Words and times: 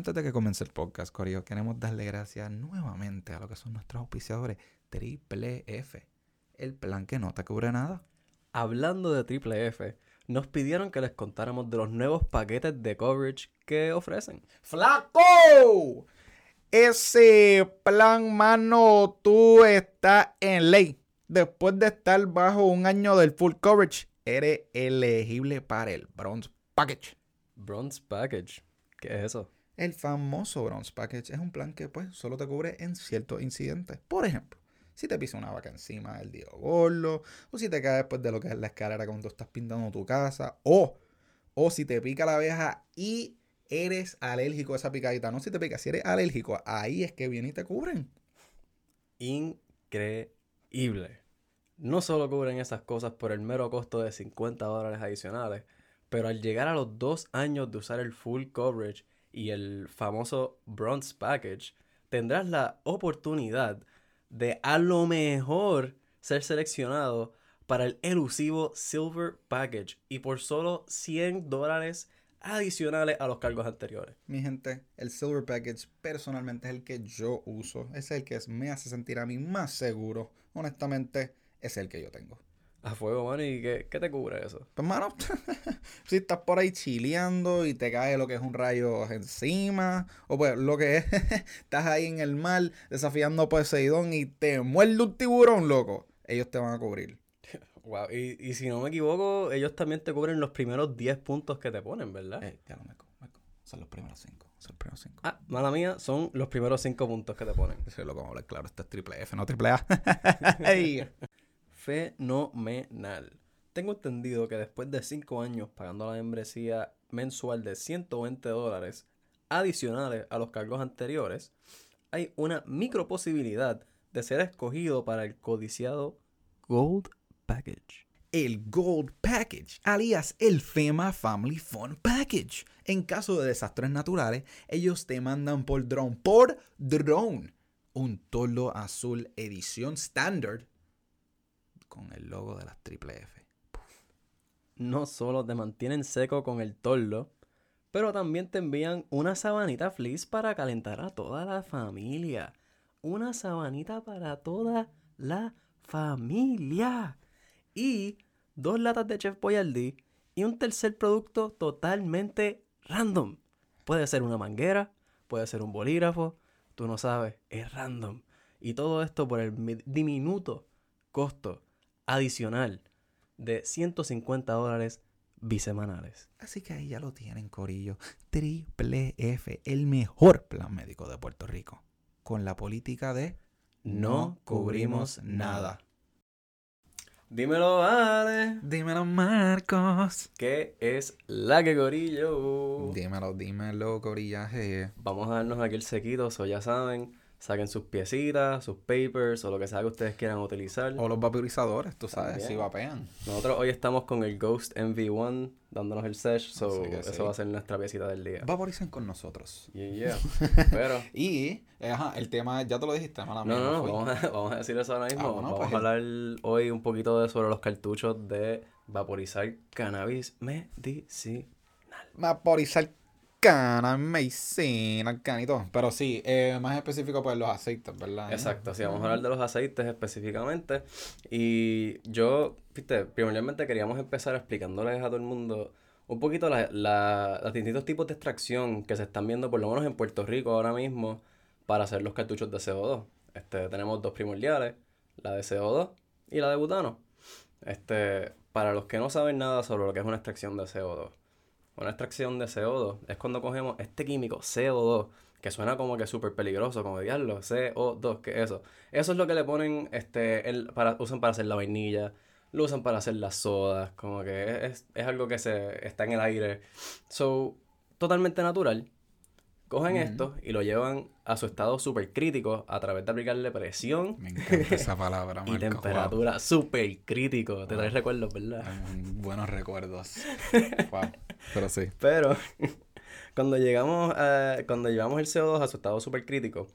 Antes 0.00 0.14
de 0.14 0.22
que 0.22 0.32
comience 0.32 0.64
el 0.64 0.70
podcast, 0.70 1.12
Corio, 1.12 1.44
queremos 1.44 1.78
darle 1.78 2.06
gracias 2.06 2.50
nuevamente 2.50 3.34
a 3.34 3.38
lo 3.38 3.48
que 3.48 3.54
son 3.54 3.74
nuestros 3.74 4.00
auspiciadores 4.00 4.56
Triple 4.88 5.62
F, 5.66 6.08
el 6.54 6.72
plan 6.72 7.04
que 7.04 7.18
no 7.18 7.34
te 7.34 7.44
cubre 7.44 7.70
nada. 7.70 8.02
Hablando 8.54 9.12
de 9.12 9.24
Triple 9.24 9.66
F, 9.66 9.98
nos 10.26 10.46
pidieron 10.46 10.90
que 10.90 11.02
les 11.02 11.10
contáramos 11.10 11.68
de 11.68 11.76
los 11.76 11.90
nuevos 11.90 12.24
paquetes 12.24 12.82
de 12.82 12.96
coverage 12.96 13.50
que 13.66 13.92
ofrecen. 13.92 14.42
¡Flaco! 14.62 16.06
Ese 16.70 17.70
plan, 17.84 18.34
mano, 18.34 19.18
tú 19.20 19.66
estás 19.66 20.28
en 20.40 20.70
ley. 20.70 20.98
Después 21.28 21.78
de 21.78 21.88
estar 21.88 22.24
bajo 22.24 22.64
un 22.64 22.86
año 22.86 23.18
del 23.18 23.32
full 23.32 23.52
coverage, 23.60 24.08
eres 24.24 24.62
elegible 24.72 25.60
para 25.60 25.90
el 25.90 26.08
Bronze 26.14 26.48
Package. 26.74 27.18
Bronze 27.54 28.00
Package. 28.08 28.64
¿Qué 28.98 29.08
es 29.08 29.24
eso? 29.24 29.50
El 29.80 29.94
famoso 29.94 30.62
Bronze 30.62 30.92
Package 30.94 31.32
es 31.32 31.38
un 31.38 31.52
plan 31.52 31.72
que 31.72 31.88
pues 31.88 32.14
solo 32.14 32.36
te 32.36 32.46
cubre 32.46 32.76
en 32.80 32.94
ciertos 32.94 33.40
incidentes. 33.40 33.96
Por 33.96 34.26
ejemplo, 34.26 34.60
si 34.92 35.08
te 35.08 35.18
pisa 35.18 35.38
una 35.38 35.52
vaca 35.52 35.70
encima 35.70 36.18
del 36.18 36.30
día 36.30 36.44
gordo, 36.52 37.22
o 37.50 37.58
si 37.58 37.70
te 37.70 37.80
caes 37.80 38.00
después 38.00 38.20
de 38.20 38.30
lo 38.30 38.40
que 38.40 38.48
es 38.48 38.58
la 38.58 38.66
escalera 38.66 39.06
cuando 39.06 39.28
estás 39.28 39.48
pintando 39.48 39.90
tu 39.90 40.04
casa, 40.04 40.58
o, 40.64 40.98
o 41.54 41.70
si 41.70 41.86
te 41.86 42.02
pica 42.02 42.26
la 42.26 42.34
abeja 42.34 42.84
y 42.94 43.38
eres 43.70 44.18
alérgico 44.20 44.74
a 44.74 44.76
esa 44.76 44.92
picadita. 44.92 45.30
No 45.30 45.40
si 45.40 45.50
te 45.50 45.58
pica, 45.58 45.78
si 45.78 45.88
eres 45.88 46.04
alérgico, 46.04 46.62
ahí 46.66 47.02
es 47.02 47.12
que 47.12 47.28
viene 47.28 47.48
y 47.48 47.52
te 47.54 47.64
cubren. 47.64 48.10
Increíble. 49.18 50.28
No 51.78 52.02
solo 52.02 52.28
cubren 52.28 52.58
esas 52.58 52.82
cosas 52.82 53.12
por 53.12 53.32
el 53.32 53.40
mero 53.40 53.70
costo 53.70 54.02
de 54.02 54.12
50 54.12 54.62
dólares 54.62 55.00
adicionales, 55.00 55.62
pero 56.10 56.28
al 56.28 56.42
llegar 56.42 56.68
a 56.68 56.74
los 56.74 56.98
dos 56.98 57.28
años 57.32 57.70
de 57.70 57.78
usar 57.78 57.98
el 57.98 58.12
full 58.12 58.48
coverage 58.52 59.06
y 59.32 59.50
el 59.50 59.88
famoso 59.88 60.60
bronze 60.66 61.14
package, 61.14 61.74
tendrás 62.08 62.48
la 62.48 62.80
oportunidad 62.84 63.84
de 64.28 64.60
a 64.62 64.78
lo 64.78 65.06
mejor 65.06 65.96
ser 66.20 66.42
seleccionado 66.42 67.32
para 67.66 67.84
el 67.84 67.98
elusivo 68.02 68.72
silver 68.74 69.38
package 69.48 69.98
y 70.08 70.18
por 70.18 70.40
solo 70.40 70.84
100 70.88 71.48
dólares 71.48 72.10
adicionales 72.40 73.16
a 73.20 73.26
los 73.26 73.38
cargos 73.38 73.66
anteriores. 73.66 74.16
Mi 74.26 74.40
gente, 74.40 74.84
el 74.96 75.10
Silver 75.10 75.44
Package 75.44 75.88
personalmente 76.00 76.68
es 76.68 76.74
el 76.74 76.84
que 76.84 77.00
yo 77.00 77.42
uso. 77.44 77.88
Es 77.94 78.10
el 78.10 78.24
que 78.24 78.38
me 78.48 78.70
hace 78.70 78.88
sentir 78.88 79.18
a 79.18 79.26
mí 79.26 79.38
más 79.38 79.72
seguro. 79.72 80.30
Honestamente, 80.54 81.34
es 81.60 81.76
el 81.76 81.88
que 81.88 82.02
yo 82.02 82.10
tengo. 82.10 82.38
A 82.82 82.94
fuego, 82.94 83.26
mano. 83.26 83.44
¿Y 83.44 83.60
qué, 83.60 83.86
qué 83.90 84.00
te 84.00 84.10
cubre 84.10 84.44
eso? 84.44 84.66
Pues, 84.74 84.86
mano, 84.86 85.08
si 86.04 86.16
estás 86.16 86.38
por 86.38 86.58
ahí 86.58 86.72
chileando 86.72 87.66
y 87.66 87.74
te 87.74 87.92
cae 87.92 88.16
lo 88.16 88.26
que 88.26 88.34
es 88.34 88.40
un 88.40 88.54
rayo 88.54 89.04
encima, 89.10 90.06
o 90.28 90.38
pues 90.38 90.56
lo 90.56 90.78
que 90.78 90.98
es, 90.98 91.04
estás 91.60 91.86
ahí 91.86 92.06
en 92.06 92.20
el 92.20 92.36
mar 92.36 92.72
desafiando 92.88 93.42
a 93.42 93.48
Poseidón 93.48 94.12
y 94.12 94.26
te 94.26 94.60
muerde 94.62 95.02
un 95.02 95.16
tiburón, 95.16 95.68
loco, 95.68 96.06
ellos 96.26 96.50
te 96.50 96.58
van 96.58 96.74
a 96.74 96.78
cubrir. 96.78 97.18
Wow, 97.82 98.08
y, 98.12 98.36
y 98.38 98.54
si 98.54 98.68
no 98.68 98.80
me 98.82 98.90
equivoco, 98.90 99.50
ellos 99.52 99.74
también 99.74 100.04
te 100.04 100.12
cubren 100.12 100.38
los 100.38 100.50
primeros 100.50 100.96
10 100.96 101.16
puntos 101.18 101.58
que 101.58 101.72
te 101.72 101.80
ponen, 101.82 102.12
¿verdad? 102.12 102.44
Eh, 102.44 102.58
ya 102.68 102.76
no 102.76 102.84
me, 102.84 102.94
me 103.20 103.28
Son 103.64 103.80
los 103.80 103.88
primeros 103.88 104.20
5. 104.20 104.46
Son 104.58 104.72
los 104.72 104.76
primeros 104.76 105.00
5. 105.00 105.20
Ah, 105.24 105.40
mala 105.48 105.70
mía, 105.72 105.98
son 105.98 106.30
los 106.34 106.48
primeros 106.48 106.82
5 106.82 107.08
puntos 107.08 107.34
que 107.34 107.46
te 107.46 107.52
ponen. 107.54 107.78
Sí, 107.88 108.04
lo 108.04 108.14
como 108.14 108.28
hablar 108.28 108.44
claro, 108.44 108.66
este 108.66 108.82
es 108.82 108.88
triple 108.88 109.20
F, 109.22 109.34
no 109.34 109.44
triple 109.46 109.70
A. 109.70 109.86
Fenomenal. 111.80 113.32
Tengo 113.72 113.92
entendido 113.92 114.48
que 114.48 114.56
después 114.56 114.90
de 114.90 115.02
5 115.02 115.40
años 115.40 115.70
pagando 115.74 116.04
la 116.04 116.12
membresía 116.12 116.92
mensual 117.08 117.64
de 117.64 117.74
120 117.74 118.50
dólares 118.50 119.06
adicionales 119.48 120.26
a 120.28 120.38
los 120.38 120.50
cargos 120.50 120.82
anteriores, 120.82 121.52
hay 122.10 122.34
una 122.36 122.62
micro 122.66 123.08
posibilidad 123.08 123.82
de 124.12 124.22
ser 124.22 124.42
escogido 124.42 125.06
para 125.06 125.24
el 125.24 125.36
codiciado 125.36 126.18
Gold 126.68 127.08
Package. 127.46 128.06
El 128.30 128.62
Gold 128.68 129.12
Package, 129.22 129.80
alias 129.82 130.36
el 130.38 130.60
FEMA 130.60 131.14
Family 131.14 131.56
Fun 131.56 131.96
Package. 131.96 132.66
En 132.84 133.04
caso 133.04 133.40
de 133.40 133.48
desastres 133.48 133.90
naturales, 133.90 134.42
ellos 134.68 135.06
te 135.06 135.18
mandan 135.22 135.64
por 135.64 135.88
drone, 135.88 136.18
por 136.22 136.58
drone, 136.76 137.54
un 137.94 138.18
tolo 138.28 138.76
azul 138.76 139.32
edición 139.36 139.94
standard 139.94 140.66
con 141.90 142.10
el 142.14 142.30
logo 142.30 142.56
de 142.56 142.64
las 142.64 142.78
triple 142.82 143.18
F. 143.18 143.44
No 144.76 145.04
solo 145.04 145.44
te 145.44 145.54
mantienen 145.54 146.04
seco 146.04 146.42
con 146.42 146.62
el 146.62 146.74
tordo, 146.74 147.30
pero 147.90 148.14
también 148.14 148.48
te 148.48 148.56
envían 148.56 149.04
una 149.10 149.34
sabanita 149.34 149.90
fleece 149.90 150.26
para 150.26 150.54
calentar 150.54 151.02
a 151.02 151.10
toda 151.10 151.44
la 151.44 151.62
familia. 151.62 152.54
Una 153.02 153.34
sabanita 153.34 154.02
para 154.02 154.38
toda 154.38 154.88
la 155.18 155.54
familia. 155.82 157.18
Y 157.74 158.16
dos 158.54 158.80
latas 158.80 159.06
de 159.06 159.18
Chef 159.18 159.38
Boyardee 159.38 159.96
y 160.34 160.44
un 160.44 160.58
tercer 160.58 160.96
producto 160.96 161.50
totalmente 161.50 162.64
random. 162.84 163.36
Puede 163.84 164.06
ser 164.06 164.22
una 164.22 164.38
manguera, 164.38 164.92
puede 165.26 165.46
ser 165.46 165.62
un 165.62 165.72
bolígrafo, 165.72 166.38
tú 166.74 166.86
no 166.86 166.96
sabes, 166.96 167.36
es 167.48 167.72
random. 167.72 168.22
Y 168.60 168.74
todo 168.74 169.02
esto 169.02 169.26
por 169.26 169.40
el 169.40 169.82
diminuto 169.84 170.68
costo 171.10 171.62
adicional 172.10 172.82
de 173.36 173.64
150 173.64 174.52
dólares 174.52 175.00
bisemanales. 175.40 176.28
Así 176.38 176.60
que 176.60 176.74
ahí 176.74 176.88
ya 176.88 177.00
lo 177.00 177.12
tienen, 177.12 177.48
Corillo. 177.48 177.98
Triple 178.30 179.14
F, 179.16 179.60
el 179.64 179.86
mejor 179.86 180.44
plan 180.44 180.74
médico 180.74 181.08
de 181.08 181.18
Puerto 181.18 181.46
Rico. 181.46 181.82
Con 182.22 182.44
la 182.44 182.56
política 182.56 183.14
de 183.14 183.38
no 183.82 184.38
cubrimos 184.44 185.22
nada. 185.22 185.78
Dímelo, 187.30 187.84
Ale. 187.84 188.58
Dímelo, 188.62 189.04
Marcos. 189.04 190.30
¿Qué 190.36 190.76
es 190.80 191.16
la 191.28 191.62
que 191.62 191.76
Corillo? 191.76 192.90
Dímelo, 192.92 193.34
dímelo, 193.34 194.00
Corillaje. 194.00 194.90
Vamos 194.96 195.28
a 195.28 195.34
darnos 195.34 195.60
aquí 195.60 195.76
el 195.76 195.82
sequito, 195.82 196.28
o 196.36 196.46
ya 196.46 196.60
saben 196.60 197.19
saquen 197.40 197.66
sus 197.66 197.84
piecitas, 197.84 198.62
sus 198.62 198.76
papers 198.76 199.44
o 199.44 199.50
lo 199.50 199.58
que 199.58 199.66
sea 199.66 199.80
que 199.80 199.86
ustedes 199.86 200.14
quieran 200.14 200.38
utilizar. 200.38 200.94
O 200.98 201.08
los 201.08 201.18
vaporizadores, 201.18 201.96
tú 201.96 202.06
sabes, 202.06 202.44
si 202.44 202.54
vapean. 202.54 203.08
Nosotros 203.26 203.58
hoy 203.58 203.70
estamos 203.70 204.04
con 204.04 204.22
el 204.22 204.38
Ghost 204.38 204.76
MV1 204.76 205.50
dándonos 205.70 206.04
el 206.04 206.14
sesh, 206.14 206.52
so 206.52 206.84
eso 206.84 207.24
va 207.24 207.30
a 207.30 207.34
ser 207.34 207.46
nuestra 207.46 207.78
piecita 207.78 208.06
del 208.08 208.24
día. 208.24 208.42
Vaporicen 208.44 208.88
con 208.88 209.06
nosotros. 209.06 209.70
Yeah, 209.72 209.90
yeah. 209.90 210.18
Pero... 210.70 211.00
y, 211.14 211.62
eh, 211.80 211.90
ajá, 211.90 212.12
el 212.16 212.28
tema, 212.28 212.62
ya 212.62 212.78
te 212.78 212.86
lo 212.86 212.92
dijiste, 212.92 213.24
no, 213.24 213.44
no, 213.44 213.44
no, 213.44 213.82
vamos 213.84 214.08
a, 214.08 214.28
vamos 214.32 214.52
a, 214.52 214.56
decir 214.56 214.76
eso 214.76 214.92
ahora 214.92 215.06
mismo. 215.06 215.28
Ah, 215.28 215.32
vamos 215.32 215.58
pues 215.58 215.72
a 215.72 215.76
hablar 215.76 216.02
hoy 216.42 216.70
un 216.70 216.82
poquito 216.82 217.22
de, 217.22 217.28
sobre 217.30 217.48
los 217.48 217.60
cartuchos 217.60 218.28
de 218.28 218.64
vaporizar 218.86 219.54
cannabis 219.70 220.36
medicinal. 220.40 221.46
Vaporizar 222.14 222.90
cana, 223.40 223.96
medicina, 223.96 225.20
canito. 225.22 225.66
Pero 225.72 225.90
sí, 225.90 226.22
eh, 226.24 226.58
más 226.60 226.76
específico 226.76 227.22
pues 227.22 227.36
los 227.38 227.48
aceites, 227.48 227.96
¿verdad? 227.96 228.30
Exacto, 228.32 228.74
sí, 228.74 228.84
vamos 228.84 229.00
a 229.00 229.04
hablar 229.04 229.22
de 229.22 229.28
los 229.30 229.40
aceites 229.40 229.86
específicamente. 229.86 230.82
Y 231.30 232.00
yo, 232.08 232.56
viste, 232.74 233.06
primordialmente 233.06 233.66
queríamos 233.66 233.98
empezar 233.98 234.36
explicándoles 234.36 235.00
a 235.00 235.06
todo 235.06 235.16
el 235.16 235.22
mundo 235.22 235.72
un 236.06 236.18
poquito 236.18 236.50
la, 236.50 236.68
la, 236.72 237.40
los 237.42 237.52
distintos 237.52 237.84
tipos 237.84 238.06
de 238.08 238.14
extracción 238.14 238.82
que 238.84 238.96
se 238.96 239.04
están 239.04 239.26
viendo, 239.26 239.50
por 239.50 239.60
lo 239.60 239.70
menos 239.70 239.86
en 239.86 239.94
Puerto 239.94 240.26
Rico 240.26 240.52
ahora 240.52 240.72
mismo, 240.72 241.22
para 241.66 241.84
hacer 241.84 242.02
los 242.02 242.14
cartuchos 242.14 242.50
de 242.50 242.58
CO2. 242.58 243.04
Este, 243.34 243.68
tenemos 243.68 244.02
dos 244.02 244.12
primordiales, 244.12 244.74
la 245.22 245.30
de 245.32 245.42
CO2 245.42 245.90
y 246.30 246.40
la 246.40 246.50
de 246.50 246.56
butano. 246.56 246.98
Este, 247.64 248.32
para 248.52 248.74
los 248.74 248.86
que 248.86 248.98
no 248.98 249.08
saben 249.08 249.38
nada 249.38 249.62
sobre 249.62 249.86
lo 249.86 249.92
que 249.92 250.00
es 250.00 250.04
una 250.04 250.16
extracción 250.16 250.56
de 250.56 250.64
CO2, 250.64 251.12
una 251.80 251.90
extracción 251.90 252.38
de 252.38 252.46
CO2 252.46 252.98
es 253.08 253.16
cuando 253.16 253.40
cogemos 253.40 253.76
este 253.78 254.04
químico 254.04 254.38
CO2, 254.38 255.08
que 255.40 255.50
suena 255.50 255.76
como 255.76 255.96
que 255.96 256.06
súper 256.06 256.34
peligroso, 256.34 256.82
como 256.82 257.00
diablo, 257.00 257.40
CO2, 257.40 258.20
¿qué 258.20 258.30
es 258.32 258.36
eso? 258.44 258.62
Eso 258.92 259.12
es 259.12 259.18
lo 259.18 259.26
que 259.26 259.34
le 259.34 259.44
ponen, 259.44 259.88
este, 259.92 260.48
el, 260.48 260.68
para, 260.68 260.96
usan 260.98 261.20
para 261.20 261.30
hacer 261.32 261.46
la 261.46 261.54
vainilla, 261.54 262.12
lo 262.52 262.64
usan 262.64 262.82
para 262.82 262.98
hacer 262.98 263.16
las 263.16 263.36
sodas, 263.36 263.92
como 263.92 264.22
que 264.22 264.66
es, 264.66 264.86
es 264.94 265.06
algo 265.06 265.28
que 265.28 265.38
se 265.38 265.86
está 265.86 266.04
en 266.04 266.12
el 266.12 266.20
aire. 266.20 266.60
So, 267.08 267.56
totalmente 267.98 268.42
natural. 268.42 268.90
Cogen 269.70 269.98
esto 269.98 270.34
y 270.42 270.50
lo 270.50 270.62
llevan 270.62 271.06
a 271.24 271.36
su 271.36 271.46
estado 271.46 271.78
súper 271.78 272.12
crítico 272.12 272.64
a 272.66 272.80
través 272.80 273.04
de 273.04 273.12
aplicarle 273.12 273.52
presión. 273.52 274.16
Me 274.18 274.30
encanta 274.30 274.74
esa 274.74 274.96
palabra, 274.96 275.44
Y 275.46 275.58
temperatura 275.58 276.40
súper 276.40 276.98
crítico. 277.04 277.68
Te 277.68 277.76
traes 277.76 277.92
recuerdos, 277.92 278.34
¿verdad? 278.34 278.64
buenos 279.14 279.48
recuerdos. 279.48 280.16
wow. 280.90 281.12
Pero 281.54 281.68
sí. 281.68 281.88
Pero 281.98 282.36
cuando 283.34 283.56
llegamos 283.56 284.14
a, 284.16 284.56
cuando 284.66 284.88
llevamos 284.90 285.20
el 285.20 285.26
CO2 285.26 285.62
a 285.62 285.68
su 285.68 285.76
estado 285.76 286.00
súper 286.00 286.24
crítico, 286.26 286.66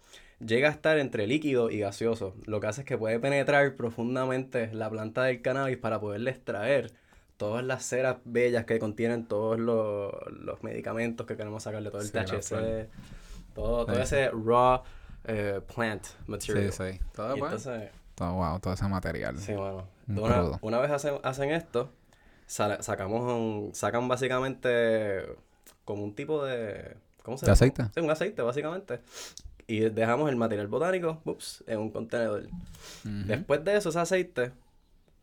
llega 0.45 0.69
a 0.69 0.71
estar 0.71 0.97
entre 0.99 1.27
líquido 1.27 1.69
y 1.69 1.79
gaseoso. 1.79 2.35
Lo 2.45 2.59
que 2.59 2.67
hace 2.67 2.81
es 2.81 2.87
que 2.87 2.97
puede 2.97 3.19
penetrar 3.19 3.75
profundamente 3.75 4.73
la 4.73 4.89
planta 4.89 5.23
del 5.23 5.41
cannabis 5.41 5.77
para 5.77 5.99
poderle 5.99 6.31
extraer 6.31 6.91
todas 7.37 7.63
las 7.65 7.83
ceras 7.85 8.17
bellas 8.23 8.65
que 8.65 8.79
contienen 8.79 9.25
todos 9.27 9.59
los, 9.59 10.13
los 10.31 10.63
medicamentos 10.63 11.25
que 11.27 11.35
queremos 11.35 11.63
sacarle, 11.63 11.89
todo 11.91 12.01
el 12.01 12.07
Sí, 12.07 12.13
THC, 12.13 12.89
todo, 13.53 13.85
todo 13.85 13.95
Sí. 13.95 14.01
ese 14.01 14.29
raw 14.31 14.81
eh, 15.25 15.59
plant 15.73 16.05
material. 16.27 16.71
Sí, 16.71 16.83
sí. 16.93 16.99
Todo, 17.13 17.35
Y 17.35 17.39
entonces, 17.39 17.89
todo, 18.15 18.33
wow, 18.35 18.59
todo 18.59 18.73
ese 18.73 18.87
material. 18.87 19.37
sí, 19.37 19.53
bueno, 19.53 19.87
Un 20.07 20.19
una, 20.19 20.59
una 20.61 20.79
vez 20.79 20.91
hacen, 20.91 21.15
hacen 21.23 21.51
esto, 21.51 21.89
sacamos 22.47 23.21
un, 23.31 23.71
sacan 23.73 24.07
básicamente 24.07 25.25
como 25.83 26.03
un 26.03 26.13
tipo 26.15 26.43
de... 26.45 26.95
¿Cómo 27.23 27.37
se 27.37 27.45
¿De 27.45 27.47
llama? 27.47 27.53
aceite? 27.53 27.83
Sí, 27.93 27.99
un 28.01 28.11
aceite, 28.11 28.41
básicamente. 28.41 28.99
Y 29.67 29.79
dejamos 29.89 30.29
el 30.29 30.35
material 30.35 30.67
botánico, 30.67 31.21
ups, 31.25 31.63
en 31.65 31.79
un 31.79 31.89
contenedor. 31.89 32.47
Después 33.03 33.63
de 33.65 33.77
eso, 33.77 33.89
ese 33.89 33.99
aceite 33.99 34.51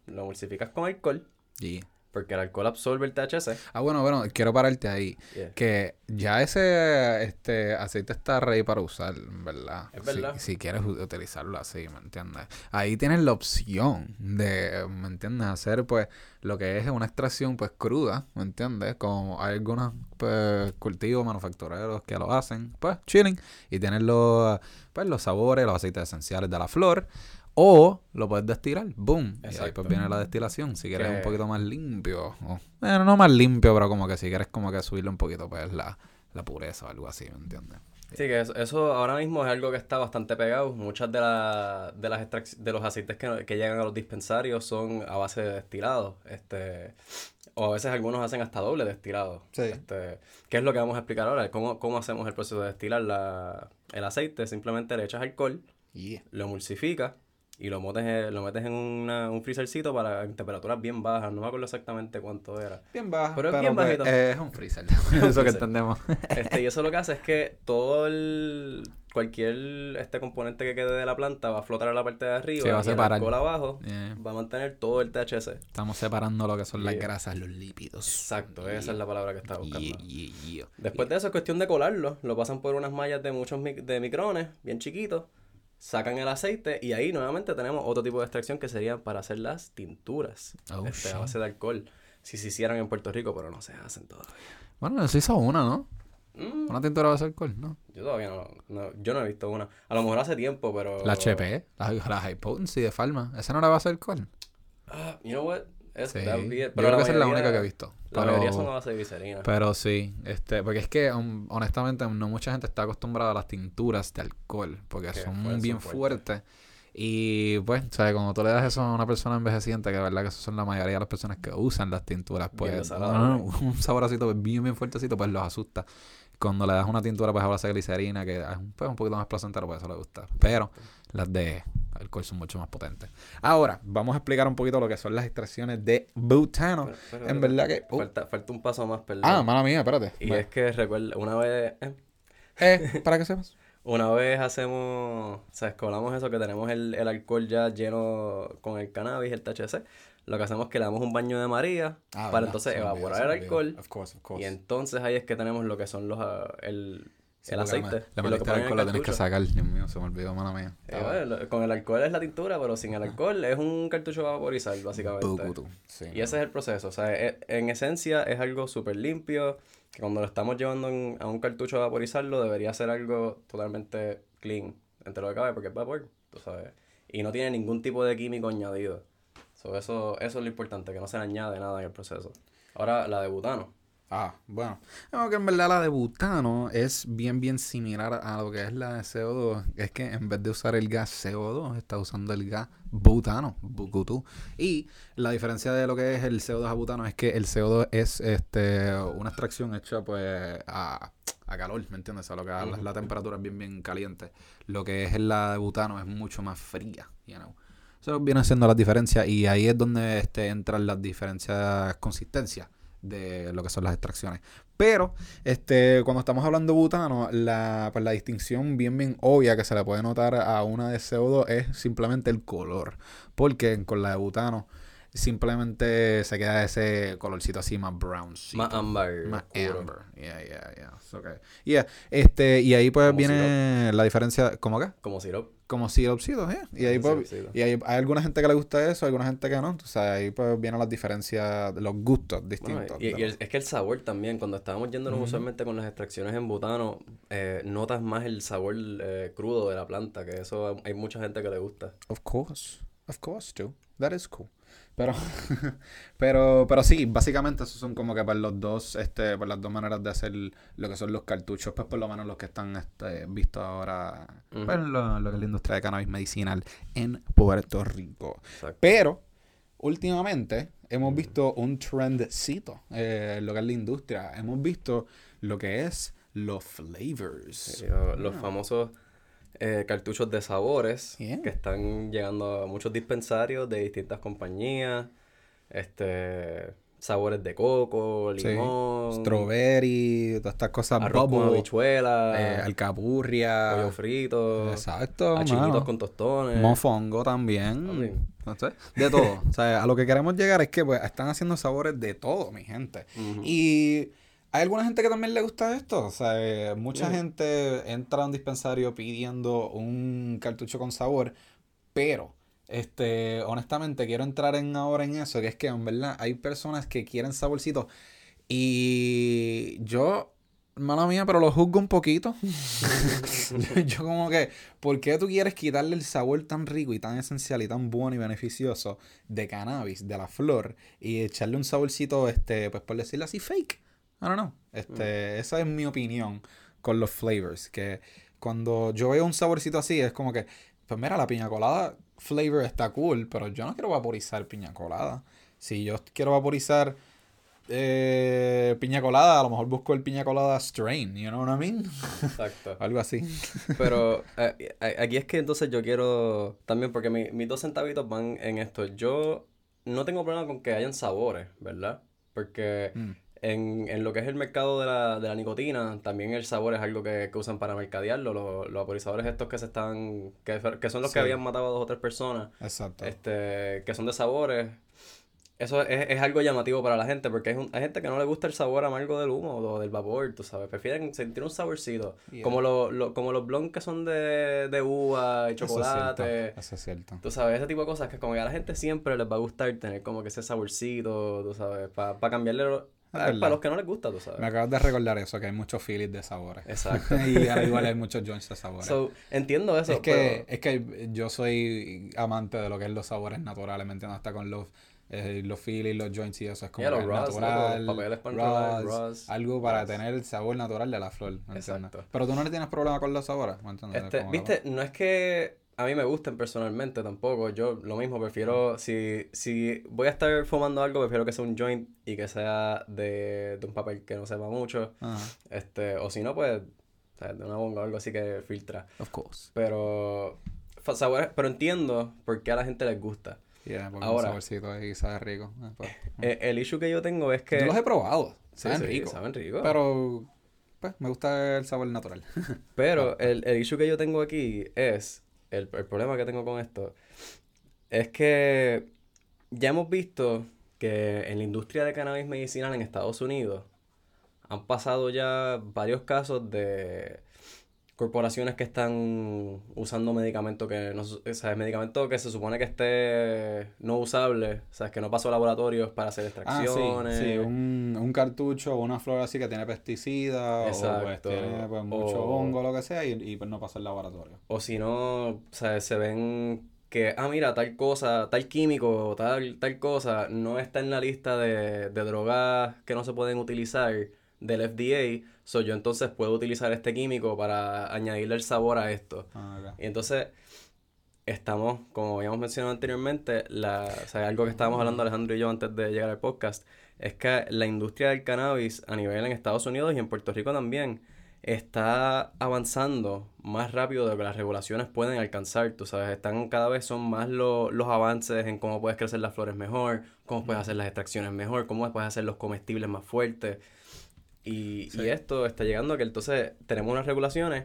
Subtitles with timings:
[0.07, 1.27] lo emulsificas con alcohol,
[1.61, 1.87] Yeah.
[2.13, 3.57] Porque el alcohol absorbe el THC.
[3.73, 5.17] Ah, bueno, bueno, quiero pararte ahí.
[5.35, 5.53] Yeah.
[5.55, 9.89] Que ya ese este aceite está ready para usar, ¿verdad?
[9.93, 10.35] Es verdad.
[10.39, 12.47] Si, quieres utilizarlo así, ¿me entiendes?
[12.71, 15.49] Ahí tienes la opción de, ¿me entiendes?
[15.49, 16.09] Hacer pues
[16.43, 18.97] lo que es una extracción pues cruda, ¿me entiendes?
[18.97, 23.41] Como hay algunos pues, cultivos manufactureros que lo hacen, pues chilling.
[23.71, 24.61] Y tienes los,
[24.93, 27.07] pues, los sabores, los aceites esenciales de la flor.
[27.55, 29.35] O lo puedes destilar, boom.
[29.43, 30.75] Y ahí pues viene la destilación.
[30.77, 32.35] Si quieres un poquito más limpio.
[32.47, 35.49] o- bueno, no más limpio, pero como que si quieres como que subirle un poquito
[35.49, 35.99] pues la,
[36.35, 37.79] la pureza o algo así, ¿me entiendes?
[38.11, 40.73] Sí, que eso, eso ahora mismo es algo que está bastante pegado.
[40.73, 42.29] Muchas de, la, de las
[42.59, 46.19] de los aceites que, que llegan a los dispensarios son a base de destilado.
[46.27, 46.95] Este,
[47.55, 49.45] o a veces algunos hacen hasta doble destilado.
[49.53, 49.63] Sí.
[49.63, 50.19] Este,
[50.51, 51.51] ¿Qué es lo que vamos a explicar ahora?
[51.51, 54.47] ¿Cómo, cómo hacemos el proceso de destilar la, el aceite?
[54.47, 55.63] Simplemente le echas alcohol,
[55.95, 56.23] Yeah.
[56.31, 57.13] lo emulsificas
[57.59, 61.33] y lo metes, en- lo metes en una- un freezercito para temperaturas bien bajas.
[61.33, 62.83] No me acuerdo exactamente cuánto era.
[62.93, 63.35] Bien bajo.
[63.37, 64.07] Pero es bien pues, bajito.
[64.07, 64.85] eh, es un freezer.
[65.23, 65.99] Eso que entendemos.
[66.29, 68.83] Este, y eso lo que hace es que todo el
[69.13, 72.31] cualquier este componente que quede de la planta va a flotar a la parte de
[72.33, 73.23] arriba Sí, va a y el separar.
[73.23, 74.17] abajo Yeah.
[74.27, 75.49] va a mantener todo el THC.
[75.67, 78.09] Estamos separando lo que son las grasas, los lípidos.
[78.09, 79.99] Exacto, esa es la palabra que estaba buscando.
[80.79, 83.83] Después de eso es cuestión de colarlo, lo pasan por unas mallas de muchos mic-
[83.85, 85.25] de micrones, bien chiquitos,
[85.85, 89.41] sacan el aceite y ahí nuevamente tenemos otro tipo de extracción que sería para hacer
[89.41, 91.91] las tinturas Oh, este, a base de alcohol.
[92.23, 94.33] Si se hicieran en Puerto Rico, pero no se hacen todavía.
[94.79, 95.89] Bueno, eso hizo una, ¿no?
[96.35, 97.77] Mm, Una tintura de alcohol, ¿no?
[97.95, 99.69] yo todavía no, no- yo no he visto una.
[99.89, 101.05] A lo mejor hace tiempo, pero...
[101.05, 103.33] La HP, la, la High Potency de Pharma.
[103.37, 104.29] ¿Esa no la va a hacer alcohol?
[104.87, 105.63] Ah, you know what?
[105.95, 106.21] Es, Sí.
[106.21, 106.25] it.
[106.27, 107.93] Yo Pero creo que esa es la única que he visto.
[108.11, 109.43] La Pero- mayoría son base de glicerina.
[109.43, 113.47] Pero sí, este, porque es que um, honestamente no mucha gente está acostumbrada a las
[113.49, 116.43] tinturas de alcohol, porque Que son bien fuertes.
[116.95, 118.13] Y pues, ¿sabes?
[118.13, 120.57] Cuando tú le das eso a una persona envejeciente, que de verdad que eso son
[120.57, 123.45] la mayoría de las personas que usan las tinturas, pues desagradable.
[123.45, 125.87] no, un saborcito bien, bien fuertecito, pues los asusta.
[126.43, 128.97] Cuando le das una tintura, pues a base de glicerina, que es un, pues, un
[128.97, 130.27] poquito más placentero, pues eso le gusta.
[130.41, 130.71] Pero
[131.13, 131.63] las de
[131.95, 133.09] alcohol son mucho más potentes.
[133.43, 136.87] Ahora, vamos a explicar un poquito lo que son las extracciones de butano.
[136.87, 137.85] Pero- pero- en pero- verdad que...
[137.95, 139.25] uh, Falta, falta un paso más, perdón.
[139.25, 140.13] ah, mala mía, espérate.
[140.19, 140.41] Y Bueno.
[140.43, 141.95] es que recuerda, una vez, eh,
[142.59, 143.57] Eh, para que sepas.
[143.85, 148.79] Una vez hacemos, o sea, escolamos eso, que tenemos el, el alcohol ya lleno con
[148.81, 149.83] el cannabis, el THC.
[150.27, 153.25] Lo que hacemos es que le damos un baño de María Ah, para entonces evaporar
[153.25, 153.75] el alcohol.
[153.79, 157.11] Of course, of Y entonces ahí es que tenemos lo que son los, ah, el,
[157.49, 158.05] el aceite.
[158.15, 159.43] La y lo que en alcohol la tienes que sacar.
[159.43, 160.77] Dios mío, se me olvidó, mala mía.
[160.87, 164.23] Eh, bueno, con el alcohol es la tintura, pero sin el alcohol es un cartucho
[164.23, 165.27] vaporizar, básicamente.
[165.89, 166.87] Sí, Y ese es el proceso.
[166.87, 169.59] O sea, e- en esencia es algo súper limpio,
[169.93, 174.75] que cuando lo estamos llevando a un cartucho a vaporizarlo debería ser algo totalmente clean,
[175.05, 176.73] entre lo que cabe, porque es vapor, tú sabes.
[177.09, 179.03] Y no tiene ningún tipo de químico añadido.
[179.55, 182.33] So, eso, eso es lo importante, que no se le añade nada en el proceso.
[182.75, 183.73] Ahora, la de butano.
[184.15, 184.79] Ah, bueno.
[185.11, 188.73] No, que en verdad la de butano es bien, bien similar a lo que es
[188.75, 189.65] la de CO2.
[189.75, 194.23] Es que en vez de usar el gas CO2, está usando el gas butano, bucutú.
[194.59, 197.89] Y la diferencia de lo que es el CO2 a butano es que el CO2
[197.91, 201.11] es este una extracción hecha pues a,
[201.47, 202.31] a calor, ¿me entiendes?
[202.31, 204.31] A lo que la, la temperatura es bien, bien caliente.
[204.67, 207.55] Lo que es la de butano es mucho más fría, you know.
[207.99, 212.69] Eso viene siendo las diferencias y ahí es donde este, entran las diferencias consistencias
[213.03, 214.41] de lo que son las extracciones.
[214.77, 219.65] Pero, este, cuando estamos hablando de butano, la, pues la distinción bien, bien obvia que
[219.65, 222.97] se le puede notar a una de CO2 es simplemente el color.
[223.35, 224.67] Porque con la de butano
[225.15, 228.35] simplemente se queda ese colorcito así más brown.
[228.55, 229.13] Más ámbar.
[229.27, 229.79] Más oscuro.
[229.81, 229.97] amber.
[230.17, 231.19] Yeah, yeah, yeah.
[231.19, 231.33] Okay.
[231.65, 234.91] Yeah, este, y ahí pues Como viene la diferencia, ¿cómo qué?
[235.01, 235.53] Como sirope.
[235.67, 236.61] Como siropsitos, ¿eh?
[236.75, 239.57] Y ahí pues, y hay, hay alguna gente que le gusta eso, alguna gente que
[239.57, 239.71] no.
[239.83, 242.97] O sea, ahí pues vienen las diferencias, los gustos Bueno, distintos.
[243.01, 246.47] y, el- es que el sabor también, cuando estábamos yéndonos usualmente con las extracciones en
[246.47, 246.99] butano,
[247.31, 251.43] eh, notas más el sabor eh, crudo de la planta, que eso hay mucha gente
[251.43, 251.95] que le gusta.
[252.09, 252.79] Of course.
[253.09, 253.75] Of course, too.
[253.99, 254.49] That is cool.
[254.95, 255.13] Pero,
[256.17, 259.71] pero, pero sí, básicamente esos son como que para los dos, este, por las dos
[259.73, 262.77] maneras de hacer lo que son los cartuchos, pues por lo menos los que están
[262.77, 264.87] este, vistos ahora, pues, Ujú.
[264.89, 268.41] lo, lo que es la industria de cannabis medicinal en Puerto Rico.
[268.55, 268.79] Exacto.
[268.81, 269.23] Pero,
[269.79, 274.33] últimamente hemos visto un trendcito eh, lo que es la industria.
[274.35, 275.07] Hemos visto
[275.41, 277.57] lo que es los flavors.
[277.57, 277.87] Sí,
[278.19, 278.41] los Ah.
[278.41, 278.91] famosos
[279.65, 285.07] eh, cartuchos de sabores que están llegando a muchos dispensarios de distintas compañías.
[285.71, 288.47] Este, sabores de coco, Sí.
[288.49, 293.73] limón, Strawberry, todas estas cosas arroz con bubble, habichuela, eh, alcapurria.
[293.77, 296.59] pollo frito, Exacto, achinitos con tostones.
[296.61, 298.27] Mofongo también.
[298.45, 299.41] No sé, De todo.
[299.49, 302.53] o sea, a lo que queremos llegar es que pues, están haciendo sabores de todo,
[302.53, 303.07] mi gente.
[303.43, 304.11] Y
[304.53, 306.07] hay alguna gente que también le gusta esto.
[306.07, 311.33] O sea, eh, mucha gente entra a un dispensario pidiendo un cartucho con sabor,
[311.95, 312.35] pero
[312.69, 316.87] este, honestamente quiero entrar en ahora en eso, que es que en verdad hay personas
[316.87, 317.87] que quieren saborcitos
[318.49, 320.35] y yo,
[320.75, 322.35] mala mía, pero lo juzgo un poquito.
[322.43, 327.17] yo, yo como que, ¿por qué tú quieres quitarle el sabor tan rico y tan
[327.17, 332.29] esencial y tan bueno y beneficioso de cannabis, de la flor, y echarle un saborcito,
[332.29, 333.81] este, pues por decirlo así, fake?
[334.23, 334.53] I don't know.
[334.73, 336.41] Este, esa es mi opinión
[336.81, 338.01] con los flavors, que
[338.39, 340.47] cuando yo veo un saborcito así es como que,
[340.87, 345.25] pues mira, la piña colada flavor está cool, pero yo no quiero vaporizar piña colada.
[345.59, 346.95] Si yo quiero vaporizar
[347.69, 351.59] eh, piña colada, a lo mejor busco el piña colada strain, you know what I
[351.59, 351.85] mean?
[352.23, 352.77] Exacto.
[352.81, 353.23] Algo así.
[353.79, 358.39] Pero eh, aquí es que entonces yo quiero también, porque mi- mis dos centavitos van
[358.41, 358.87] en esto.
[358.87, 359.47] Yo
[359.85, 362.03] no tengo problema con que hayan sabores, ¿verdad?
[362.35, 363.13] Porque Mm.
[363.43, 366.75] En, en lo que es el mercado de la, de la nicotina, también el sabor
[366.75, 368.33] es algo que, que usan para mercadearlo.
[368.33, 371.71] Los, los vaporizadores estos que se están, que, que son los que habían matado a
[371.71, 373.05] dos o tres personas, Exacto.
[373.05, 374.71] este, que son de sabores.
[375.59, 378.19] Eso es, es algo llamativo para la gente, porque hay, un- hay gente que no
[378.19, 380.69] le gusta el sabor amargo del humo o del vapor, tú sabes.
[380.69, 382.17] Prefieren sentir un saborcito.
[382.33, 382.43] Yeah.
[382.43, 386.23] Como, lo, lo- como los blondes que son de, de uva y Eso es chocolate.
[386.25, 386.61] cierto.
[386.61, 387.19] Eso es cierto.
[387.23, 389.37] Tú sabes, ese tipo de cosas que como que a la gente siempre les va
[389.37, 392.81] a gustar tener como que ese saborcito, tú sabes, para cambiarle
[393.13, 394.41] para los que no les gusta, tú sabes.
[394.41, 396.65] Me acabas de recordar eso, que hay muchos Phillies de sabores.
[396.67, 397.15] Exacto.
[397.27, 398.87] y al igual hay muchos joints de sabores.
[398.87, 402.91] So, entiendo eso, es que, pero- es que yo soy amante de lo que es
[402.91, 404.17] los sabores naturales, ¿me entiendes?
[404.17, 404.67] Hasta con los,
[405.11, 407.85] eh, los Phillies, los joints y eso es como Yeah, que los Ross, natural, loco,
[407.85, 409.91] los papeles para enrolar, Ross, Ross, algo para Ross.
[409.91, 411.69] tener el sabor natural de la flor, ¿me entiendes?
[411.69, 412.05] Exacto.
[412.11, 414.05] Pero tú no le tienes problema con los sabores, ¿me entiendes?
[414.05, 417.51] Este, viste, no es que a mí me gusten personalmente tampoco.
[417.51, 421.57] Yo lo mismo, prefiero, si, si voy a estar fumando algo, prefiero que sea un
[421.57, 424.95] joint y que sea de, de un papel que no sepa mucho.
[425.01, 425.19] Ajá,
[425.51, 426.63] Este, o si no, pues,
[427.19, 428.87] de una bonga o algo así que filtra.
[428.99, 429.51] of course.
[429.55, 430.39] Pero,
[431.37, 433.39] pero entiendo por qué a la gente les gusta.
[433.65, 435.53] Yeah, porque Ahora- un saborcito ahí sabe rico.
[435.63, 435.91] eh, pues.
[436.23, 437.61] Eh, el issue que yo tengo es que...
[437.61, 439.11] Yo los he probado, saben sí, rico.
[439.11, 439.61] saben rico.
[439.63, 440.25] Pero,
[440.81, 442.25] pues, me gusta el sabor natural.
[442.75, 445.23] Pero el, el issue que yo tengo aquí es,
[445.53, 446.95] el, el problema que tengo con esto,
[447.91, 448.89] es que
[449.51, 450.45] ya hemos visto
[450.79, 453.63] que en la industria de cannabis medicinal en Estados Unidos
[454.49, 457.21] han pasado ya varios casos de
[458.03, 463.69] corporaciones que están usando medicamentos que no, o sea, medicamento que se supone que esté
[463.79, 466.29] no usable, o sea, que no pasó a laboratorios para hacer Ah,
[466.63, 467.17] extracciones.
[467.17, 471.69] sí, sí, un, un cartucho o una flor así que tiene pesticidas o pues tiene
[471.69, 474.39] pues, mucho O- hongo o lo que sea y, y, pues no pasa el laboratorio.
[474.49, 479.59] O si no, o sea, se ven que, ah, mira, tal cosa, tal químico, tal,
[479.59, 483.95] tal cosa, no está en la lista de, de drogas que no se pueden utilizar
[484.41, 489.29] del FDA, so yo entonces puedo utilizar este químico para añadirle el sabor a esto.
[489.35, 489.75] Ah.
[489.79, 490.29] Y entonces
[491.27, 495.51] estamos, como habíamos mencionado anteriormente, la, o sea, algo que estábamos hablando Alejandro y yo
[495.51, 496.67] antes de llegar al podcast,
[496.99, 500.53] es que la industria del cannabis a nivel en Estados Unidos y en Puerto Rico
[500.53, 501.03] también
[501.43, 506.69] está avanzando más rápido de lo que las regulaciones pueden alcanzar, tú sabes, están cada
[506.69, 510.61] vez son más lo- los avances en cómo puedes crecer las flores mejor, cómo puedes
[510.63, 513.59] hacer las extracciones mejor, cómo puedes hacer los comestibles más fuertes.
[514.45, 515.03] Y, Sí.
[515.03, 517.65] y esto está llegando a que entonces tenemos unas regulaciones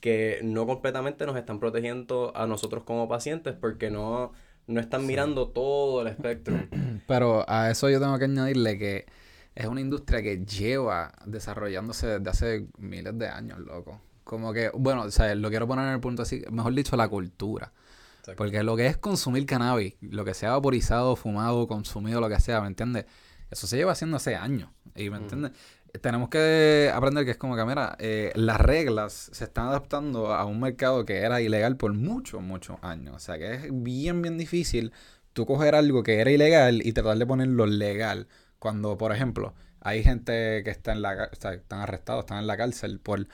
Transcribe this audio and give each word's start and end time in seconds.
que 0.00 0.40
no 0.42 0.66
completamente 0.66 1.26
nos 1.26 1.36
están 1.36 1.60
protegiendo 1.60 2.32
a 2.36 2.46
nosotros 2.46 2.82
como 2.84 3.08
pacientes 3.08 3.54
porque 3.54 3.90
no, 3.90 4.32
no 4.66 4.80
están 4.80 5.06
mirando 5.06 5.48
todo 5.48 6.02
el 6.02 6.08
espectro. 6.08 6.56
Pero 7.06 7.44
a 7.48 7.70
eso 7.70 7.88
yo 7.90 8.00
tengo 8.00 8.18
que 8.18 8.24
añadirle 8.24 8.78
que 8.78 9.06
es 9.54 9.66
una 9.66 9.80
industria 9.80 10.22
que 10.22 10.44
lleva 10.44 11.12
desarrollándose 11.26 12.06
desde 12.06 12.30
hace 12.30 12.66
miles 12.78 13.16
de 13.18 13.28
años, 13.28 13.58
loco. 13.60 14.00
Como 14.24 14.52
que, 14.52 14.70
bueno, 14.74 15.02
o 15.02 15.10
sea, 15.10 15.34
lo 15.34 15.50
quiero 15.50 15.66
poner 15.66 15.86
en 15.86 15.92
el 15.94 16.00
punto 16.00 16.22
así, 16.22 16.42
mejor 16.50 16.72
dicho, 16.74 16.96
la 16.96 17.08
cultura. 17.08 17.72
Exacto. 18.20 18.36
Porque 18.38 18.62
lo 18.62 18.76
que 18.76 18.86
es 18.86 18.96
consumir 18.96 19.44
cannabis, 19.46 19.94
lo 20.00 20.24
que 20.24 20.32
sea 20.32 20.52
vaporizado, 20.52 21.16
fumado, 21.16 21.66
consumido, 21.66 22.20
lo 22.20 22.28
que 22.28 22.38
sea, 22.40 22.60
¿me 22.60 22.68
entiendes? 22.68 23.04
Eso 23.50 23.66
se 23.66 23.76
lleva 23.76 23.92
haciendo 23.92 24.16
hace 24.16 24.36
años. 24.36 24.70
¿Y 24.94 25.10
me 25.10 25.16
Ujú. 25.16 25.24
entiendes? 25.24 25.52
Tenemos 26.00 26.30
que 26.30 26.90
aprender 26.94 27.26
que 27.26 27.32
es 27.32 27.36
como 27.36 27.54
que, 27.54 27.64
mira, 27.66 27.96
eh, 27.98 28.32
las 28.34 28.58
reglas 28.58 29.28
se 29.32 29.44
están 29.44 29.66
adaptando 29.66 30.32
a 30.32 30.46
un 30.46 30.58
mercado 30.58 31.04
que 31.04 31.18
era 31.18 31.42
ilegal 31.42 31.76
por 31.76 31.92
muchos, 31.92 32.40
muchos 32.40 32.78
años. 32.82 33.14
O 33.14 33.18
sea, 33.18 33.36
que 33.38 33.54
es 33.54 33.62
bien, 33.70 34.22
bien 34.22 34.38
difícil 34.38 34.92
tú 35.34 35.44
coger 35.46 35.74
algo 35.74 36.02
que 36.02 36.20
era 36.20 36.30
ilegal 36.30 36.80
y 36.84 36.92
tratar 36.92 37.18
de 37.18 37.26
ponerlo 37.26 37.66
legal. 37.66 38.26
Cuando, 38.58 38.96
por 38.96 39.12
ejemplo, 39.12 39.54
hay 39.80 40.02
gente 40.02 40.62
que 40.64 40.70
está 40.70 40.92
en 40.92 41.02
la, 41.02 41.28
o 41.30 41.48
están 41.50 41.80
arrestados, 41.80 42.20
están 42.20 42.38
en 42.38 42.46
la 42.46 42.56
cárcel 42.56 42.98
por 42.98 43.26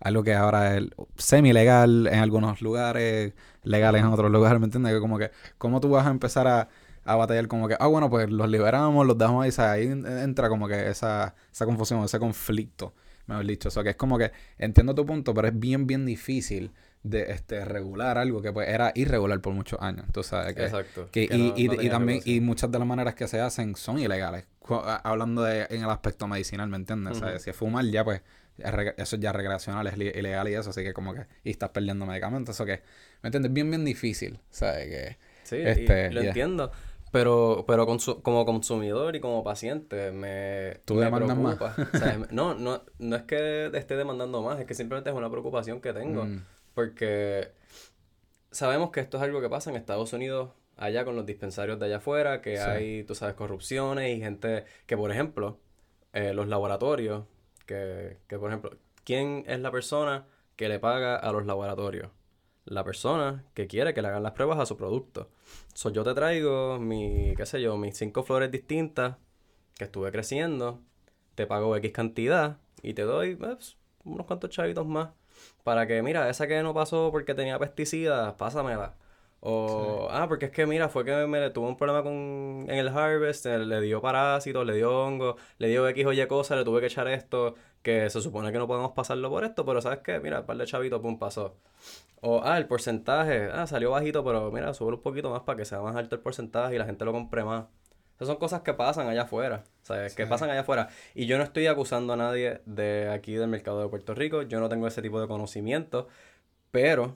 algo 0.00 0.22
que 0.22 0.34
ahora 0.34 0.76
es 0.76 0.88
semi-legal 1.16 2.06
en 2.06 2.18
algunos 2.20 2.62
lugares, 2.62 3.34
legales 3.62 4.02
en 4.02 4.08
otros 4.08 4.30
lugares, 4.30 4.60
¿me 4.60 4.66
entiendes? 4.66 4.94
Que 4.94 5.00
como 5.00 5.18
que, 5.18 5.30
¿cómo 5.58 5.80
tú 5.80 5.90
vas 5.90 6.06
a 6.06 6.10
empezar 6.10 6.46
a, 6.48 6.68
a 7.06 7.16
batallar 7.16 7.48
como 7.48 7.68
que, 7.68 7.76
ah, 7.78 7.86
bueno, 7.86 8.10
pues 8.10 8.30
los 8.30 8.48
liberamos, 8.48 9.06
los 9.06 9.16
dejamos 9.16 9.58
ahí, 9.58 9.86
ahí 9.86 10.02
entra 10.22 10.48
como 10.48 10.68
que 10.68 10.88
esa, 10.90 11.34
esa 11.52 11.64
confusión, 11.64 12.04
ese 12.04 12.18
conflicto, 12.18 12.94
mejor 13.26 13.46
dicho. 13.46 13.68
O 13.68 13.70
sea, 13.70 13.82
que 13.82 13.90
es 13.90 13.96
como 13.96 14.18
que 14.18 14.32
entiendo 14.58 14.94
tu 14.94 15.06
punto, 15.06 15.32
pero 15.34 15.48
es 15.48 15.58
bien, 15.58 15.86
bien 15.86 16.04
difícil 16.06 16.72
de 17.02 17.30
este 17.30 17.64
regular 17.64 18.18
algo 18.18 18.42
que 18.42 18.52
pues 18.52 18.68
era 18.68 18.90
irregular 18.96 19.40
por 19.40 19.54
muchos 19.54 19.80
años. 19.80 20.06
Tú 20.12 20.24
sabes 20.24 20.54
que, 20.56 20.64
Exacto. 20.64 21.08
que- 21.12 21.28
Que 21.28 21.36
y, 21.36 21.38
no- 21.38 21.54
y- 21.56 21.68
no 21.68 21.72
y 21.74 21.76
tenía 21.76 21.90
también 21.92 22.20
y 22.24 22.40
muchas 22.40 22.70
de 22.72 22.78
las 22.80 22.88
maneras 22.88 23.14
que 23.14 23.28
se 23.28 23.40
hacen 23.40 23.76
son 23.76 23.98
ilegales. 24.00 24.44
Hablando 25.04 25.42
de 25.44 25.66
en 25.70 25.84
el 25.84 25.90
aspecto 25.90 26.26
medicinal, 26.26 26.68
¿me 26.68 26.76
entiendes? 26.76 27.16
O 27.16 27.20
sea, 27.20 27.28
Ujú. 27.28 27.38
si 27.38 27.50
es 27.50 27.56
fumar 27.56 27.84
ya 27.84 28.02
pues 28.04 28.22
eso 28.96 29.16
es 29.16 29.20
ya 29.22 29.32
recreacional, 29.32 29.86
es 29.86 29.96
ilegal 29.96 30.48
y 30.48 30.54
eso, 30.54 30.70
así 30.70 30.82
que 30.82 30.92
como 30.94 31.12
que 31.14 31.26
y 31.44 31.50
estás 31.50 31.68
perdiendo 31.70 32.06
medicamentos, 32.06 32.56
eso 32.56 32.64
que 32.64 32.82
¿me 33.22 33.28
entiendes? 33.28 33.52
Bien 33.52 33.70
bien 33.70 33.84
difícil, 33.84 34.40
¿sabes? 34.50 34.86
Que 34.88 35.16
Sí, 35.44 35.56
Este, 35.56 36.08
y 36.10 36.12
lo 36.14 36.22
entiendo. 36.22 36.72
Pero, 37.12 37.64
pero 37.66 37.86
consu- 37.86 38.20
como 38.22 38.44
consumidor 38.44 39.16
y 39.16 39.20
como 39.20 39.42
paciente 39.44 40.10
me, 40.12 40.80
¿Tú 40.84 40.94
me 40.94 41.04
demandas 41.04 41.38
más? 41.38 41.56
preocupa. 41.56 41.88
O 41.94 41.98
sea, 41.98 42.18
no, 42.30 42.54
no, 42.54 42.82
no 42.98 43.16
es 43.16 43.22
que 43.22 43.66
esté 43.74 43.96
demandando 43.96 44.42
más, 44.42 44.58
es 44.60 44.66
que 44.66 44.74
simplemente 44.74 45.10
es 45.10 45.16
una 45.16 45.30
preocupación 45.30 45.80
que 45.80 45.92
tengo. 45.92 46.24
Mm, 46.24 46.42
Porque 46.74 47.52
sabemos 48.50 48.90
que 48.90 49.00
esto 49.00 49.16
es 49.16 49.22
algo 49.22 49.40
que 49.40 49.48
pasa 49.48 49.70
en 49.70 49.76
Estados 49.76 50.12
Unidos, 50.12 50.50
allá 50.76 51.04
con 51.04 51.16
los 51.16 51.26
dispensarios 51.26 51.78
de 51.78 51.86
allá 51.86 51.96
afuera, 51.98 52.42
que 52.42 52.56
Sí. 52.56 52.62
hay, 52.62 53.04
tú 53.04 53.14
sabes, 53.14 53.34
corrupciones 53.34 54.14
y 54.16 54.20
gente 54.20 54.64
que, 54.86 54.96
por 54.96 55.10
ejemplo, 55.10 55.58
eh, 56.12 56.34
los 56.34 56.48
laboratorios, 56.48 57.24
que, 57.66 58.18
que, 58.28 58.38
por 58.38 58.50
ejemplo, 58.50 58.70
¿quién 59.04 59.44
es 59.46 59.60
la 59.60 59.70
persona 59.70 60.26
que 60.56 60.68
le 60.68 60.78
paga 60.78 61.16
a 61.16 61.32
los 61.32 61.46
laboratorios? 61.46 62.10
La 62.66 62.84
persona 62.84 63.44
que 63.54 63.66
quiere 63.66 63.94
que 63.94 64.02
le 64.02 64.08
hagan 64.08 64.22
las 64.22 64.32
pruebas 64.32 64.58
a 64.58 64.66
su 64.66 64.76
producto. 64.76 65.30
So, 65.72 65.90
yo 65.90 66.04
te 66.04 66.14
traigo 66.14 66.78
mi, 66.78 67.34
qué 67.36 67.46
sé 67.46 67.62
yo, 67.62 67.76
mis 67.78 67.96
cinco 67.96 68.22
flores 68.22 68.50
distintas 68.50 69.16
que 69.76 69.84
estuve 69.84 70.12
creciendo, 70.12 70.82
te 71.34 71.46
pago 71.46 71.74
X 71.76 71.92
cantidad 71.92 72.58
y 72.82 72.94
te 72.94 73.02
doy 73.02 73.36
pues, 73.36 73.76
unos 74.04 74.26
cuantos 74.26 74.50
chavitos 74.50 74.86
más 74.86 75.10
para 75.64 75.86
que, 75.86 76.02
mira, 76.02 76.28
esa 76.28 76.46
que 76.46 76.62
no 76.62 76.74
pasó 76.74 77.10
porque 77.10 77.34
tenía 77.34 77.58
pesticidas, 77.58 78.34
pásamela. 78.34 78.96
O, 79.40 80.08
ah, 80.10 80.26
porque 80.28 80.46
es 80.46 80.50
que, 80.50 80.66
mira, 80.66 80.88
fue 80.88 81.04
que 81.04 81.26
me 81.26 81.50
tuvo 81.50 81.68
un 81.68 81.76
problema 81.76 82.02
con, 82.02 82.66
en 82.68 82.78
el 82.78 82.88
harvest, 82.88 83.46
le 83.46 83.80
dio 83.80 84.00
parásitos, 84.00 84.66
le 84.66 84.74
dio 84.74 84.90
hongo, 84.90 85.36
le 85.58 85.68
dio 85.68 85.86
X 85.88 86.06
o 86.06 86.12
Y 86.12 86.26
cosa, 86.26 86.56
le 86.56 86.64
tuve 86.64 86.80
que 86.80 86.86
echar 86.86 87.06
esto, 87.08 87.54
que 87.86 88.10
se 88.10 88.20
supone 88.20 88.50
que 88.50 88.58
no 88.58 88.66
podemos 88.66 88.90
pasarlo 88.92 89.30
por 89.30 89.44
esto, 89.44 89.64
pero 89.64 89.80
¿sabes 89.80 90.00
qué? 90.00 90.18
Mira, 90.18 90.40
un 90.40 90.46
par 90.46 90.56
de 90.56 90.66
chavitos, 90.66 91.00
pum, 91.00 91.20
pasó. 91.20 91.54
O, 92.20 92.40
ah, 92.42 92.58
el 92.58 92.66
porcentaje, 92.66 93.48
ah, 93.52 93.68
salió 93.68 93.92
bajito, 93.92 94.24
pero 94.24 94.50
mira, 94.50 94.74
sube 94.74 94.94
un 94.94 95.00
poquito 95.00 95.30
más 95.30 95.42
para 95.42 95.56
que 95.56 95.64
sea 95.64 95.80
más 95.80 95.94
alto 95.94 96.16
el 96.16 96.20
porcentaje 96.20 96.74
y 96.74 96.78
la 96.78 96.84
gente 96.84 97.04
lo 97.04 97.12
compre 97.12 97.44
más. 97.44 97.66
Esas 98.16 98.26
son 98.28 98.38
cosas 98.38 98.62
que 98.62 98.74
pasan 98.74 99.06
allá 99.08 99.22
afuera, 99.22 99.62
¿sabes? 99.82 100.16
Que 100.16 100.24
Sí. 100.24 100.28
pasan 100.28 100.50
allá 100.50 100.62
afuera. 100.62 100.88
Y 101.14 101.26
yo 101.26 101.38
no 101.38 101.44
estoy 101.44 101.68
acusando 101.68 102.14
a 102.14 102.16
nadie 102.16 102.60
de 102.66 103.08
aquí 103.10 103.34
del 103.34 103.48
mercado 103.48 103.80
de 103.82 103.88
Puerto 103.88 104.14
Rico, 104.14 104.42
yo 104.42 104.58
no 104.58 104.68
tengo 104.68 104.88
ese 104.88 105.00
tipo 105.02 105.20
de 105.20 105.28
conocimiento, 105.28 106.08
pero 106.72 107.14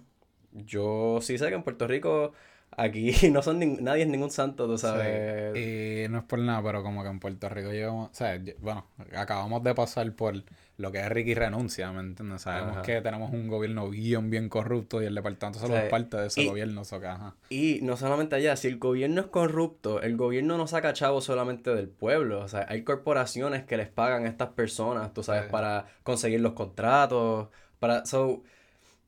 yo 0.52 1.18
sí 1.20 1.36
sé 1.36 1.48
que 1.48 1.54
en 1.56 1.64
Puerto 1.64 1.88
Rico 1.88 2.32
aquí 2.76 3.12
no 3.32 3.42
son 3.42 3.60
nin- 3.60 3.80
nadie 3.80 4.02
es 4.02 4.08
ningún 4.08 4.30
santo, 4.30 4.66
tú 4.66 4.78
sabes. 4.78 5.56
Y 5.56 6.08
no 6.08 6.18
es 6.18 6.24
por 6.24 6.38
nada, 6.38 6.62
pero 6.62 6.82
como 6.82 7.02
que 7.02 7.08
en 7.08 7.20
Puerto 7.20 7.48
Rico 7.48 7.70
llevamos, 7.72 8.10
o 8.10 8.14
sea, 8.14 8.40
bueno, 8.60 8.86
acabamos 9.16 9.62
de 9.62 9.74
pasar 9.74 10.12
por 10.14 10.34
lo 10.76 10.90
que 10.90 10.98
es 11.00 11.08
Ricky 11.10 11.34
renuncia, 11.34 11.92
¿me 11.92 12.00
entiendes? 12.00 12.40
Sabemos 12.40 12.72
Ajá. 12.76 12.82
que 12.82 13.02
tenemos 13.02 13.32
un 13.34 13.48
gobierno 13.48 13.90
bien, 13.90 14.30
bien 14.30 14.48
corrupto 14.48 15.02
y 15.02 15.04
el 15.04 15.14
departamento 15.14 15.58
solo 15.58 15.76
es 15.76 15.90
parte 15.90 16.16
de 16.16 16.28
ese 16.28 16.40
y- 16.42 16.46
gobierno, 16.48 16.84
so 16.86 16.98
que, 17.00 17.06
ajá. 17.06 17.34
Y 17.50 17.80
no 17.82 17.98
solamente 17.98 18.36
allá, 18.36 18.56
si 18.56 18.68
el 18.68 18.78
gobierno 18.78 19.20
es 19.20 19.26
corrupto, 19.26 20.00
el 20.00 20.16
gobierno 20.16 20.56
no 20.56 20.66
saca 20.66 20.94
chavos 20.94 21.24
solamente 21.24 21.74
del 21.74 21.88
pueblo. 21.88 22.40
O 22.40 22.48
sea, 22.48 22.64
hay 22.68 22.82
corporaciones 22.82 23.64
que 23.64 23.76
les 23.76 23.88
pagan 23.88 24.24
a 24.24 24.28
estas 24.28 24.50
personas, 24.50 25.12
tú 25.12 25.22
sabes, 25.22 25.44
Sí. 25.44 25.48
para 25.50 25.84
conseguir 26.02 26.40
los 26.40 26.54
contratos. 26.54 27.48
Para, 27.78 28.06
so, 28.06 28.42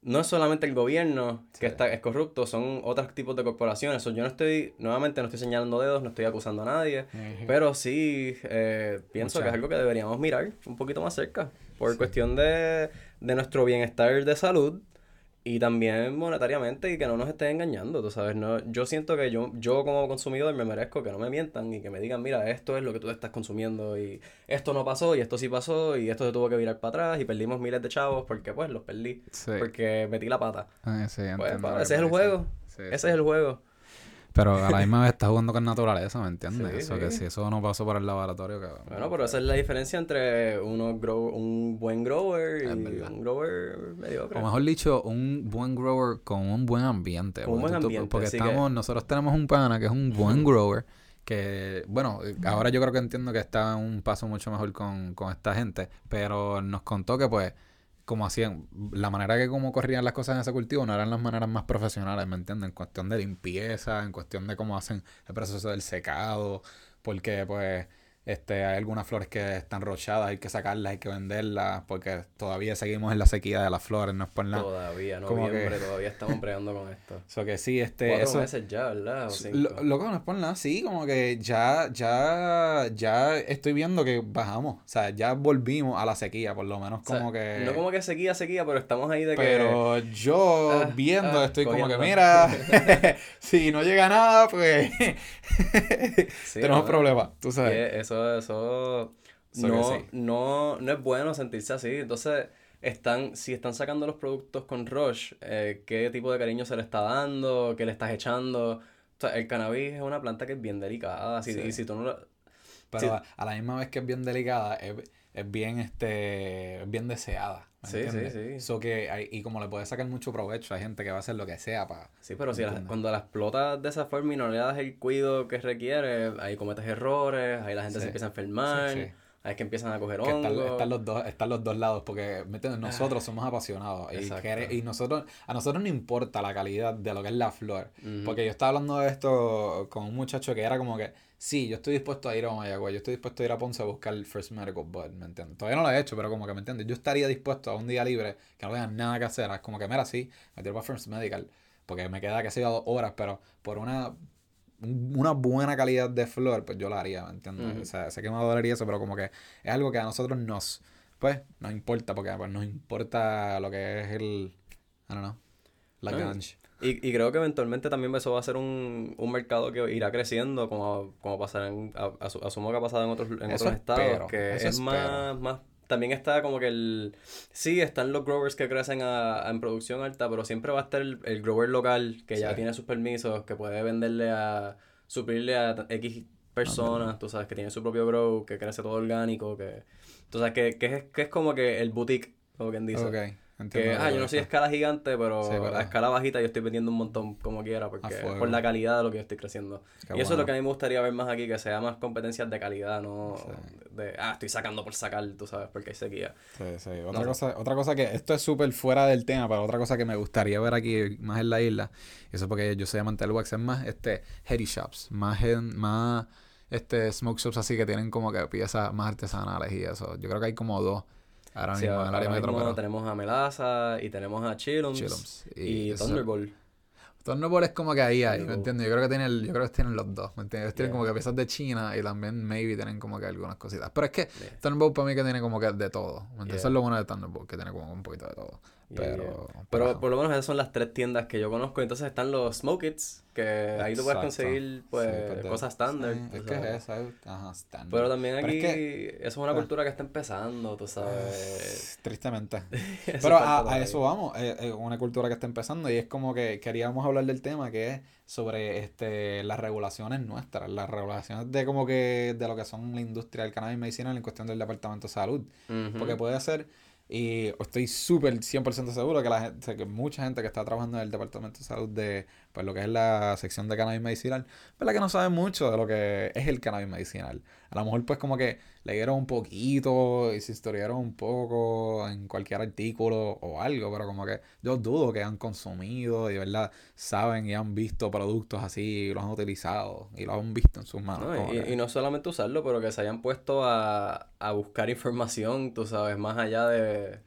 no 0.03 0.21
es 0.21 0.27
solamente 0.27 0.67
el 0.67 0.75
gobierno 0.75 1.45
que 1.53 1.59
Sí. 1.61 1.67
está, 1.67 1.93
es 1.93 2.01
corrupto, 2.01 2.47
son 2.47 2.81
otros 2.85 3.15
tipos 3.15 3.37
de 3.37 3.45
corporaciones. 3.45 4.05
Yo 4.05 4.13
no 4.13 4.27
estoy, 4.27 4.75
nuevamente 4.79 5.21
no 5.21 5.29
estoy 5.29 5.39
señalando 5.39 5.81
dedos, 5.81 6.03
no 6.03 6.09
estoy 6.09 6.25
acusando 6.25 6.63
a 6.63 6.65
nadie. 6.65 7.07
Pero 7.47 7.73
sí, 7.75 8.37
eh, 8.45 9.01
pienso 9.13 9.39
Mucha- 9.39 9.45
que 9.45 9.49
es 9.51 9.55
algo 9.55 9.69
que 9.69 9.77
deberíamos 9.77 10.19
mirar 10.19 10.51
un 10.67 10.77
poquito 10.77 11.01
más 11.01 11.15
cerca. 11.15 11.51
Por 11.79 11.93
Sí. 11.93 11.99
cuestión 11.99 12.37
de, 12.37 12.91
de 13.21 13.35
nuestro 13.35 13.65
bienestar 13.65 14.25
de 14.25 14.37
salud 14.37 14.81
y 15.45 15.59
también 15.59 16.17
monetariamente 16.17 16.93
y 16.93 16.99
que 16.99 17.07
no 17.07 17.17
nos 17.17 17.29
estén 17.29 17.49
engañando, 17.49 18.01
tú 18.01 18.11
sabes. 18.11 18.37
No, 18.37 18.59
yo 18.71 18.87
siento 18.87 19.17
que 19.17 19.31
yo, 19.31 19.51
yo 19.55 19.85
como 19.85 20.07
consumidor 20.07 20.55
me 20.55 20.65
merezco 20.65 21.03
que 21.03 21.11
no 21.11 21.19
me 21.19 21.31
mientan 21.31 21.73
y 21.73 21.81
que 21.81 21.91
me 21.91 21.99
digan, 22.01 22.23
mira, 22.23 22.49
esto 22.49 22.77
es 22.77 22.85
lo 22.85 22.93
que 22.93 23.01
tú 23.01 23.11
estás 23.11 23.31
consumiendo 23.31 23.99
y 23.99 24.21
esto 24.47 24.73
no 24.73 24.85
pasó 24.85 25.17
y 25.17 25.21
esto 25.21 25.39
sí 25.39 25.49
pasó 25.49 25.97
y 25.97 26.11
esto 26.11 26.25
se 26.25 26.33
tuvo 26.33 26.49
que 26.49 26.57
virar 26.57 26.79
para 26.79 26.89
atrás 26.91 27.21
y 27.21 27.25
perdimos 27.25 27.61
miles 27.61 27.83
de 27.83 27.89
chavos 27.89 28.25
porque 28.27 28.53
pues 28.53 28.71
los 28.71 28.83
perdí. 28.83 29.25
Sí. 29.33 29.53
Porque 29.59 30.07
metí 30.09 30.29
la 30.29 30.39
pata. 30.39 30.69
Ah, 30.85 31.09
sí, 31.09 31.23
Pues, 31.37 31.55
ese 31.81 31.95
es 31.95 32.01
el 32.01 32.09
juego. 32.09 32.47
Sí, 32.69 32.83
Ese 32.85 33.09
es 33.09 33.15
el 33.15 33.23
juego. 33.23 33.61
Pero 34.35 34.57
a 34.65 34.71
la 34.71 34.79
misma 34.79 35.01
vez 35.03 35.13
estás 35.13 35.29
jugando 35.29 35.53
con 35.53 35.65
naturaleza, 35.65 36.21
¿me 36.21 36.29
entiendes? 36.29 36.71
Sí, 36.73 36.79
eso 36.79 36.99
que 36.99 37.11
si 37.11 37.25
eso 37.27 37.49
no 37.51 37.61
pasó 37.61 37.85
por 37.85 37.97
el 37.97 38.07
laboratorio, 38.07 38.61
que... 38.61 38.67
Bueno, 38.89 39.11
pero 39.11 39.25
esa 39.25 39.39
es 39.39 39.45
la 39.45 39.55
diferencia 39.55 39.99
entre 39.99 40.59
uno 40.61 40.99
grow, 40.99 41.29
un 41.29 41.79
buen 41.79 42.03
grower 42.05 42.65
y 42.65 42.67
un 42.67 43.21
grower 43.21 43.95
mediocre. 43.97 44.39
O 44.39 44.43
mejor 44.43 44.63
dicho, 44.65 45.03
un 45.03 45.43
buen 45.51 45.75
grower 45.75 46.21
con 46.25 46.41
un 46.41 46.65
buen 46.67 46.85
ambiente. 46.85 47.43
Con 47.45 47.55
un 47.55 47.61
buen 47.61 47.73
tú- 47.81 47.87
ambiente, 47.87 48.09
Porque 48.09 48.31
que- 48.31 48.37
estamos, 48.39 48.71
nosotros 48.71 49.07
tenemos 49.07 49.35
un 49.35 49.47
pana 49.47 49.79
que 49.79 49.87
es 49.87 49.93
un 49.93 50.11
buen 50.13 50.45
grower. 50.45 50.85
Que, 51.25 51.85
bueno, 51.87 52.19
ahora 52.47 52.71
yo 52.71 52.81
creo 52.81 52.93
que 52.93 52.99
entiendo 52.99 53.33
que 53.33 53.39
está 53.39 53.77
un 53.77 54.03
paso 54.03 54.27
mucho 54.27 54.51
mejor 54.51 54.73
con, 54.73 55.15
con 55.15 55.31
esta 55.31 55.55
gente. 55.55 55.89
Pero 56.09 56.61
nos 56.63 56.83
contó 56.83 57.17
que, 57.17 57.29
pues, 57.29 57.53
como 58.05 58.27
hacían, 58.27 58.69
la 58.93 59.11
manera 59.11 59.37
que 59.39 59.49
como 59.49 59.73
corrían 59.73 60.05
las 60.05 60.13
cosas 60.13 60.35
en 60.37 60.41
ese 60.43 60.53
cultivo 60.53 60.87
no 60.87 60.95
eran 60.95 61.11
las 61.11 61.21
maneras 61.21 61.49
más 61.49 61.65
profesionales, 61.65 62.27
¿me 62.27 62.37
entiendes? 62.37 62.69
En 62.69 62.75
cuestión 62.75 63.09
de 63.09 63.19
limpieza, 63.19 64.03
en 64.03 64.13
cuestión 64.13 64.47
de 64.47 64.57
cómo 64.57 64.77
hacen 64.77 65.05
el 65.29 65.35
proceso 65.35 65.71
del 65.71 65.83
secado. 65.83 66.63
Porque, 67.03 67.45
pues, 67.47 67.87
este, 68.25 68.65
hay 68.65 68.77
algunas 68.77 69.07
flores 69.07 69.27
que 69.29 69.57
están 69.57 69.83
rochadas, 69.83 70.29
hay 70.29 70.39
que 70.39 70.49
sacarlas, 70.49 70.93
hay 70.93 70.99
que 70.99 71.09
venderlas, 71.09 71.83
porque 71.89 72.25
todavía 72.37 72.77
seguimos 72.77 73.13
en 73.13 73.19
la 73.19 73.27
sequía 73.27 73.63
de 73.63 73.71
las 73.71 73.83
flores, 73.83 74.15
no 74.15 74.25
es 74.25 74.31
por 74.31 74.45
nada. 74.45 74.63
Todavía, 74.63 75.21
Como 75.23 75.51
que- 75.51 75.69
todavía 75.87 76.09
estamos 76.09 76.41
bregando 76.41 76.73
con 76.75 76.89
esto. 76.93 77.21
So 77.27 77.45
que 77.45 77.59
sí, 77.59 77.81
este, 77.81 78.09
Cuatro 78.09 78.29
eso, 78.29 78.39
meses 78.39 78.69
ya, 78.69 78.85
¿verdad? 78.91 79.29
Lo, 79.53 79.83
loco, 79.83 80.09
no 80.09 80.17
es 80.17 80.23
por 80.23 80.37
nada, 80.37 80.55
sí, 80.55 80.83
como 80.83 81.05
que 81.07 81.39
ya, 81.41 81.89
ya, 81.93 82.87
ya 82.95 83.37
estoy 83.39 83.73
viendo 83.73 84.05
que 84.05 84.23
bajamos, 84.25 84.77
o 84.77 84.83
sea, 84.89 85.11
ya 85.11 85.33
volvimos 85.33 86.01
a 86.01 86.07
la 86.07 86.15
sequía, 86.15 86.55
por 86.55 86.65
lo 86.67 86.79
menos 86.79 87.01
O 87.01 87.05
sea, 87.05 87.19
como 87.19 87.33
que... 87.33 87.63
No 87.65 87.75
como 87.75 87.91
que 87.91 88.03
sequía, 88.03 88.35
sequía, 88.35 88.65
pero 88.65 88.79
estamos 88.79 89.11
ahí 89.11 89.25
de 89.25 89.35
que... 89.37 89.43
Pero 89.43 89.99
yo 89.99 90.71
Ah, 90.83 90.91
viendo, 90.95 91.41
ah, 91.41 91.47
estoy 91.47 91.65
como 91.65 91.77
que, 91.77 91.83
cogiendo. 91.97 92.05
mira, 92.07 92.49
si 93.41 93.73
no 93.73 93.83
llega 93.83 94.09
nada, 94.09 94.49
pues 94.49 94.91
Sí, 96.45 96.61
tenemos 96.61 96.81
¿no? 96.81 96.85
problemas, 96.85 97.29
tú 97.41 97.51
sabes. 97.53 97.95
eso, 97.95 98.12
eso... 98.39 99.15
Eso 99.53 99.69
no, 99.69 99.85
sí. 99.85 100.07
no, 100.13 100.81
no 100.81 100.93
es 100.93 101.03
bueno 101.03 101.35
sentirse 101.35 101.75
así. 101.75 101.97
Entonces, 101.97 102.47
están, 102.81 103.37
si 103.37 103.53
están 103.53 103.75
sacando 103.75 104.07
los 104.07 104.17
productos 104.17 104.65
con 104.65 104.87
Rush, 104.87 105.35
eh, 105.43 105.83
¿qué 105.87 106.11
tipo 106.11 106.33
de 106.33 106.39
cariño 106.39 106.65
se 106.65 106.77
le 106.77 106.83
está 106.83 107.01
dando? 107.03 107.75
¿Qué 107.77 107.85
le 107.87 107.93
estás 107.93 108.11
echando? 108.13 108.79
O 108.79 109.21
sea, 109.21 109.37
el 109.37 109.47
cannabis 109.47 109.95
es 109.95 110.01
una 110.03 110.21
planta 110.21 110.47
que 110.47 110.55
es 110.55 110.61
bien 110.61 110.81
delicada. 110.81 111.43
Si, 111.43 111.53
Sí. 111.53 111.61
Y 111.61 111.73
si 111.73 111.85
tú 111.85 111.95
no 111.95 112.03
lo... 112.03 112.19
Pero 112.91 113.15
a, 113.15 113.23
a 113.37 113.45
la 113.45 113.55
misma 113.55 113.79
vez 113.79 113.89
que 113.89 114.01
es 114.01 114.07
bien 114.07 114.23
delicada, 114.25 114.75
es, 114.77 114.95
es 115.35 115.51
bien, 115.51 115.79
este, 115.79 116.83
es 116.83 116.91
bien 116.91 117.09
deseada. 117.09 117.69
¿Me 117.83 117.89
Sí, 117.89 117.99
sí, 117.99 118.05
entiendes? 118.05 118.33
sí. 118.33 118.61
So 118.61 118.79
que 118.79 119.11
hay- 119.11 119.29
y 119.33 119.43
como 119.43 119.61
le 119.61 119.69
puede 119.69 119.85
sacar 119.87 120.07
mucho 120.07 120.33
provecho, 120.33 120.75
hay 120.75 120.83
gente 120.83 121.03
que 121.03 121.11
va 121.11 121.17
a 121.17 121.21
hacer 121.21 121.35
lo 121.35 121.47
que 121.47 121.59
sea 121.59 121.87
para... 121.89 122.09
Sí, 122.21 122.35
pero 122.37 122.55
si 122.55 122.63
la- 122.63 122.81
cuando 122.87 123.11
la 123.11 123.19
explotas 123.19 123.83
de 123.83 123.89
esa 123.89 124.07
forma 124.07 124.35
y 124.35 124.37
no 124.37 124.49
le 124.49 124.59
das 124.59 124.79
el 124.79 124.97
cuidado 124.97 125.49
que 125.49 125.59
requiere, 125.59 126.33
ahí 126.41 126.57
cometes 126.57 126.85
errores, 126.87 127.61
ahí 127.63 127.75
la 127.75 127.83
gente 127.83 127.99
Sí. 127.99 128.03
se 128.03 128.07
empieza 128.07 128.27
a 128.27 128.29
enfermar, 128.29 128.91
Sí, 128.91 129.05
sí. 129.05 129.11
Es 129.45 129.57
que 129.57 129.63
empiezan 129.63 129.93
a 129.93 129.99
coger 129.99 130.21
están, 130.21 130.53
hongos. 130.53 130.71
están 130.71 130.89
los 130.89 131.05
dos, 131.05 131.27
están 131.27 131.49
los 131.49 131.65
dos 131.65 131.77
lados, 131.77 132.03
porque 132.07 132.45
¿me 132.49 132.59
entiendes? 132.59 132.81
nosotros 132.81 133.25
somos 133.25 133.45
apasionados 133.45 134.13
y, 134.71 134.83
nosotros, 134.83 135.25
a 135.47 135.55
nosotros 135.55 135.83
no 135.83 135.89
importa 135.89 136.41
la 136.43 136.55
calidad 136.55 136.95
de 136.95 137.13
lo 137.13 137.23
que 137.23 137.29
es 137.29 137.35
la 137.35 137.51
flor. 137.51 137.91
Porque 138.25 138.45
yo 138.45 138.51
estaba 138.51 138.69
hablando 138.71 138.99
de 138.99 139.09
esto 139.09 139.89
con 139.91 140.05
un 140.05 140.15
muchacho 140.15 140.55
que 140.55 140.63
era 140.63 140.79
como 140.79 140.97
que, 140.97 141.13
sí, 141.39 141.67
yo 141.67 141.77
estoy 141.77 141.95
dispuesto 141.95 142.29
a 142.29 142.37
ir 142.37 142.47
a 142.47 142.53
Mayagüez, 142.53 142.93
yo 142.93 142.99
estoy 142.99 143.15
dispuesto 143.15 143.43
a 143.43 143.47
ir 143.47 143.53
a 143.53 143.59
Ponce 143.59 143.83
a 143.83 143.87
buscar 143.87 144.15
el 144.15 144.25
First 144.27 144.53
Medical 144.53 144.85
Bud, 144.85 145.11
¿me 145.11 145.27
entiendes? 145.27 145.59
Todavía 145.59 145.77
no 145.77 145.83
lo 145.83 145.91
he 145.91 145.99
hecho, 145.99 146.15
pero 146.17 146.31
como 146.31 146.47
que, 146.47 146.55
¿me 146.55 146.61
entiendes? 146.61 146.87
Yo 146.87 146.95
estaría 146.95 147.27
dispuesto 147.27 147.71
a 147.73 147.75
un 147.75 147.89
día 147.89 148.05
libre, 148.05 148.37
que 148.57 148.67
no 148.67 148.73
tenga 148.73 148.87
nada 148.87 149.19
que 149.19 149.25
hacer, 149.25 149.51
es 149.51 149.61
como 149.61 149.79
que, 149.79 149.89
mira, 149.89 150.05
sí, 150.05 150.31
me 150.55 150.63
tiro 150.63 150.75
para 150.75 150.85
First 150.87 151.09
Medical, 151.09 151.49
porque 151.85 152.09
me 152.09 152.21
queda 152.21 152.43
que 152.45 152.51
sea 152.53 152.69
dos 152.69 152.85
horas, 152.87 153.15
pero 153.17 153.41
por 153.63 153.79
una 153.79 154.09
un- 154.09 154.32
una 154.83 155.33
buena 155.33 155.77
calidad 155.77 156.11
de 156.11 156.27
flor, 156.27 156.65
pues 156.65 156.79
yo 156.79 156.89
la 156.89 157.01
haría, 157.01 157.25
¿me 157.25 157.31
entiendes? 157.31 157.83
O 157.83 157.85
sea, 157.85 158.11
sé 158.11 158.23
que 158.23 158.31
me 158.31 158.37
dolería 158.37 158.75
eso, 158.75 158.87
pero 158.87 158.99
como 158.99 159.17
que 159.17 159.31
es 159.63 159.73
algo 159.73 159.93
que 159.93 159.99
a 159.99 160.05
nosotros 160.05 160.39
nos, 160.39 160.83
pues, 161.19 161.41
nos 161.61 161.73
importa, 161.73 162.15
porque 162.15 162.33
pues, 162.37 162.51
nos 162.51 162.65
importa 162.65 163.61
lo 163.61 163.71
que 163.71 164.01
es 164.01 164.09
el, 164.11 164.53
I 165.09 165.15
don't 165.15 165.21
know, 165.23 165.37
la 166.01 166.11
No, 166.13 166.19
y- 166.19 166.23
ganj. 166.23 166.45
Y, 166.81 167.09
y 167.09 167.13
creo 167.13 167.31
que 167.31 167.39
eventualmente 167.39 167.89
también 167.91 168.13
eso 168.17 168.33
va 168.33 168.41
a 168.41 168.43
ser 168.43 168.57
un, 168.57 169.15
un 169.17 169.31
mercado 169.31 169.71
que 169.71 169.93
irá 169.95 170.11
creciendo, 170.11 170.69
como, 170.69 171.15
como 171.21 171.39
pasará 171.39 171.69
en, 171.69 171.93
asumo 172.43 172.73
que 172.73 172.77
ha 172.77 172.81
pasado 172.81 173.05
en 173.05 173.11
otros, 173.11 173.29
en 173.41 173.53
otros 173.53 173.73
estados, 173.73 174.29
que 174.29 174.57
es 174.57 174.81
más, 174.81 175.39
más 175.39 175.61
también 175.93 176.13
está 176.13 176.43
como 176.43 176.59
que 176.59 176.69
el... 176.69 177.17
Sí, 177.53 177.81
están 177.81 178.13
los 178.13 178.25
growers 178.25 178.57
que 178.57 178.69
crecen 178.69 179.03
a, 179.03 179.49
en 179.49 179.61
producción 179.61 180.03
alta, 180.03 180.29
pero 180.29 180.45
siempre 180.45 180.73
va 180.73 180.81
a 180.81 180.83
estar 180.85 181.03
el, 181.03 181.43
grower 181.43 181.69
local 181.69 182.25
que 182.27 182.37
ya 182.37 182.55
tiene 182.55 182.73
sus 182.75 182.85
permisos, 182.85 183.45
que 183.45 183.55
puede 183.55 183.83
venderle 183.83 184.31
a... 184.31 184.79
suplirle 185.07 185.57
a 185.57 185.87
X 185.89 186.25
personas, 186.55 187.19
tú 187.19 187.29
sabes, 187.29 187.47
que 187.47 187.55
tiene 187.55 187.71
su 187.71 187.83
propio 187.83 188.07
grow, 188.07 188.45
que 188.47 188.59
crece 188.59 188.83
todo 188.83 188.93
orgánico, 188.93 189.57
que... 189.57 189.85
Tú 190.31 190.39
sabes, 190.39 190.55
que, 190.55 190.79
que, 190.79 190.87
es, 190.87 191.05
que 191.13 191.23
es 191.23 191.29
como 191.29 191.55
que 191.55 191.81
el 191.81 191.91
boutique, 191.91 192.35
como 192.57 192.71
quien 192.71 192.87
dice. 192.87 193.05
Okay 193.05 193.37
que, 193.71 193.93
ah, 193.93 194.11
yo 194.11 194.19
no 194.19 194.29
soy 194.29 194.41
a 194.41 194.43
escala 194.43 194.69
gigante, 194.69 195.17
pero 195.17 195.75
a 195.75 195.83
escala 195.83 196.09
bajita 196.09 196.41
yo 196.41 196.47
estoy 196.47 196.63
vendiendo 196.63 196.91
un 196.91 196.97
montón 196.97 197.35
como 197.37 197.63
quiera, 197.63 197.89
porque 197.91 198.15
por 198.39 198.51
la 198.51 198.63
calidad 198.63 198.99
de 198.99 199.05
lo 199.05 199.11
que 199.11 199.19
yo 199.19 199.23
estoy 199.23 199.37
creciendo. 199.37 199.83
y 200.15 200.21
eso 200.21 200.33
es 200.33 200.39
lo 200.39 200.45
que 200.45 200.53
a 200.53 200.55
mí 200.55 200.61
me 200.61 200.69
gustaría 200.69 201.01
ver 201.01 201.13
más 201.13 201.29
aquí, 201.29 201.47
que 201.47 201.59
sea 201.59 201.81
más 201.81 201.97
competencias 201.97 202.49
de 202.51 202.59
calidad, 202.59 203.01
no 203.03 203.37
de, 203.91 204.15
ah, 204.19 204.33
estoy 204.33 204.49
sacando 204.49 204.85
por 204.85 204.95
sacar, 204.95 205.25
tú 205.39 205.47
sabes, 205.47 205.69
porque 205.73 205.91
hay 205.91 205.97
sequía. 205.97 206.35
Sí, 206.57 206.65
sí. 206.79 206.91
Otra, 207.07 207.25
cosa, 207.25 207.59
otra 207.59 207.75
cosa 207.75 207.95
que, 207.95 208.05
esto 208.15 208.35
es 208.35 208.43
súper 208.43 208.73
fuera 208.73 209.07
del 209.07 209.25
tema, 209.25 209.49
pero 209.49 209.63
otra 209.63 209.79
cosa 209.79 209.97
que 209.97 210.05
me 210.05 210.17
gustaría 210.17 210.59
ver 210.61 210.75
aquí 210.75 211.17
más 211.21 211.41
en 211.41 211.51
la 211.51 211.61
isla, 211.61 211.91
y 212.33 212.37
eso 212.37 212.49
porque 212.49 212.75
yo 212.77 212.87
soy 212.87 213.01
amante 213.01 213.25
del 213.25 213.33
wax, 213.33 213.53
es 213.53 213.59
más 213.59 213.87
este 213.87 214.23
heady 214.45 214.65
shops, 214.65 215.09
más, 215.11 215.43
en, 215.43 215.77
más 215.77 216.27
este 216.71 217.13
smoke 217.13 217.39
shops 217.39 217.59
así 217.59 217.77
que 217.77 217.85
tienen 217.85 218.11
como 218.11 218.33
que 218.33 218.47
piezas 218.47 218.93
más 218.95 219.09
artesanales 219.09 219.73
y 219.73 219.85
eso. 219.85 220.17
Yo 220.19 220.29
creo 220.29 220.41
que 220.41 220.47
hay 220.47 220.55
como 220.55 220.81
dos 220.81 221.05
Ahora 221.55 221.75
mismo 221.77 222.03
en 222.03 222.09
el 222.09 222.15
área 222.15 222.31
metro, 222.31 222.75
tenemos 222.75 223.07
a 223.07 223.15
Melaza 223.15 224.03
y 224.03 224.11
tenemos 224.11 224.45
a 224.45 224.57
Chillums, 224.57 225.45
y, 225.55 225.95
Thunderbolt. 225.95 226.53
Thunderbolt 227.23 227.67
es 227.67 227.71
como 227.73 227.95
que 227.95 228.03
ahí 228.03 228.25
hay, 228.25 228.45
¿me 228.45 228.55
entiendes? 228.55 228.87
Yo 228.87 228.93
creo 228.93 229.09
que 229.09 229.09
tienen, 229.09 229.45
yo 229.45 229.53
creo 229.53 229.67
que 229.67 229.73
tienen 229.73 229.95
los 229.95 230.13
dos, 230.15 230.33
¿me 230.37 230.43
entiendes? 230.43 230.75
Tienen 230.75 230.91
como 230.91 231.05
que 231.05 231.13
piezas 231.13 231.37
de 231.37 231.47
China 231.47 231.97
y 231.97 232.03
también 232.03 232.45
maybe 232.45 232.75
tienen 232.75 232.99
como 232.99 233.21
que 233.21 233.27
algunas 233.27 233.57
cositas. 233.57 233.91
Pero 233.95 234.07
es 234.07 234.11
que 234.11 234.29
Thunderbolt 234.61 234.95
para 234.95 235.09
mí 235.09 235.15
que 235.15 235.23
tiene 235.23 235.41
como 235.41 235.61
que 235.61 235.71
de 235.71 235.91
todo, 235.91 236.27
¿me 236.37 236.53
Eso 236.53 236.69
es 236.69 236.75
lo 236.75 236.81
bueno 236.81 236.97
de 236.97 237.05
Thunderbolt, 237.05 237.49
que 237.49 237.57
tiene 237.57 237.71
como 237.71 237.93
un 237.93 238.03
poquito 238.03 238.27
de 238.27 238.35
todo. 238.35 238.61
Pero, 238.95 239.49
pero, 239.71 240.01
por 240.01 240.11
lo 240.11 240.17
menos 240.17 240.33
esas 240.33 240.45
son 240.45 240.57
las 240.57 240.73
tres 240.73 240.93
tiendas 240.93 241.27
que 241.27 241.41
yo 241.41 241.51
conozco. 241.51 241.81
Entonces 241.83 242.07
están 242.07 242.31
los 242.31 242.59
Smoke 242.59 242.85
It's, 242.85 243.25
que 243.33 243.79
ahí 243.83 243.95
tú 243.95 244.05
puedes 244.05 244.21
conseguir 244.21 244.85
pues 244.91 245.43
cosas 245.47 245.73
estándar. 245.73 246.15
es 246.33 246.43
que 246.43 246.55
es 246.55 246.65
eso, 246.83 247.13
ajá, 247.25 247.51
estándar. 247.51 247.91
Pero 247.91 248.09
también 248.09 248.37
aquí, 248.37 248.59
eso 248.59 249.17
es 249.21 249.37
una 249.37 249.53
pues 249.53 249.63
cultura 249.63 249.85
que 249.85 249.91
está 249.91 250.03
empezando, 250.03 250.77
tú 250.77 250.87
sabes. 250.87 251.99
Tristemente. 252.03 252.63
pero 253.23 253.39
a, 253.39 253.79
eso 253.79 254.01
vamos, 254.01 254.37
es, 254.39 254.61
eh, 254.61 254.73
una 254.73 254.99
cultura 254.99 255.29
que 255.29 255.35
está 255.35 255.47
empezando 255.47 255.89
y 255.91 255.97
es 255.97 256.07
como 256.07 256.35
que 256.35 256.61
queríamos 256.61 257.07
hablar 257.07 257.25
del 257.25 257.41
tema 257.41 257.71
que 257.71 257.91
es 257.91 258.01
sobre 258.27 258.79
este 258.79 259.43
las 259.45 259.59
regulaciones 259.59 260.21
nuestras, 260.21 260.71
las 260.71 260.89
regulaciones 260.89 261.51
de 261.51 261.65
como 261.65 261.87
que 261.87 262.37
de 262.39 262.49
lo 262.49 262.57
que 262.57 262.65
son 262.65 262.95
la 262.95 263.01
industria 263.01 263.45
del 263.45 263.53
cannabis 263.53 263.79
medicinal 263.79 264.17
en 264.17 264.23
cuestión 264.23 264.47
del 264.47 264.59
departamento 264.59 265.07
de 265.07 265.13
salud. 265.13 265.43
Porque 265.99 266.17
puede 266.17 266.39
ser 266.41 266.69
y 267.15 267.49
estoy 267.61 267.87
súper 267.89 268.33
100% 268.41 268.91
seguro 268.91 269.23
que, 269.23 269.29
la 269.29 269.43
gente, 269.43 269.77
que 269.77 269.85
mucha 269.85 270.25
gente 270.25 270.41
que 270.41 270.47
está 270.47 270.65
trabajando 270.65 270.97
en 270.97 271.03
el 271.03 271.11
Departamento 271.11 271.59
de 271.59 271.65
Salud 271.67 271.91
de 271.91 272.27
pues, 272.53 272.67
lo 272.67 272.75
que 272.75 272.81
es 272.81 272.89
la 272.89 273.37
sección 273.37 273.69
de 273.69 273.77
cannabis 273.77 274.01
medicinal, 274.01 274.47
la 274.79 274.93
que 274.93 275.01
no 275.01 275.09
sabe 275.09 275.29
mucho 275.29 275.71
de 275.71 275.77
lo 275.77 275.87
que 275.87 276.33
es 276.35 276.49
el 276.49 276.61
cannabis 276.61 276.89
medicinal. 276.89 277.43
A 277.71 277.79
lo 277.79 277.85
mejor 277.87 278.05
pues 278.05 278.19
como 278.19 278.37
que 278.37 278.59
leyeron 278.85 279.17
un 279.17 279.27
poquito 279.27 280.35
y 280.35 280.41
se 280.41 280.53
historiaron 280.53 280.99
un 280.99 281.15
poco 281.15 282.07
en 282.09 282.29
cualquier 282.29 282.61
artículo 282.61 283.39
o 283.41 283.63
algo, 283.63 283.91
pero 283.91 284.07
como 284.07 284.27
que 284.27 284.41
yo 284.63 284.77
dudo 284.77 285.13
que 285.13 285.23
han 285.23 285.39
consumido 285.39 286.31
y 286.31 286.37
verdad 286.37 286.71
saben 286.95 287.47
y 287.47 287.55
han 287.55 287.75
visto 287.75 288.11
productos 288.11 288.63
así 288.63 288.83
y 288.83 289.15
los 289.15 289.25
han 289.25 289.31
utilizado 289.31 290.11
y 290.17 290.27
lo 290.27 290.35
han 290.35 290.53
visto 290.53 290.81
en 290.81 290.87
sus 290.87 291.03
manos. 291.03 291.35
y, 291.53 291.75
no 291.77 291.89
solamente 291.89 292.29
usarlo, 292.29 292.63
pero 292.63 292.81
que 292.81 292.93
se 292.93 293.01
hayan 293.01 293.23
puesto 293.23 293.65
a, 293.65 294.29
a 294.39 294.53
buscar 294.53 294.91
información, 294.91 295.73
tú 295.73 295.87
sabes, 295.87 296.19
más 296.19 296.37
allá 296.37 296.69
de 296.69 297.21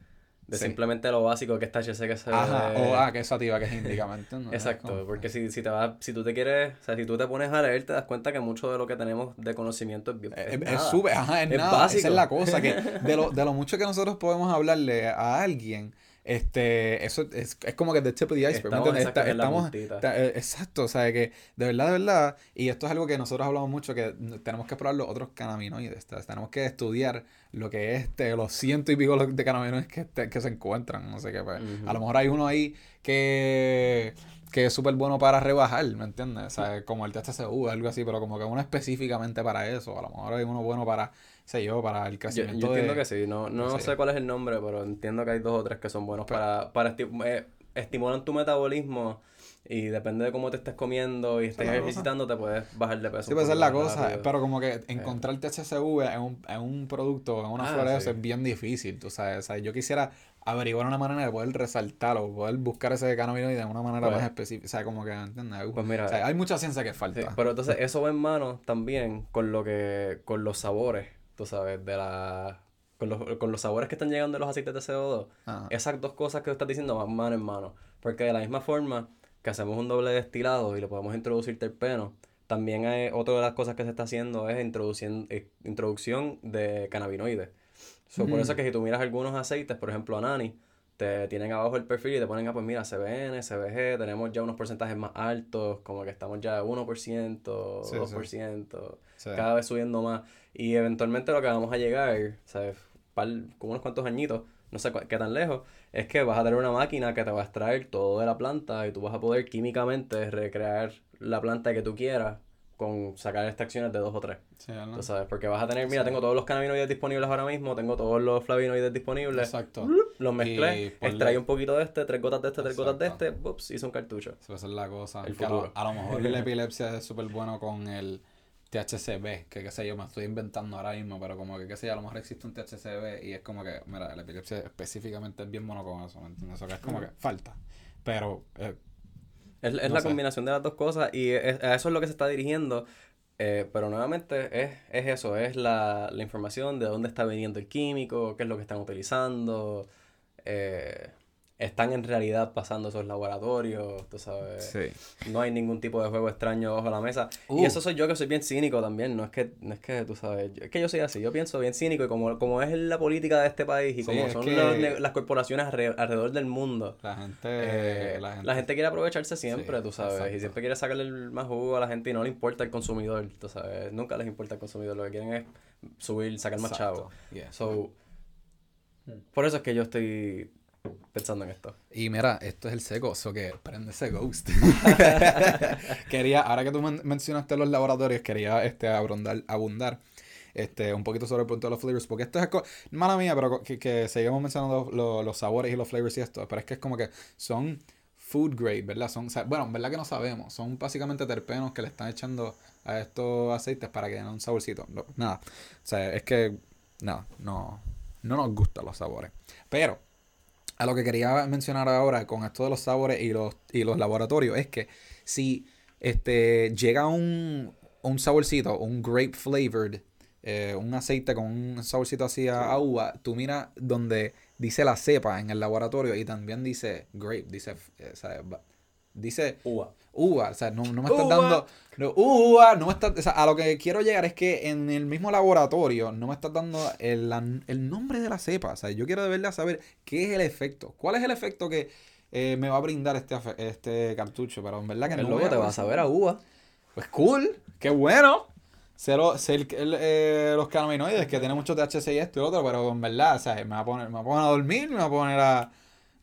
de 0.46 0.58
simplemente 0.58 1.10
lo 1.10 1.22
básico 1.22 1.58
que 1.58 1.64
está 1.64 1.80
HC 1.80 2.06
que 2.06 2.16
se 2.16 2.30
Ajá, 2.30 2.72
o 2.76 2.94
ah, 2.94 3.12
que 3.12 3.20
es 3.20 3.26
sativa, 3.26 3.58
que 3.58 3.64
es 3.64 3.72
indicamente. 3.72 4.36
Exacto, 4.52 5.04
porque 5.06 5.28
si, 5.28 5.50
si 5.50 5.62
te 5.62 5.68
vas, 5.68 5.94
si 6.00 6.12
tú 6.12 6.22
te 6.22 6.34
quieres, 6.34 6.74
o 6.80 6.84
sea, 6.84 6.96
si 6.96 7.04
tú 7.04 7.18
te 7.18 7.26
pones 7.26 7.52
a 7.52 7.62
leer, 7.62 7.84
te 7.84 7.92
das 7.92 8.04
cuenta 8.04 8.32
que 8.32 8.40
mucho 8.40 8.70
de 8.70 8.78
lo 8.78 8.86
que 8.86 8.96
tenemos 8.96 9.34
de 9.36 9.54
conocimiento 9.54 10.12
es 10.12 10.20
bien. 10.20 10.34
Es, 10.36 10.60
es, 10.62 10.82
sube, 10.82 11.12
ajá, 11.12 11.42
es, 11.42 11.50
nada. 11.50 11.72
Básico. 11.72 11.98
Esa 11.98 12.08
es 12.08 12.14
la 12.14 12.28
cosa, 12.28 12.60
que 12.60 12.74
de 13.02 13.16
lo, 13.16 13.30
de 13.30 13.44
lo 13.44 13.52
mucho 13.52 13.76
que 13.76 13.84
nosotros 13.84 14.16
podemos 14.16 14.52
hablarle 14.52 15.08
a 15.08 15.42
alguien, 15.42 15.94
este, 16.26 17.06
eso 17.06 17.28
es, 17.32 17.56
es 17.62 17.74
como 17.74 17.92
que 17.92 18.00
de 18.00 18.12
tip 18.12 18.30
of 18.32 18.36
the 18.36 18.50
iceberg. 18.50 18.74
Estamos, 18.74 18.96
estamos 19.14 19.70
eh, 19.74 20.32
exacto, 20.34 20.84
o 20.84 20.88
sea, 20.88 21.12
que 21.12 21.30
de 21.54 21.66
verdad, 21.66 21.86
de 21.86 21.92
verdad, 21.92 22.36
y 22.52 22.68
esto 22.68 22.86
es 22.86 22.92
algo 22.92 23.06
que 23.06 23.16
nosotros 23.16 23.46
hablamos 23.46 23.70
mucho, 23.70 23.94
que 23.94 24.12
tenemos 24.42 24.66
que 24.66 24.74
probar 24.74 24.96
los 24.96 25.08
otros 25.08 25.28
cannabinoides, 25.34 26.04
tenemos 26.26 26.50
que 26.50 26.66
estudiar 26.66 27.24
lo 27.52 27.70
que 27.70 27.94
es 27.94 28.04
este, 28.04 28.34
los 28.34 28.52
ciento 28.52 28.90
y 28.90 28.96
pico 28.96 29.16
de 29.16 29.44
cannabinoides 29.44 29.86
que, 29.86 30.00
este, 30.00 30.28
que 30.28 30.40
se 30.40 30.48
encuentran, 30.48 31.08
no 31.08 31.20
sé 31.20 31.30
qué, 31.30 31.44
pues, 31.44 31.62
a 31.86 31.92
lo 31.92 32.00
mejor 32.00 32.16
hay 32.16 32.26
uno 32.26 32.46
ahí 32.46 32.74
que 33.02 34.14
que 34.50 34.66
es 34.66 34.72
súper 34.72 34.94
bueno 34.94 35.18
para 35.18 35.38
rebajar, 35.38 35.84
¿me 35.96 36.04
entiendes? 36.04 36.46
O 36.46 36.50
sea, 36.50 36.84
como 36.84 37.04
el 37.04 37.12
THCU, 37.12 37.68
algo 37.68 37.88
así, 37.88 38.04
pero 38.04 38.20
como 38.20 38.38
que 38.38 38.44
uno 38.44 38.60
específicamente 38.60 39.42
para 39.42 39.68
eso. 39.68 39.98
A 39.98 40.02
lo 40.02 40.08
mejor 40.08 40.34
hay 40.34 40.44
uno 40.44 40.62
bueno 40.62 40.86
para 40.86 41.12
sé 41.46 41.64
yo, 41.64 41.80
para 41.80 42.06
el 42.08 42.18
crecimiento. 42.18 42.66
Yo, 42.66 42.72
entiendo 42.72 42.94
que 42.94 43.04
sí, 43.04 43.26
no, 43.26 43.48
no 43.48 43.78
sé 43.78 43.96
cuál 43.96 44.10
es 44.10 44.16
el 44.16 44.26
nombre, 44.26 44.58
pero 44.60 44.82
entiendo 44.82 45.24
que 45.24 45.30
hay 45.30 45.38
dos 45.38 45.60
o 45.60 45.64
tres 45.64 45.78
que 45.78 45.88
son 45.88 46.04
buenos 46.04 46.26
pues 46.26 46.38
para, 46.38 46.72
para 46.72 46.96
eh, 46.98 47.46
estimulan 47.74 48.24
tu 48.24 48.34
metabolismo 48.34 49.20
y 49.68 49.86
depende 49.86 50.24
de 50.24 50.32
cómo 50.32 50.50
te 50.50 50.58
estés 50.58 50.74
comiendo 50.74 51.42
y 51.42 51.46
estés 51.46 51.68
ejercitando, 51.68 52.26
te 52.26 52.36
puedes 52.36 52.64
bajar 52.76 53.00
de 53.00 53.10
peso. 53.10 53.24
Sí, 53.24 53.34
puede 53.34 53.46
ser 53.46 53.56
la 53.56 53.72
cosa, 53.72 54.20
pero 54.22 54.40
como 54.40 54.60
que 54.60 54.84
encontrar 54.88 55.34
el 55.34 55.40
THCV 55.40 56.02
en 56.02 56.20
un, 56.20 56.42
en 56.48 56.60
un 56.60 56.88
producto, 56.88 57.40
en 57.40 57.50
una 57.50 57.70
ah, 57.70 57.72
flor 57.72 57.88
es 57.88 58.20
bien 58.20 58.44
difícil, 58.44 58.98
tú 58.98 59.10
sabes. 59.10 59.38
O 59.38 59.42
sea, 59.42 59.58
yo 59.58 59.72
quisiera 59.72 60.12
averiguar 60.44 60.86
una 60.86 60.98
manera 60.98 61.24
de 61.26 61.32
poder 61.32 61.52
resaltarlo, 61.52 62.32
poder 62.32 62.56
buscar 62.58 62.92
ese 62.92 63.16
cannabinoide 63.16 63.56
de 63.56 63.64
una 63.64 63.82
manera 63.82 64.06
pues 64.06 64.16
más 64.16 64.24
específica. 64.24 64.66
O 64.66 64.68
sea, 64.68 64.84
como 64.84 65.04
que, 65.04 65.12
¿entiendes? 65.12 65.60
Pues 65.74 65.86
mira, 65.86 66.06
hay 66.24 66.34
mucha 66.34 66.58
ciencia 66.58 66.84
que 66.84 66.94
falta. 66.94 67.32
pero 67.34 67.50
entonces 67.50 67.76
eso 67.80 68.02
va 68.02 68.10
en 68.10 68.16
mano 68.16 68.60
también 68.64 69.26
con 69.32 69.50
lo 69.50 69.64
que, 69.64 70.20
con 70.24 70.44
los 70.44 70.58
sabores 70.58 71.15
tú 71.36 71.46
sabes, 71.46 71.84
de 71.84 71.96
la... 71.96 72.60
Con 72.98 73.10
los, 73.10 73.36
con 73.36 73.52
los 73.52 73.60
sabores 73.60 73.90
que 73.90 73.94
están 73.94 74.08
llegando 74.08 74.36
de 74.36 74.40
los 74.40 74.48
aceites 74.48 74.72
de 74.72 74.80
CO2, 74.80 75.26
esas 75.68 76.00
dos 76.00 76.14
cosas 76.14 76.40
que 76.40 76.46
tú 76.46 76.52
estás 76.52 76.68
diciendo 76.68 76.96
van 76.96 77.14
mano 77.14 77.34
en 77.34 77.42
mano. 77.42 77.74
Porque 78.00 78.24
de 78.24 78.32
la 78.32 78.38
misma 78.38 78.62
forma 78.62 79.10
que 79.42 79.50
hacemos 79.50 79.76
un 79.76 79.86
doble 79.86 80.12
destilado 80.12 80.76
y 80.78 80.80
le 80.80 80.88
podemos 80.88 81.14
introducir 81.14 81.58
terpeno, 81.58 82.14
también 82.46 82.86
hay, 82.86 83.10
otra 83.12 83.34
de 83.34 83.40
las 83.42 83.52
cosas 83.52 83.74
que 83.74 83.84
se 83.84 83.90
está 83.90 84.04
haciendo 84.04 84.48
es 84.48 84.56
eh, 84.56 85.48
introducción 85.64 86.38
de 86.42 86.88
cannabinoides. 86.90 87.50
Por 88.16 88.40
eso 88.40 88.52
es 88.52 88.56
que 88.56 88.64
si 88.64 88.70
tú 88.70 88.80
miras 88.80 89.00
algunos 89.00 89.34
aceites, 89.34 89.76
por 89.76 89.90
ejemplo, 89.90 90.16
Anani, 90.16 90.58
te 90.96 91.28
tienen 91.28 91.52
abajo 91.52 91.76
el 91.76 91.84
perfil 91.84 92.14
y 92.16 92.18
te 92.18 92.26
ponen, 92.26 92.48
ah, 92.48 92.52
pues 92.52 92.64
mira, 92.64 92.82
CBN, 92.82 93.42
CBG, 93.42 93.98
tenemos 93.98 94.32
ya 94.32 94.42
unos 94.42 94.56
porcentajes 94.56 94.96
más 94.96 95.10
altos, 95.14 95.80
como 95.80 96.04
que 96.04 96.10
estamos 96.10 96.40
ya 96.40 96.62
1%, 96.62 97.42
2%, 97.42 98.98
cada 99.36 99.54
vez 99.54 99.66
subiendo 99.66 100.02
más. 100.02 100.22
Y 100.54 100.74
eventualmente 100.74 101.32
lo 101.32 101.40
que 101.40 101.48
vamos 101.48 101.72
a 101.72 101.76
llegar, 101.76 102.38
¿sabes? 102.44 102.76
como 103.14 103.70
unos 103.72 103.80
cuantos 103.80 104.04
añitos, 104.04 104.42
no 104.70 104.78
sé 104.78 104.92
qué 105.08 105.16
tan 105.16 105.32
lejos, 105.32 105.62
es 105.92 106.06
que 106.06 106.22
vas 106.22 106.38
a 106.38 106.44
tener 106.44 106.58
una 106.58 106.70
máquina 106.70 107.14
que 107.14 107.24
te 107.24 107.30
va 107.30 107.40
a 107.40 107.44
extraer 107.44 107.86
todo 107.86 108.20
de 108.20 108.26
la 108.26 108.36
planta 108.36 108.86
y 108.86 108.92
tú 108.92 109.00
vas 109.00 109.14
a 109.14 109.20
poder 109.20 109.46
químicamente 109.46 110.30
recrear 110.30 110.92
la 111.18 111.40
planta 111.40 111.72
que 111.72 111.80
tú 111.80 111.94
quieras 111.94 112.38
con 112.76 113.16
sacar 113.16 113.46
extracciones 113.46 113.92
de 113.92 113.98
dos 113.98 114.14
o 114.14 114.20
tres. 114.20 114.38
Sí, 114.58 114.72
¿no? 114.72 115.02
sabes, 115.02 115.26
porque 115.28 115.48
vas 115.48 115.62
a 115.62 115.66
tener, 115.66 115.88
mira, 115.88 116.04
tengo 116.04 116.20
todos 116.20 116.34
los 116.34 116.44
cannabinoides 116.44 116.88
disponibles 116.88 117.28
ahora 117.28 117.46
mismo, 117.46 117.74
tengo 117.74 117.96
todos 117.96 118.20
los 118.20 118.44
flavinoides 118.44 118.92
disponibles. 118.92 119.48
Exacto. 119.48 119.88
Los 120.18 120.34
mezclé, 120.34 120.96
extraí 121.00 121.36
un 121.36 121.44
poquito 121.44 121.76
de 121.76 121.84
este, 121.84 122.04
tres 122.04 122.20
gotas 122.20 122.42
de 122.42 122.48
este, 122.48 122.62
tres 122.62 122.76
gotas 122.76 122.98
de 122.98 123.06
este, 123.06 123.48
ups, 123.48 123.70
hice 123.70 123.86
un 123.86 123.92
cartucho. 123.92 124.36
Esa 124.42 124.54
es 124.54 124.62
la 124.64 124.88
cosa. 124.88 125.24
El 125.26 125.34
futuro. 125.34 125.72
A, 125.74 125.84
lo, 125.84 125.94
mejor 125.94 126.22
la 126.22 126.38
epilepsia 126.40 126.94
es 126.96 127.04
súper 127.04 127.26
bueno 127.26 127.58
con 127.58 127.88
el 127.88 128.20
THCB, 128.70 129.48
que 129.48 129.62
qué 129.62 129.70
sé 129.70 129.86
yo, 129.86 129.96
me 129.96 130.04
estoy 130.04 130.24
inventando 130.24 130.76
ahora 130.76 130.92
mismo, 130.92 131.18
pero 131.18 131.36
como 131.36 131.58
que 131.58 131.66
qué 131.66 131.76
sé 131.76 131.86
yo, 131.86 131.94
a 131.94 131.96
lo 131.96 132.02
mejor 132.02 132.18
existe 132.18 132.46
un 132.46 132.52
THCB 132.52 133.24
y 133.24 133.32
es 133.32 133.40
como 133.40 133.64
que, 133.64 133.80
mira, 133.86 134.14
la 134.14 134.22
epilepsia 134.22 134.58
específicamente 134.58 135.44
es 135.44 135.50
bien 135.50 135.66
bueno 135.66 135.82
con 135.84 136.02
eso, 136.02 136.20
¿me 136.20 136.26
entiendes? 136.26 136.58
Eso 136.58 136.66
que 136.66 136.74
es 136.74 136.80
como 136.80 137.00
que 137.00 137.08
falta. 137.18 137.56
Pero 138.02 138.44
eh, 138.58 138.74
es, 139.62 139.90
la 139.90 140.02
combinación 140.02 140.44
de 140.44 140.52
las 140.52 140.62
dos 140.62 140.74
cosas 140.74 141.12
y 141.12 141.32
a 141.32 141.74
eso 141.74 141.88
es 141.88 141.92
lo 141.92 142.00
que 142.00 142.06
se 142.06 142.12
está 142.12 142.26
dirigiendo. 142.28 142.86
Eh, 143.38 143.68
pero 143.72 143.90
nuevamente 143.90 144.64
es, 144.64 144.70
es 144.90 145.06
eso, 145.08 145.36
es 145.36 145.56
la, 145.56 146.08
la, 146.10 146.22
información 146.22 146.78
de 146.78 146.86
dónde 146.86 147.08
está 147.08 147.26
viniendo 147.26 147.58
el 147.58 147.68
químico, 147.68 148.34
qué 148.34 148.44
es 148.44 148.48
lo 148.48 148.56
que 148.56 148.62
están 148.62 148.78
utilizando. 148.78 149.86
Eh, 150.46 151.10
están 151.58 151.92
en 151.92 152.04
realidad 152.04 152.52
pasando 152.52 152.90
esos 152.90 153.06
laboratorios, 153.06 154.06
tú 154.10 154.18
sabes. 154.18 154.64
Sí. 154.64 155.30
No 155.30 155.40
hay 155.40 155.50
ningún 155.50 155.80
tipo 155.80 156.02
de 156.02 156.10
juego 156.10 156.28
extraño 156.28 156.74
bajo 156.74 156.90
la 156.90 157.00
mesa. 157.00 157.30
Y 157.48 157.62
uh. 157.62 157.66
eso 157.66 157.80
soy 157.80 157.94
yo 157.94 158.06
que 158.06 158.14
soy 158.14 158.26
bien 158.26 158.42
cínico 158.42 158.82
también, 158.82 159.16
no 159.16 159.24
es 159.24 159.30
que, 159.30 159.52
no 159.60 159.72
es 159.72 159.80
que 159.80 160.04
tú 160.04 160.14
sabes, 160.14 160.50
es 160.60 160.70
que 160.70 160.80
yo 160.80 160.88
soy 160.88 161.00
así, 161.00 161.20
yo 161.20 161.32
pienso 161.32 161.58
bien 161.58 161.72
cínico 161.72 162.04
y 162.04 162.08
como, 162.08 162.38
como 162.38 162.60
es 162.60 162.72
la 162.72 162.98
política 162.98 163.40
de 163.40 163.48
este 163.48 163.64
país 163.64 163.96
y 163.96 164.04
como 164.04 164.28
son 164.28 164.44
las 164.54 165.12
corporaciones 165.12 165.66
alrededor 165.66 166.32
del 166.32 166.46
mundo. 166.46 166.98
La 167.02 167.16
gente, 167.16 167.48
eh, 167.48 168.20
la 168.20 168.54
gente, 168.54 168.74
quiere 168.74 168.88
aprovecharse 168.88 169.36
siempre, 169.36 169.80
tú 169.80 169.92
sabes, 169.92 170.34
y 170.34 170.40
siempre 170.40 170.60
quiere 170.60 170.76
sacarle 170.76 171.04
el 171.04 171.30
más 171.30 171.46
jugo 171.46 171.76
a 171.76 171.80
la 171.80 171.88
gente 171.88 172.10
y 172.10 172.12
no 172.12 172.22
le 172.22 172.28
importa 172.28 172.64
el 172.64 172.70
consumidor, 172.70 173.26
tú 173.38 173.48
sabes, 173.48 173.92
nunca 173.92 174.18
les 174.18 174.26
importa 174.26 174.54
el 174.54 174.60
consumidor, 174.60 174.96
lo 174.96 175.04
que 175.04 175.10
quieren 175.10 175.32
es 175.32 175.44
subir, 175.98 176.38
sacar 176.38 176.60
más 176.60 176.72
chavo. 176.72 177.10
So, 177.50 177.92
por 179.32 179.46
eso 179.46 179.58
es 179.58 179.62
que 179.62 179.74
yo 179.74 179.82
estoy 179.82 180.50
pensando 181.12 181.44
en 181.44 181.50
esto. 181.50 181.74
Y 181.90 182.10
mira, 182.10 182.38
esto 182.42 182.68
es 182.68 182.74
el 182.74 182.80
seco, 182.80 183.12
eso 183.12 183.32
que 183.32 183.54
prende 183.62 183.90
ese 183.90 184.10
ghost. 184.10 184.48
quería, 186.10 186.40
ahora 186.40 186.64
que 186.64 186.70
tú 186.70 186.82
mencionaste 186.82 187.56
los 187.56 187.68
laboratorios, 187.68 188.22
quería 188.22 188.64
este 188.64 188.88
abundar, 188.88 189.44
abundar 189.48 190.00
este, 190.56 190.94
un 190.94 191.04
poquito 191.04 191.26
sobre 191.26 191.42
el 191.42 191.46
punto 191.46 191.66
de 191.66 191.70
los 191.70 191.80
flavors, 191.80 192.06
porque 192.06 192.24
esto 192.24 192.38
es 192.38 192.48
mala 192.90 193.16
mía, 193.16 193.34
pero 193.34 193.62
que, 193.62 193.78
que 193.78 194.08
seguimos 194.08 194.40
mencionando 194.40 194.90
los, 194.90 195.36
sabores 195.36 195.72
y 195.72 195.76
los 195.76 195.86
flavors 195.86 196.16
y 196.16 196.22
esto, 196.22 196.48
pero 196.48 196.60
es 196.60 196.64
que 196.64 196.74
es 196.74 196.80
como 196.80 196.96
que 196.96 197.10
son 197.36 197.78
food 198.16 198.54
grade, 198.56 198.82
¿verdad? 198.82 199.08
Son, 199.08 199.28
bueno, 199.46 199.70
verdad 199.70 199.90
que 199.90 199.96
no 199.98 200.04
sabemos, 200.04 200.52
son 200.54 200.78
básicamente 200.78 201.26
terpenos 201.26 201.72
que 201.72 201.82
le 201.82 201.88
están 201.88 202.08
echando 202.08 202.56
a 202.84 202.98
estos 202.98 203.54
aceites 203.54 203.90
para 203.90 204.08
que 204.08 204.14
den 204.14 204.26
un 204.26 204.40
saborcito. 204.40 204.86
nada, 205.16 205.40
o 205.44 205.86
sea, 205.86 206.14
es 206.14 206.22
que, 206.22 206.56
nada, 207.02 207.26
no, 207.38 207.80
no 208.22 208.36
nos 208.36 208.54
gustan 208.54 208.86
los 208.86 208.96
sabores. 208.96 209.30
Pero 209.68 210.00
a 210.76 210.86
lo 210.86 210.94
que 210.94 211.04
quería 211.04 211.46
mencionar 211.46 211.88
ahora 211.88 212.26
con 212.26 212.44
esto 212.44 212.64
de 212.64 212.70
los 212.70 212.80
sabores 212.80 213.20
y 213.20 213.32
los, 213.32 213.56
y 213.72 213.84
los 213.84 213.98
laboratorios 213.98 214.58
es 214.58 214.66
que 214.66 214.88
si 215.24 215.66
este, 216.00 216.74
llega 216.74 217.06
un, 217.06 217.74
un 218.02 218.18
saborcito, 218.18 218.78
un 218.78 219.02
grape 219.02 219.32
flavored, 219.32 220.00
eh, 220.42 220.74
un 220.78 220.94
aceite 220.94 221.34
con 221.34 221.44
un 221.44 221.82
saborcito 221.82 222.24
así 222.24 222.48
a, 222.48 222.78
uva, 222.78 223.14
tú 223.22 223.34
miras 223.34 223.68
donde 223.74 224.34
dice 224.58 224.84
la 224.84 224.96
cepa 224.96 225.40
en 225.40 225.50
el 225.50 225.58
laboratorio 225.58 226.14
y 226.14 226.24
también 226.24 226.62
dice 226.62 227.06
grape, 227.12 227.46
dice, 227.48 227.74
eh, 227.98 228.12
dice 229.14 229.58
uva 229.64 229.92
uva. 230.16 230.50
O 230.50 230.54
sea, 230.54 230.70
no, 230.70 230.82
no 230.84 231.02
me 231.02 231.08
estás 231.08 231.28
dando. 231.28 231.66
No, 231.96 232.12
uva, 232.16 232.74
no 232.76 232.86
me 232.86 232.92
estás. 232.92 233.12
O 233.16 233.22
sea, 233.22 233.32
a 233.32 233.46
lo 233.46 233.56
que 233.56 233.78
quiero 233.78 234.00
llegar 234.00 234.24
es 234.24 234.34
que 234.34 234.68
en 234.68 234.90
el 234.90 235.06
mismo 235.06 235.30
laboratorio 235.30 236.12
no 236.12 236.26
me 236.26 236.34
estás 236.34 236.52
dando 236.52 236.78
el, 236.98 237.32
el 237.66 237.90
nombre 237.90 238.20
de 238.20 238.28
la 238.28 238.38
cepa. 238.38 238.72
O 238.72 238.76
sea, 238.76 238.90
yo 238.90 239.06
quiero 239.06 239.22
de 239.22 239.28
verdad 239.28 239.52
saber 239.52 239.80
qué 240.04 240.24
es 240.24 240.30
el 240.30 240.40
efecto. 240.40 240.94
¿Cuál 240.96 241.16
es 241.16 241.22
el 241.22 241.30
efecto 241.30 241.68
que 241.68 241.90
eh, 242.32 242.56
me 242.58 242.68
va 242.68 242.76
a 242.76 242.80
brindar 242.80 243.16
este, 243.16 243.36
este 243.58 244.14
cartucho? 244.16 244.62
Pero 244.62 244.80
en 244.80 244.88
verdad 244.88 245.08
que 245.08 245.16
no. 245.16 245.28
Luego 245.28 245.48
te 245.48 245.56
vas 245.56 245.78
a 245.78 245.84
ver 245.84 245.98
a 245.98 246.06
uva. 246.06 246.38
Pues 246.94 247.08
cool, 247.08 247.56
qué 247.78 247.90
bueno. 247.90 248.46
Cero, 248.98 249.34
eh, 249.48 250.54
los 250.56 250.68
cannabinoides 250.68 251.26
que 251.26 251.38
tienen 251.38 251.54
mucho 251.54 251.76
THC 251.76 252.08
y 252.08 252.18
esto 252.18 252.40
y 252.40 252.42
otro, 252.42 252.64
pero 252.64 252.88
en 252.90 253.00
verdad, 253.02 253.36
o 253.36 253.38
sea, 253.38 253.54
me 253.56 253.64
va 253.64 253.80
a 253.80 253.84
poner, 253.84 254.08
me 254.08 254.14
va 254.14 254.20
a 254.20 254.24
poner 254.24 254.44
a 254.44 254.48
dormir, 254.48 254.88
me 254.88 254.96
va 254.96 255.04
a 255.04 255.10
poner 255.10 255.38
a 255.38 255.70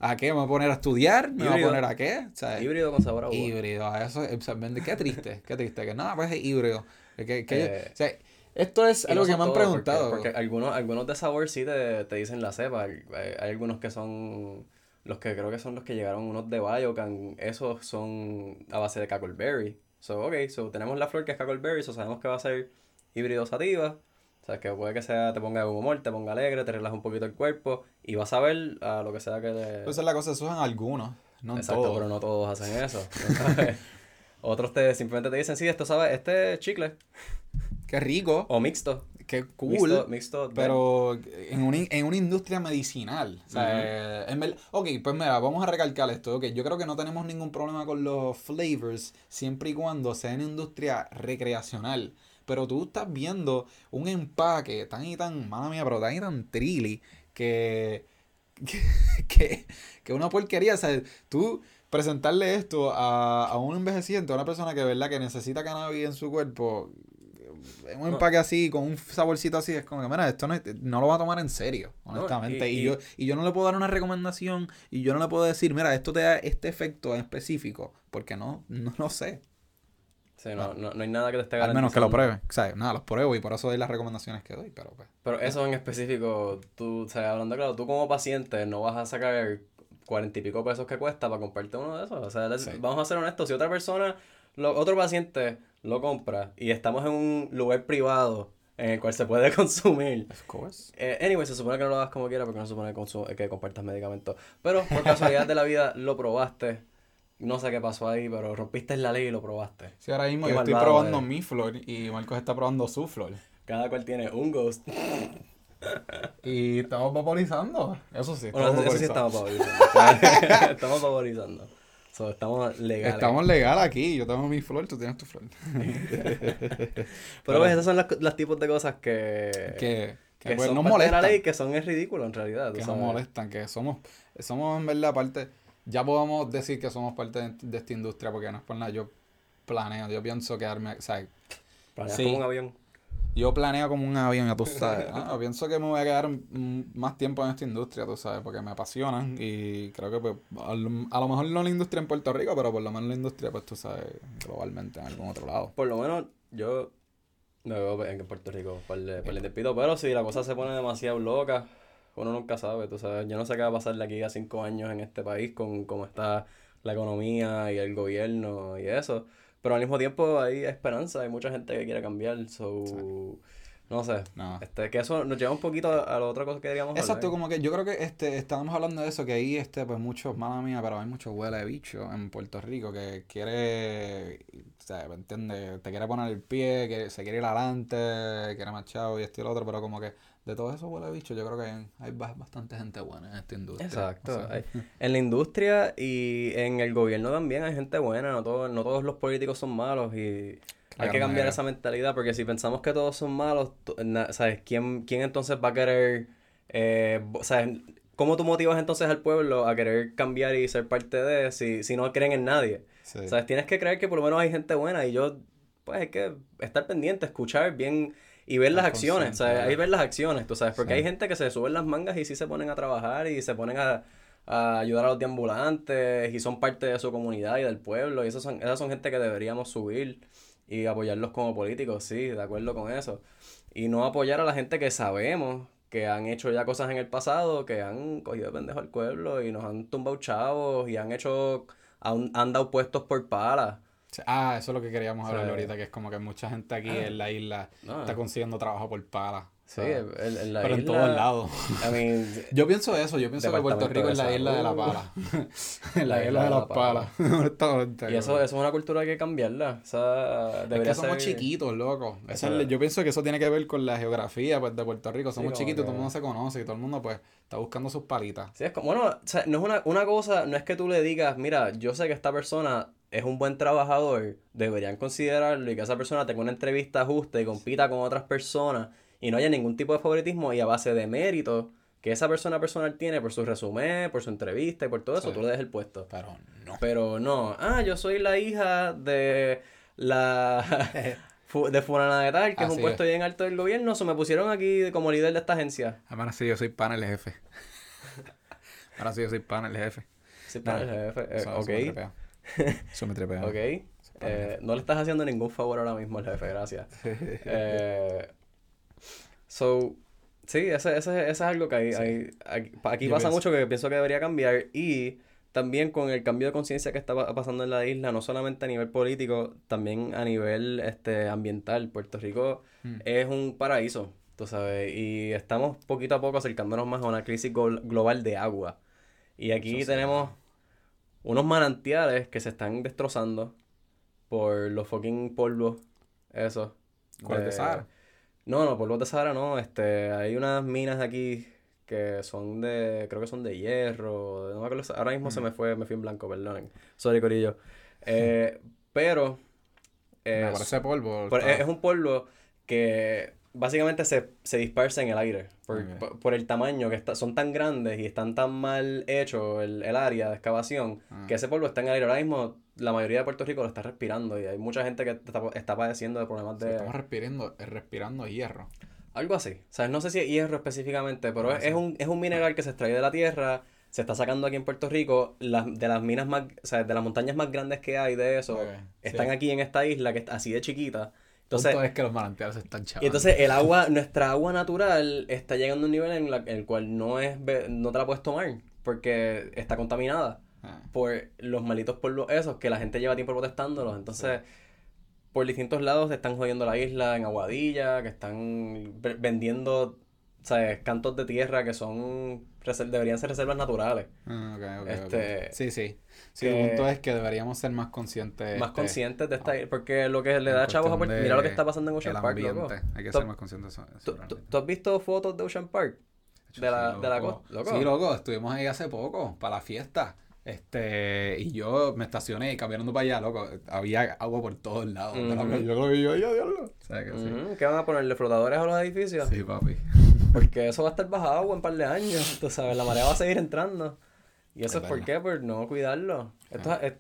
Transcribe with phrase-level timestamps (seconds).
[0.04, 0.28] ¿A qué?
[0.28, 1.32] ¿Me voy a poner a estudiar?
[1.32, 2.28] ¿Me voy a poner a qué?
[2.62, 3.36] híbrido con sabor a uva.
[3.36, 6.86] Híbrido, a eso, qué triste, qué triste, que nada, pues es híbrido.
[7.16, 8.12] Que, eh, o sea,
[8.54, 10.10] esto es algo que me han preguntado.
[10.10, 13.04] Porque, algunos, algunos de sabor sí te, te dicen la cepa, hay,
[13.40, 14.66] algunos que son,
[15.06, 19.00] los que creo que son los que llegaron, unos de Biocan, esos son a base
[19.00, 19.80] de cackleberry.
[20.02, 22.72] So, ok, so tenemos la flor que es cackleberry, so sabemos que va a ser
[23.16, 24.00] híbrido sativa
[24.44, 26.94] o sea, que puede que sea, te ponga de humor, te ponga alegre, te relaja
[26.94, 29.84] un poquito el cuerpo y vas a ver a lo que sea que te...
[29.86, 33.02] Pues es la cosa, eso en algunos, no Exacto, pero no todos hacen eso.
[34.42, 36.98] Otros te simplemente te dicen, sí, esto sabe, este chicle.
[37.88, 38.46] Qué rico.
[38.50, 39.06] O mixto.
[39.28, 40.06] Qué cool.
[40.10, 41.18] Mixto, pero
[41.50, 43.42] en una, en una industria medicinal.
[43.48, 46.36] O sea, en ok, pues mira, vamos a recalcar esto.
[46.36, 50.34] Okay, yo creo que no tenemos ningún problema con los flavors siempre y cuando sea
[50.34, 52.14] en industria recreacional.
[52.46, 56.50] Pero tú estás viendo un empaque tan y tan, mala mía, pero tan y tan
[56.50, 57.02] trilly
[57.34, 58.06] que,
[59.28, 59.66] que,
[60.04, 60.76] que, una porquería.
[60.76, 65.20] O sea, tú presentarle esto a, a un envejeciente, a una persona que verdad que
[65.20, 66.92] necesita cannabis en su cuerpo,
[67.98, 71.08] un empaque así, con un saborcito así, es como que, mira, esto no, no lo
[71.08, 72.70] va a tomar en serio, honestamente.
[72.70, 75.44] y, yo, y yo no le puedo dar una recomendación y yo no le puedo
[75.44, 79.42] decir, mira, esto te da este efecto en específico, porque no, no lo sé.
[80.44, 81.70] Sí, no, no, no, hay nada que te esté garantizando.
[81.70, 82.34] Al menos que lo pruebe.
[82.34, 85.08] O sea, nada, los pruebo y por eso doy las recomendaciones que doy, pero pues.
[85.24, 89.06] Pero eso en específico, tú, o sea, hablando claro, tú como paciente no vas a
[89.06, 89.60] sacar
[90.06, 92.22] cuarenta y pico pesos que cuesta para comprarte uno de esos.
[92.22, 94.18] O sea, vamos a ser honestos, si otra persona,
[94.58, 99.26] lo, otro paciente lo compra y estamos en un lugar privado en el cual se
[99.26, 100.28] puede consumir.
[100.30, 100.92] Of course.
[100.98, 103.36] Eh, anyway, se supone que no lo hagas como quieras porque no se supone que,
[103.38, 104.36] que compartas medicamentos.
[104.62, 106.82] Pero por casualidad de la vida lo probaste
[107.40, 109.94] no sé qué pasó ahí, pero rompiste la ley y lo probaste.
[110.00, 113.34] Sí, ahora mismo yo estoy probando mi flor y Marcos está probando su flor.
[113.66, 114.88] Cada cual tiene un ghost.
[116.44, 117.98] y estamos vaporizando.
[118.14, 118.52] Eso sí.
[118.52, 119.72] Bueno, eso sí estamos vaporizando.
[120.72, 121.68] estamos vaporizando.
[122.30, 123.16] estamos legales.
[123.16, 124.16] Estamos legal aquí.
[124.18, 125.44] Yo tengo mi flor, tú tienes tu flor.
[127.46, 129.76] pero, ves, esas son las, las tipos de cosas que...
[129.80, 131.22] Que, que, pues, son nos molestan.
[131.22, 132.74] la ley que son es ridículo en realidad.
[132.74, 133.98] Que nos molestan, que somos,
[134.40, 135.48] somos en verdad parte
[135.86, 138.92] ya podemos decir que somos parte de, esta industria porque no es por nada.
[138.92, 139.10] Yo
[139.66, 141.26] planeo, yo pienso quedarme, o sea,
[141.96, 142.74] ¿Planeas como un avión?
[143.36, 145.08] Yo planeo como un avión, ya tú sabes.
[145.40, 146.30] pienso que me voy a quedar
[146.94, 150.76] más tiempo en esta industria, tú sabes, porque me apasionan y creo que pues, a
[150.76, 150.90] lo,
[151.28, 153.76] mejor no la industria en Puerto Rico, pero por lo menos la industria, pues tú
[153.76, 154.06] sabes,
[154.46, 155.72] globalmente en algún otro lado.
[155.76, 156.92] Por lo menos yo
[157.64, 160.76] no veo en Puerto Rico por el, por el pero si la cosa se pone
[160.76, 161.66] demasiado loca,
[162.16, 163.28] uno nunca sabe, tú sabes.
[163.28, 165.54] Yo no sé qué va a pasar de aquí a cinco años en este país
[165.54, 166.46] con cómo está
[166.84, 169.26] la economía y el gobierno y eso.
[169.62, 172.84] Pero al mismo tiempo hay esperanza, hay mucha gente que quiere cambiar, so...
[173.90, 174.24] No sé.
[174.36, 174.60] No.
[174.62, 177.48] Este, que eso nos lleva un poquito a, la otra cosa que queríamos Exacto, como
[177.48, 180.62] que yo creo que este, estábamos hablando de eso, que ahí, este, pues muchos, mala
[180.62, 184.46] mía, pero hay mucho huele de bicho en Puerto Rico que quiere,
[184.80, 185.82] o sea, ¿entiendes?
[185.84, 189.44] Te quiere poner el pie, que se quiere ir adelante, quiere machado y esto y
[189.44, 190.14] lo otro, pero como que
[190.46, 193.56] de todo eso huele bicho, yo creo que hay, hay bastante gente buena en esta
[193.56, 193.88] industria.
[193.88, 194.50] Exacto.
[195.00, 199.04] en la industria y en el gobierno también hay gente buena, no, todo, no todos
[199.04, 200.60] los políticos son malos y
[200.98, 203.72] hay que cambiar esa mentalidad porque si pensamos que todos son malos,
[204.32, 204.62] ¿sabes?
[204.66, 206.28] ¿Quién, quién entonces va a querer,
[206.70, 207.80] eh, ¿sabes?
[208.16, 211.96] ¿Cómo tú motivas entonces al pueblo a querer cambiar y ser parte de si, si
[211.96, 212.86] no creen en nadie?
[213.04, 213.46] ¿Sabes?
[213.46, 215.38] Tienes que creer que por lo menos hay gente buena y yo,
[215.84, 218.14] pues hay que estar pendiente, escuchar bien
[218.46, 219.62] y ver las acciones, ¿sabes?
[219.62, 222.26] Hay ver las acciones, tú sabes, porque hay gente que se suben las mangas y
[222.26, 224.04] sí se ponen a trabajar y se ponen a,
[224.46, 228.44] ayudar a los deambulantes y son parte de su comunidad y del pueblo y esas
[228.44, 230.20] son, esas son gente que deberíamos subir
[230.68, 233.22] y apoyarlos como políticos, sí, de acuerdo con eso.
[233.74, 237.08] Y no apoyar a la gente que sabemos que han hecho ya cosas en el
[237.08, 241.12] pasado, que han cogido de pendejo al pueblo y nos han tumbado chavos y han
[241.12, 241.68] hecho,
[242.00, 243.78] han, han dado puestos por palas.
[244.26, 246.90] Ah, eso es lo que queríamos hablar ahorita, que es como que mucha gente aquí
[246.90, 247.08] ah.
[247.08, 249.50] en la isla está consiguiendo trabajo por pala.
[249.66, 251.50] Sí, en, la Pero en todos lados.
[252.52, 255.12] yo pienso eso, yo pienso que Puerto Rico es la isla de la pala.
[255.96, 257.08] en la, isla de las palas.
[257.18, 259.80] y eso, eso es una cultura que hay que cambiarla.
[259.82, 262.20] O sea, debería es que somos chiquitos, loco.
[262.68, 265.32] yo pienso que eso tiene que ver con la geografía pues, de Puerto Rico.
[265.32, 268.04] Somos chiquitos, todo el mundo se conoce y todo el mundo pues está buscando sus
[268.04, 268.52] palitas.
[268.54, 270.88] Sí, es como, bueno, o sea, no es una, una cosa, no es que tú
[270.88, 275.76] le digas, mira, yo sé que esta persona es un buen trabajador, deberían considerarlo y
[275.76, 278.90] que esa persona tenga una entrevista justa y compita con otras personas
[279.22, 281.72] y no haya ningún tipo de favoritismo y a base de mérito
[282.02, 285.32] que esa persona personal tiene por su resumen, por su entrevista y por todo eso,
[285.32, 286.08] tú le des el puesto.
[286.10, 286.78] Pero no.
[286.80, 287.56] Pero no.
[287.60, 289.62] Ah, yo soy la hija de
[289.96, 290.66] la...
[291.72, 294.50] de Fulana de Tal, que es un puesto bien alto del gobierno, se me pusieron
[294.50, 296.02] aquí como líder de esta agencia.
[296.10, 297.36] Ahora sí, yo soy panel jefe.
[298.98, 300.04] Ahora sí, yo soy panel jefe.
[300.48, 302.12] Soy panel jefe, eh, ok.
[302.92, 303.46] Eso me trepea.
[303.46, 303.56] ok.
[304.22, 306.88] Eh, no le estás haciendo ningún favor ahora mismo al jefe, gracias.
[307.04, 308.28] eh,
[309.48, 309.96] so,
[310.46, 311.92] sí, ese, ese, es algo que hay,
[312.46, 315.20] hay, aquí pasa mucho que pienso que debería cambiar y
[315.52, 318.68] también con el cambio de conciencia que está pasando en la isla, no solamente a
[318.68, 321.90] nivel político, también a nivel este ambiental.
[321.90, 322.96] Puerto Rico hmm.
[323.06, 327.54] es un paraíso, tú sabes, y estamos poquito a poco acercándonos más a una crisis
[327.54, 328.80] global de agua.
[329.38, 330.32] Y aquí tenemos
[331.24, 333.56] unos manantiales que se están destrozando
[334.30, 335.82] por los fucking polvos,
[336.34, 336.76] eso.
[337.24, 337.88] ¿Cuál de, Sahara?
[338.46, 341.48] No, no, polvos de Sahara no, este, hay unas minas aquí
[341.86, 345.52] que son de, creo que son de hierro, no me acuerdo, ahora mismo se me
[345.52, 347.58] fue, me fui en blanco, perdonen, sorry corillo,
[348.06, 348.60] eh,
[348.92, 349.40] pero...
[350.24, 351.30] me parece polvo.
[351.38, 352.28] es un polvo
[352.66, 355.50] que básicamente se, se dispersa en el aire
[356.22, 360.30] por, el tamaño que está, son tan grandes y están tan mal hechos el, área
[360.30, 361.26] de excavación ah.
[361.28, 362.06] que ese polvo está en el aire.
[362.06, 365.20] Ahora mismo la mayoría de Puerto Rico lo está respirando y hay mucha gente que
[365.54, 366.72] está, padeciendo de problemas de...
[366.72, 368.68] estamos respirando, eh, respirando hierro.
[369.14, 369.52] Algo así.
[369.52, 372.64] O sea, no sé si es hierro específicamente, pero es, un, es un mineral que
[372.64, 373.62] se extrae de la tierra,
[373.92, 376.94] se está sacando aquí en Puerto Rico, las, de las minas más, o sea, de
[376.96, 378.60] las montañas más grandes que hay de eso,
[379.04, 381.14] están aquí en esta isla que es así de chiquita
[381.58, 383.04] entonces, es que los manantiales están chavos.
[383.04, 386.98] Y entonces el agua, nuestra agua natural está llegando a un nivel en, el cual
[386.98, 387.38] no es
[387.70, 390.82] no te la puedes tomar porque está contaminada ah.
[390.92, 393.98] por los malitos polvos esos que la gente lleva tiempo protestándolos.
[393.98, 394.42] Entonces,
[395.32, 400.00] por distintos lados están jodiendo la isla en Aguadilla, que están vendiendo
[400.44, 400.80] ¿sabes?
[400.84, 404.08] cantos de tierra que son deberían ser reservas naturales.
[404.26, 406.00] Ah, este, Sí, sí.
[406.32, 408.60] Sí, el punto es que deberíamos ser más conscientes.
[408.60, 409.54] Más este, conscientes de esta...
[409.70, 412.40] Porque lo que le da chavos a Mira lo que está pasando en Ocean Park,
[412.96, 414.18] Hay que ser más conscientes de eso.
[414.28, 415.98] ¿Tú, has visto fotos de Ocean Park?
[416.56, 417.64] De la, de la costa.
[417.66, 418.14] Sí, loco.
[418.14, 420.16] Estuvimos ahí hace poco, para la fiesta.
[420.46, 423.48] Este, y yo me estacioné y caminando para allá, loco.
[423.68, 425.18] Había agua por todos lados.
[425.18, 426.74] Yo lo vi, yo, diablo.
[427.58, 429.30] ¿Qué van a ponerle flotadores a los edificios?
[429.30, 429.78] Sí, papi.
[430.34, 432.40] Porque eso va a estar bajado un par de años.
[432.40, 433.98] Tú sabes, la marea va a seguir entrando.
[434.56, 435.20] ¿Y eso es, por qué?
[435.20, 436.34] Por no cuidarlo.
[436.50, 436.94] Esto es...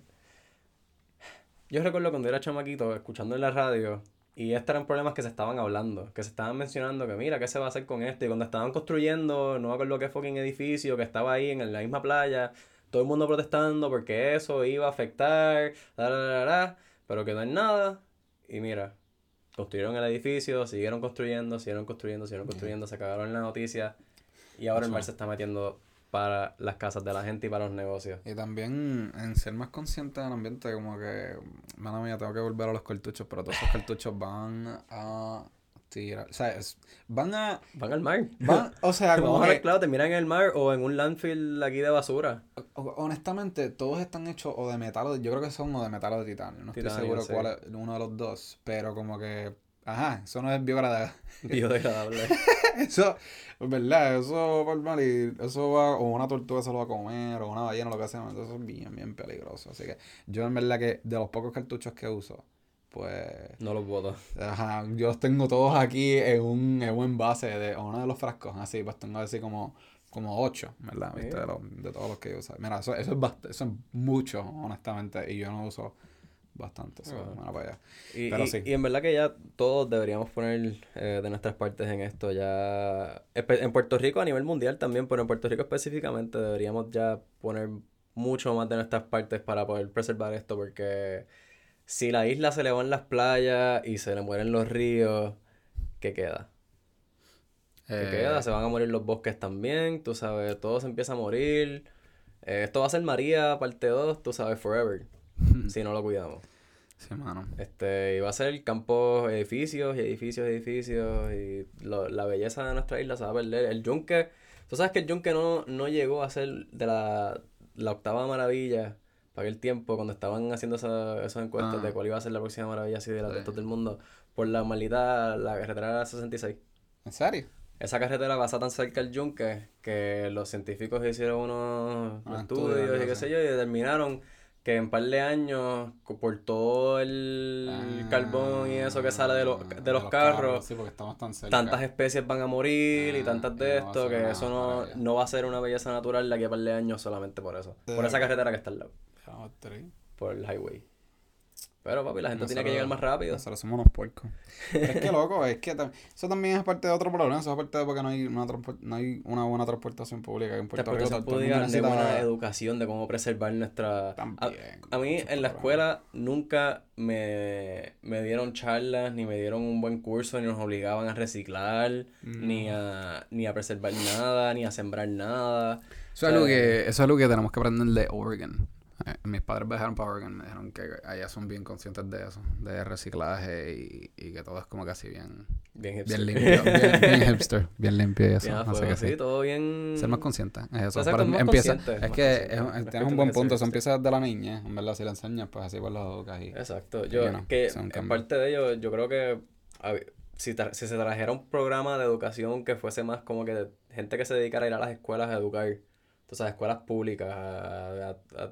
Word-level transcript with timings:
Yo 1.69 1.81
recuerdo 1.81 2.11
cuando 2.11 2.29
era 2.29 2.39
chamaquito, 2.39 2.93
escuchando 2.95 3.33
en 3.33 3.41
la 3.41 3.49
radio, 3.49 4.03
y 4.35 4.53
estos 4.53 4.69
eran 4.75 4.85
problemas 4.85 5.15
que 5.15 5.23
se 5.23 5.27
estaban 5.27 5.57
hablando, 5.57 6.13
que 6.13 6.21
se 6.21 6.29
estaban 6.29 6.55
mencionando 6.55 7.07
que 7.07 7.15
mira, 7.15 7.39
¿qué 7.39 7.47
se 7.47 7.57
va 7.57 7.65
a 7.65 7.69
hacer 7.69 7.87
con 7.87 8.03
esto? 8.03 8.25
Y 8.25 8.27
cuando 8.27 8.45
estaban 8.45 8.71
construyendo, 8.71 9.57
no 9.57 9.69
me 9.69 9.73
acuerdo 9.73 9.97
qué 9.97 10.09
fucking 10.09 10.37
edificio, 10.37 10.95
que 10.97 11.03
estaba 11.03 11.33
ahí 11.33 11.49
en 11.49 11.73
la 11.73 11.79
misma 11.79 12.01
playa, 12.03 12.51
todo 12.91 13.01
el 13.01 13.07
mundo 13.07 13.25
protestando 13.27 13.89
porque 13.89 14.35
eso 14.35 14.63
iba 14.65 14.85
a 14.85 14.89
afectar, 14.89 15.73
pero 15.95 17.25
quedó 17.25 17.41
en 17.41 17.55
nada. 17.55 18.01
Y 18.47 18.59
mira, 18.59 18.95
construyeron 19.55 19.95
el 19.95 20.03
edificio, 20.05 20.65
siguieron 20.67 21.01
construyendo, 21.01 21.59
siguieron 21.59 21.85
construyendo, 21.85 22.25
siguieron 22.25 22.47
construyendo, 22.47 22.87
se 22.87 22.97
cagaron 22.97 23.27
en 23.27 23.33
la 23.33 23.41
noticia. 23.41 23.95
Y 24.57 24.67
ahora 24.67 24.85
el 24.85 24.91
mar 24.91 25.03
se 25.03 25.11
está 25.11 25.25
metiendo 25.25 25.79
para 26.11 26.55
las 26.59 26.75
casas 26.75 27.03
de 27.03 27.11
la 27.11 27.23
gente 27.23 27.47
y 27.47 27.49
para 27.49 27.65
los 27.65 27.73
negocios. 27.73 28.19
Y 28.23 28.35
también 28.35 29.11
en 29.17 29.35
ser 29.35 29.53
más 29.53 29.69
consciente 29.69 30.21
del 30.21 30.31
ambiente, 30.31 30.71
como 30.73 30.97
que, 30.99 31.35
mano 31.77 32.03
mía, 32.03 32.17
tengo 32.17 32.33
que 32.33 32.39
volver 32.39 32.69
a 32.69 32.73
los 32.73 32.83
cartuchos, 32.83 33.25
pero 33.27 33.43
todos 33.43 33.57
esos 33.57 33.69
cartuchos 33.69 34.17
van 34.17 34.79
a 34.89 35.43
tirar, 35.93 36.28
o 36.30 36.34
sea, 36.34 36.57
van 37.07 37.34
a... 37.34 37.61
Van 37.76 37.93
al 37.93 38.01
mar. 38.01 38.28
Van, 38.39 38.74
o 38.82 38.93
sea, 38.93 39.17
como 39.22 39.41
que... 39.41 39.61
claro, 39.61 39.80
te 39.80 39.88
miran 39.88 40.07
en 40.07 40.13
el 40.13 40.26
mar 40.26 40.51
o 40.55 40.74
en 40.74 40.84
un 40.84 40.97
landfill 40.97 41.61
aquí 41.63 41.78
de 41.78 41.89
basura. 41.89 42.43
Honestamente, 42.74 43.70
todos 43.70 43.99
están 43.99 44.28
hechos 44.28 44.53
o 44.57 44.70
de 44.70 44.78
metal, 44.78 45.22
yo 45.22 45.32
creo 45.32 45.41
que 45.41 45.51
son 45.51 45.76
o 45.76 45.84
de 45.84 45.89
metal 45.89 46.13
o 46.13 46.24
de 46.24 46.26
titanio, 46.26 46.63
no 46.63 46.74
estoy 46.74 46.89
seguro 46.89 47.24
cuál 47.28 47.45
es 47.47 47.57
uno 47.74 47.93
de 47.93 47.99
los 47.99 48.17
dos, 48.17 48.59
pero 48.63 48.93
como 48.95 49.17
que 49.17 49.55
Ajá, 49.86 50.22
eso 50.24 50.41
no 50.41 50.51
es 50.51 50.63
biodegradable. 50.65 51.13
Biodegradable. 51.43 52.28
eso, 52.78 53.17
¿verdad? 53.59 54.17
Eso, 54.17 54.63
normal 54.65 55.01
y 55.01 55.43
eso 55.43 55.72
va, 55.72 55.95
o 55.97 56.11
una 56.11 56.28
tortuga 56.28 56.61
se 56.61 56.72
lo 56.72 56.78
va 56.78 56.84
a 56.84 56.88
comer, 56.88 57.41
o 57.41 57.51
una 57.51 57.61
ballena, 57.61 57.89
lo 57.89 57.97
que 57.97 58.07
sea. 58.07 58.22
Entonces 58.22 58.45
eso 58.45 58.55
es 58.55 58.65
bien, 58.65 58.95
bien 58.95 59.15
peligroso. 59.15 59.72
Así 59.72 59.84
que 59.84 59.97
yo 60.28 60.45
en 60.45 60.53
verdad 60.53 60.80
que 60.80 61.01
de 61.03 61.15
los 61.17 61.30
pocos 61.30 61.51
cartuchos 61.51 61.93
que 61.93 62.07
uso, 62.07 62.45
pues... 62.93 63.59
No 63.59 63.73
los 63.73 63.85
boto. 63.85 64.15
Ajá, 64.39 64.85
yo 64.95 65.07
los 65.07 65.19
tengo 65.19 65.47
todos 65.47 65.75
aquí 65.75 66.15
en 66.17 66.41
un, 66.41 66.81
en 66.83 66.95
un 66.95 67.05
envase 67.05 67.47
de 67.47 67.75
uno 67.75 67.99
de 67.99 68.07
los 68.07 68.19
frascos, 68.19 68.55
así, 68.57 68.83
pues 68.83 68.97
tengo 68.97 69.19
así 69.19 69.39
como 69.39 69.75
como 70.11 70.43
ocho, 70.43 70.75
¿verdad? 70.77 71.11
¿Viste? 71.15 71.35
De, 71.35 71.45
de, 71.81 71.91
todos 71.91 72.07
los 72.07 72.19
que 72.19 72.29
yo 72.29 72.37
uso. 72.37 72.53
Mira, 72.59 72.77
eso, 72.77 72.93
eso, 72.93 73.13
es 73.13 73.49
eso 73.49 73.63
es 73.65 73.71
mucho, 73.93 74.41
honestamente, 74.41 75.33
y 75.33 75.39
yo 75.39 75.51
no 75.51 75.65
uso 75.65 75.95
bastante. 76.53 77.01
Eso, 77.01 77.33
para 77.35 77.59
allá. 77.59 77.79
Y, 78.13 78.29
Pero 78.29 78.45
sí. 78.45 78.61
y 78.63 78.73
en 78.73 78.83
verdad 78.83 79.01
que 79.01 79.11
ya 79.11 79.33
todos 79.55 79.89
deberíamos 79.89 80.29
poner 80.29 80.75
eh, 80.93 81.19
de 81.23 81.29
nuestras 81.31 81.55
partes 81.55 81.89
en 81.89 82.01
esto. 82.01 82.31
Ya 82.31 83.23
en 83.33 83.71
Puerto 83.71 83.97
Rico 83.97 84.21
a 84.21 84.25
nivel 84.25 84.43
mundial 84.43 84.77
también, 84.77 85.07
pero 85.07 85.23
en 85.23 85.27
Puerto 85.27 85.49
Rico 85.49 85.63
específicamente 85.63 86.37
deberíamos 86.37 86.91
ya 86.91 87.19
poner 87.41 87.69
mucho 88.13 88.53
más 88.53 88.69
de 88.69 88.75
nuestras 88.75 89.03
partes 89.03 89.41
para 89.41 89.65
poder 89.65 89.89
preservar 89.89 90.33
esto 90.35 90.55
porque 90.55 91.25
si 91.93 92.09
la 92.09 92.25
isla 92.25 92.51
se 92.51 92.63
le 92.63 92.71
van 92.71 92.89
las 92.89 93.01
playas 93.01 93.85
y 93.85 93.99
se 93.99 94.15
le 94.15 94.23
mueren 94.23 94.51
los 94.51 94.67
ríos, 94.67 95.35
¿qué 95.99 96.11
queda? 96.11 96.49
¿Qué 97.85 98.07
queda? 98.09 98.41
Se 98.41 98.49
van 98.49 98.63
a 98.63 98.67
morir 98.67 98.89
los 98.89 99.05
bosques 99.05 99.39
también, 99.39 100.01
tú 100.01 100.15
sabes, 100.15 100.59
todo 100.59 100.79
se 100.79 100.87
empieza 100.87 101.13
a 101.13 101.17
morir. 101.17 101.83
Eh, 102.41 102.63
esto 102.63 102.79
va 102.79 102.87
a 102.87 102.89
ser 102.89 103.03
María 103.03 103.59
parte 103.59 103.85
2, 103.85 104.23
tú 104.23 104.33
sabes, 104.33 104.59
forever, 104.59 105.05
si 105.69 105.83
no 105.83 105.93
lo 105.93 106.01
cuidamos. 106.01 106.43
Sí, 106.97 107.13
mano. 107.13 107.47
Este, 107.59 108.17
y 108.17 108.21
va 108.21 108.29
a 108.29 108.33
ser 108.33 108.63
campos, 108.63 109.31
edificios 109.31 109.95
y 109.95 109.99
edificios, 109.99 110.47
edificios, 110.47 111.31
y 111.31 111.67
la 111.85 112.25
belleza 112.25 112.67
de 112.67 112.73
nuestra 112.73 113.01
isla 113.01 113.17
se 113.17 113.23
va 113.23 113.29
a 113.29 113.35
perder. 113.35 113.65
El 113.65 113.83
yunque, 113.83 114.29
tú 114.67 114.77
sabes 114.77 114.91
que 114.93 114.99
el 114.99 115.05
yunque 115.05 115.31
no, 115.31 115.63
no 115.67 115.87
llegó 115.87 116.23
a 116.23 116.31
ser 116.31 116.65
de 116.71 116.87
la, 116.87 117.39
la 117.75 117.91
octava 117.91 118.25
maravilla 118.25 118.97
para 119.34 119.47
aquel 119.47 119.59
tiempo, 119.59 119.95
cuando 119.95 120.13
estaban 120.13 120.51
haciendo 120.53 120.75
esa, 120.75 121.23
esas 121.23 121.43
encuestas 121.43 121.81
de 121.81 121.89
ah. 121.89 121.93
cuál 121.93 122.07
iba 122.07 122.17
a 122.17 122.21
ser 122.21 122.31
la 122.31 122.39
próxima 122.39 122.67
maravilla 122.67 122.97
así 122.97 123.11
de 123.11 123.21
la 123.21 123.29
de 123.29 123.43
todo 123.43 123.59
el 123.59 123.65
mundo, 123.65 123.99
por 124.36 124.47
la 124.47 124.63
maldita, 124.63 125.38
la 125.38 125.59
carretera 125.59 126.05
66. 126.05 126.55
¿En 127.05 127.11
serio? 127.11 127.47
esa 127.84 127.99
carretera 127.99 128.38
pasa 128.38 128.59
tan 128.59 128.71
cerca 128.71 129.01
del 129.01 129.11
yunque 129.11 129.67
que 129.81 130.29
los 130.31 130.47
científicos 130.47 131.05
hicieron 131.05 131.41
unos 131.41 132.21
ah, 132.25 132.39
estudios 132.39 133.03
y 133.03 133.05
qué 133.05 133.15
sé 133.15 133.29
yo 133.29 133.38
y 133.38 133.43
determinaron 133.43 134.21
que 134.63 134.77
en 134.77 134.86
un 134.86 134.89
par 134.89 135.03
de 135.03 135.19
años, 135.19 135.91
por 136.21 136.38
todo 136.38 137.01
el 137.01 137.69
ah, 137.69 138.07
carbón 138.09 138.71
y 138.71 138.75
eso 138.75 139.01
que 139.01 139.11
sale 139.11 139.34
de, 139.34 139.39
de, 139.39 139.91
los, 139.91 140.05
carros, 140.05 140.65
tantas 141.49 141.81
especies 141.81 142.25
van 142.25 142.41
a 142.41 142.47
morir 142.47 143.13
y 143.13 143.19
ah, 143.19 143.25
tantas 143.25 143.57
de 143.57 143.79
esto, 143.79 144.07
que 144.07 144.29
eso 144.29 144.49
no, 144.49 144.86
no, 144.95 145.15
va 145.15 145.25
a 145.25 145.27
ser 145.27 145.43
una 145.43 145.59
belleza 145.59 145.91
natural 145.91 146.29
de 146.29 146.36
aquí 146.36 146.45
a 146.45 146.49
par 146.49 146.59
de 146.59 146.71
años 146.71 147.01
solamente 147.01 147.41
por 147.41 147.57
eso. 147.57 147.75
Por 147.86 148.05
esa 148.05 148.21
carretera 148.21 148.51
que 148.51 148.57
está 148.57 148.69
al 148.69 148.79
lado. 148.79 148.91
Por 150.15 150.36
el 150.36 150.43
highway. 150.43 150.86
Pero, 151.84 152.05
papi, 152.05 152.21
la 152.21 152.30
gente 152.30 152.45
tiene 152.45 152.63
que 152.63 152.71
llegar 152.71 152.88
más 152.88 153.01
rápido. 153.01 153.34
Nosotros 153.34 153.59
somos 153.59 153.74
unos 153.74 153.91
puercos. 153.91 154.32
es 154.74 155.01
que, 155.01 155.11
loco, 155.11 155.45
es 155.45 155.57
que 155.57 155.71
eso 155.71 156.30
también 156.30 156.55
es 156.55 156.63
parte 156.63 156.88
de 156.88 156.93
otro 156.93 157.11
problema. 157.11 157.38
Eso 157.38 157.51
es 157.51 157.57
parte 157.57 157.78
de 157.78 157.84
porque 157.84 158.01
no 158.01 158.07
hay 158.07 158.26
una, 158.26 158.45
no 158.45 158.95
hay 158.95 159.21
una 159.26 159.43
buena 159.43 159.65
transportación 159.65 160.21
pública 160.21 160.55
en 160.55 160.69
Puerto 160.69 160.93
Rico. 160.93 161.24
Todo 161.24 161.39
de 161.39 161.82
buena 161.82 162.19
educación, 162.19 162.80
de 162.80 162.88
cómo 162.88 163.05
preservar 163.09 163.51
nuestra... 163.51 164.11
a, 164.11 164.97
mí, 164.97 165.17
en 165.28 165.41
la 165.41 165.49
escuela, 165.49 166.03
nunca 166.13 166.84
me, 166.95 167.93
me, 168.01 168.24
dieron 168.24 168.53
charlas, 168.53 169.13
ni 169.13 169.26
me 169.26 169.36
dieron 169.36 169.61
un 169.61 169.82
buen 169.82 169.99
curso, 169.99 170.39
ni 170.39 170.47
nos 170.47 170.59
obligaban 170.59 171.09
a 171.09 171.13
reciclar, 171.13 172.05
ni, 172.21 172.69
a, 172.69 173.28
ni 173.30 173.45
a 173.45 173.53
preservar 173.53 173.91
nada, 173.91 174.53
ni 174.53 174.63
a 174.63 174.71
sembrar 174.71 175.09
nada. 175.09 175.82
Eso, 176.13 176.28
es 176.28 176.34
algo 176.34 176.45
que, 176.45 176.82
eso 176.82 176.89
es 176.89 176.99
algo 177.01 177.17
que 177.17 177.28
tenemos 177.28 177.51
que 177.51 177.59
aprender 177.59 177.88
de 177.88 178.07
Oregon. 178.09 178.69
Eh, 179.06 179.16
mis 179.24 179.41
padres 179.41 179.68
viajaron 179.68 179.95
para 179.95 180.12
Oregon, 180.12 180.38
me 180.38 180.43
dijeron 180.45 180.72
que 180.72 180.84
allá 181.04 181.28
son 181.28 181.47
bien 181.47 181.64
conscientes 181.64 182.10
de 182.10 182.28
eso, 182.28 182.41
de 182.60 182.84
reciclaje 182.84 183.74
y, 183.74 184.12
y 184.16 184.34
que 184.34 184.43
todo 184.43 184.60
es 184.60 184.66
como 184.66 184.86
casi 184.86 185.10
bien, 185.10 185.45
bien, 185.74 185.95
hipster. 185.95 186.26
bien 186.26 186.36
limpio, 186.36 186.64
bien, 187.01 187.22
hipster, 187.22 187.68
bien 187.78 187.97
limpio 187.97 188.32
y 188.32 188.34
eso. 188.34 188.47
Bien 188.82 188.97
sí, 188.97 189.18
todo 189.18 189.41
bien. 189.41 189.95
Ser 189.97 190.08
más 190.08 190.20
consciente, 190.20 190.62
es 190.74 190.95
eso. 190.95 191.01
empieza, 191.20 191.74
es 191.74 192.12
que 192.12 192.47
tienes 192.89 193.10
un 193.10 193.18
buen 193.18 193.32
punto, 193.32 193.56
eso 193.56 193.66
empieza 193.66 193.97
desde 193.97 194.12
la 194.12 194.20
niña, 194.20 194.64
en 194.66 194.74
verdad, 194.74 194.95
si 194.95 195.04
le 195.04 195.10
enseñas, 195.10 195.49
pues 195.49 195.66
así 195.66 195.80
por 195.80 195.91
los 195.91 196.06
educas 196.06 196.41
y... 196.41 196.47
Exacto, 196.49 197.06
yo, 197.06 197.26
que 197.47 197.68
en 197.68 198.08
parte 198.08 198.36
de 198.36 198.49
ello, 198.49 198.74
yo 198.74 198.91
creo 198.91 199.10
que 199.10 199.39
si, 200.38 200.56
si 200.72 200.88
se 200.88 200.95
trajera 200.95 201.32
un 201.32 201.49
programa 201.49 201.97
de 201.97 202.06
educación 202.06 202.64
que 202.64 202.76
fuese 202.76 203.04
más 203.04 203.22
como 203.22 203.45
que 203.45 203.68
gente 203.89 204.18
que 204.18 204.26
se 204.26 204.34
dedicara 204.34 204.66
a 204.66 204.68
ir 204.70 204.74
a 204.74 204.80
las 204.80 204.91
escuelas 204.91 205.30
a 205.30 205.34
educar 205.34 205.78
o 206.34 206.36
sea, 206.36 206.49
escuelas 206.49 206.79
públicas, 206.79 207.36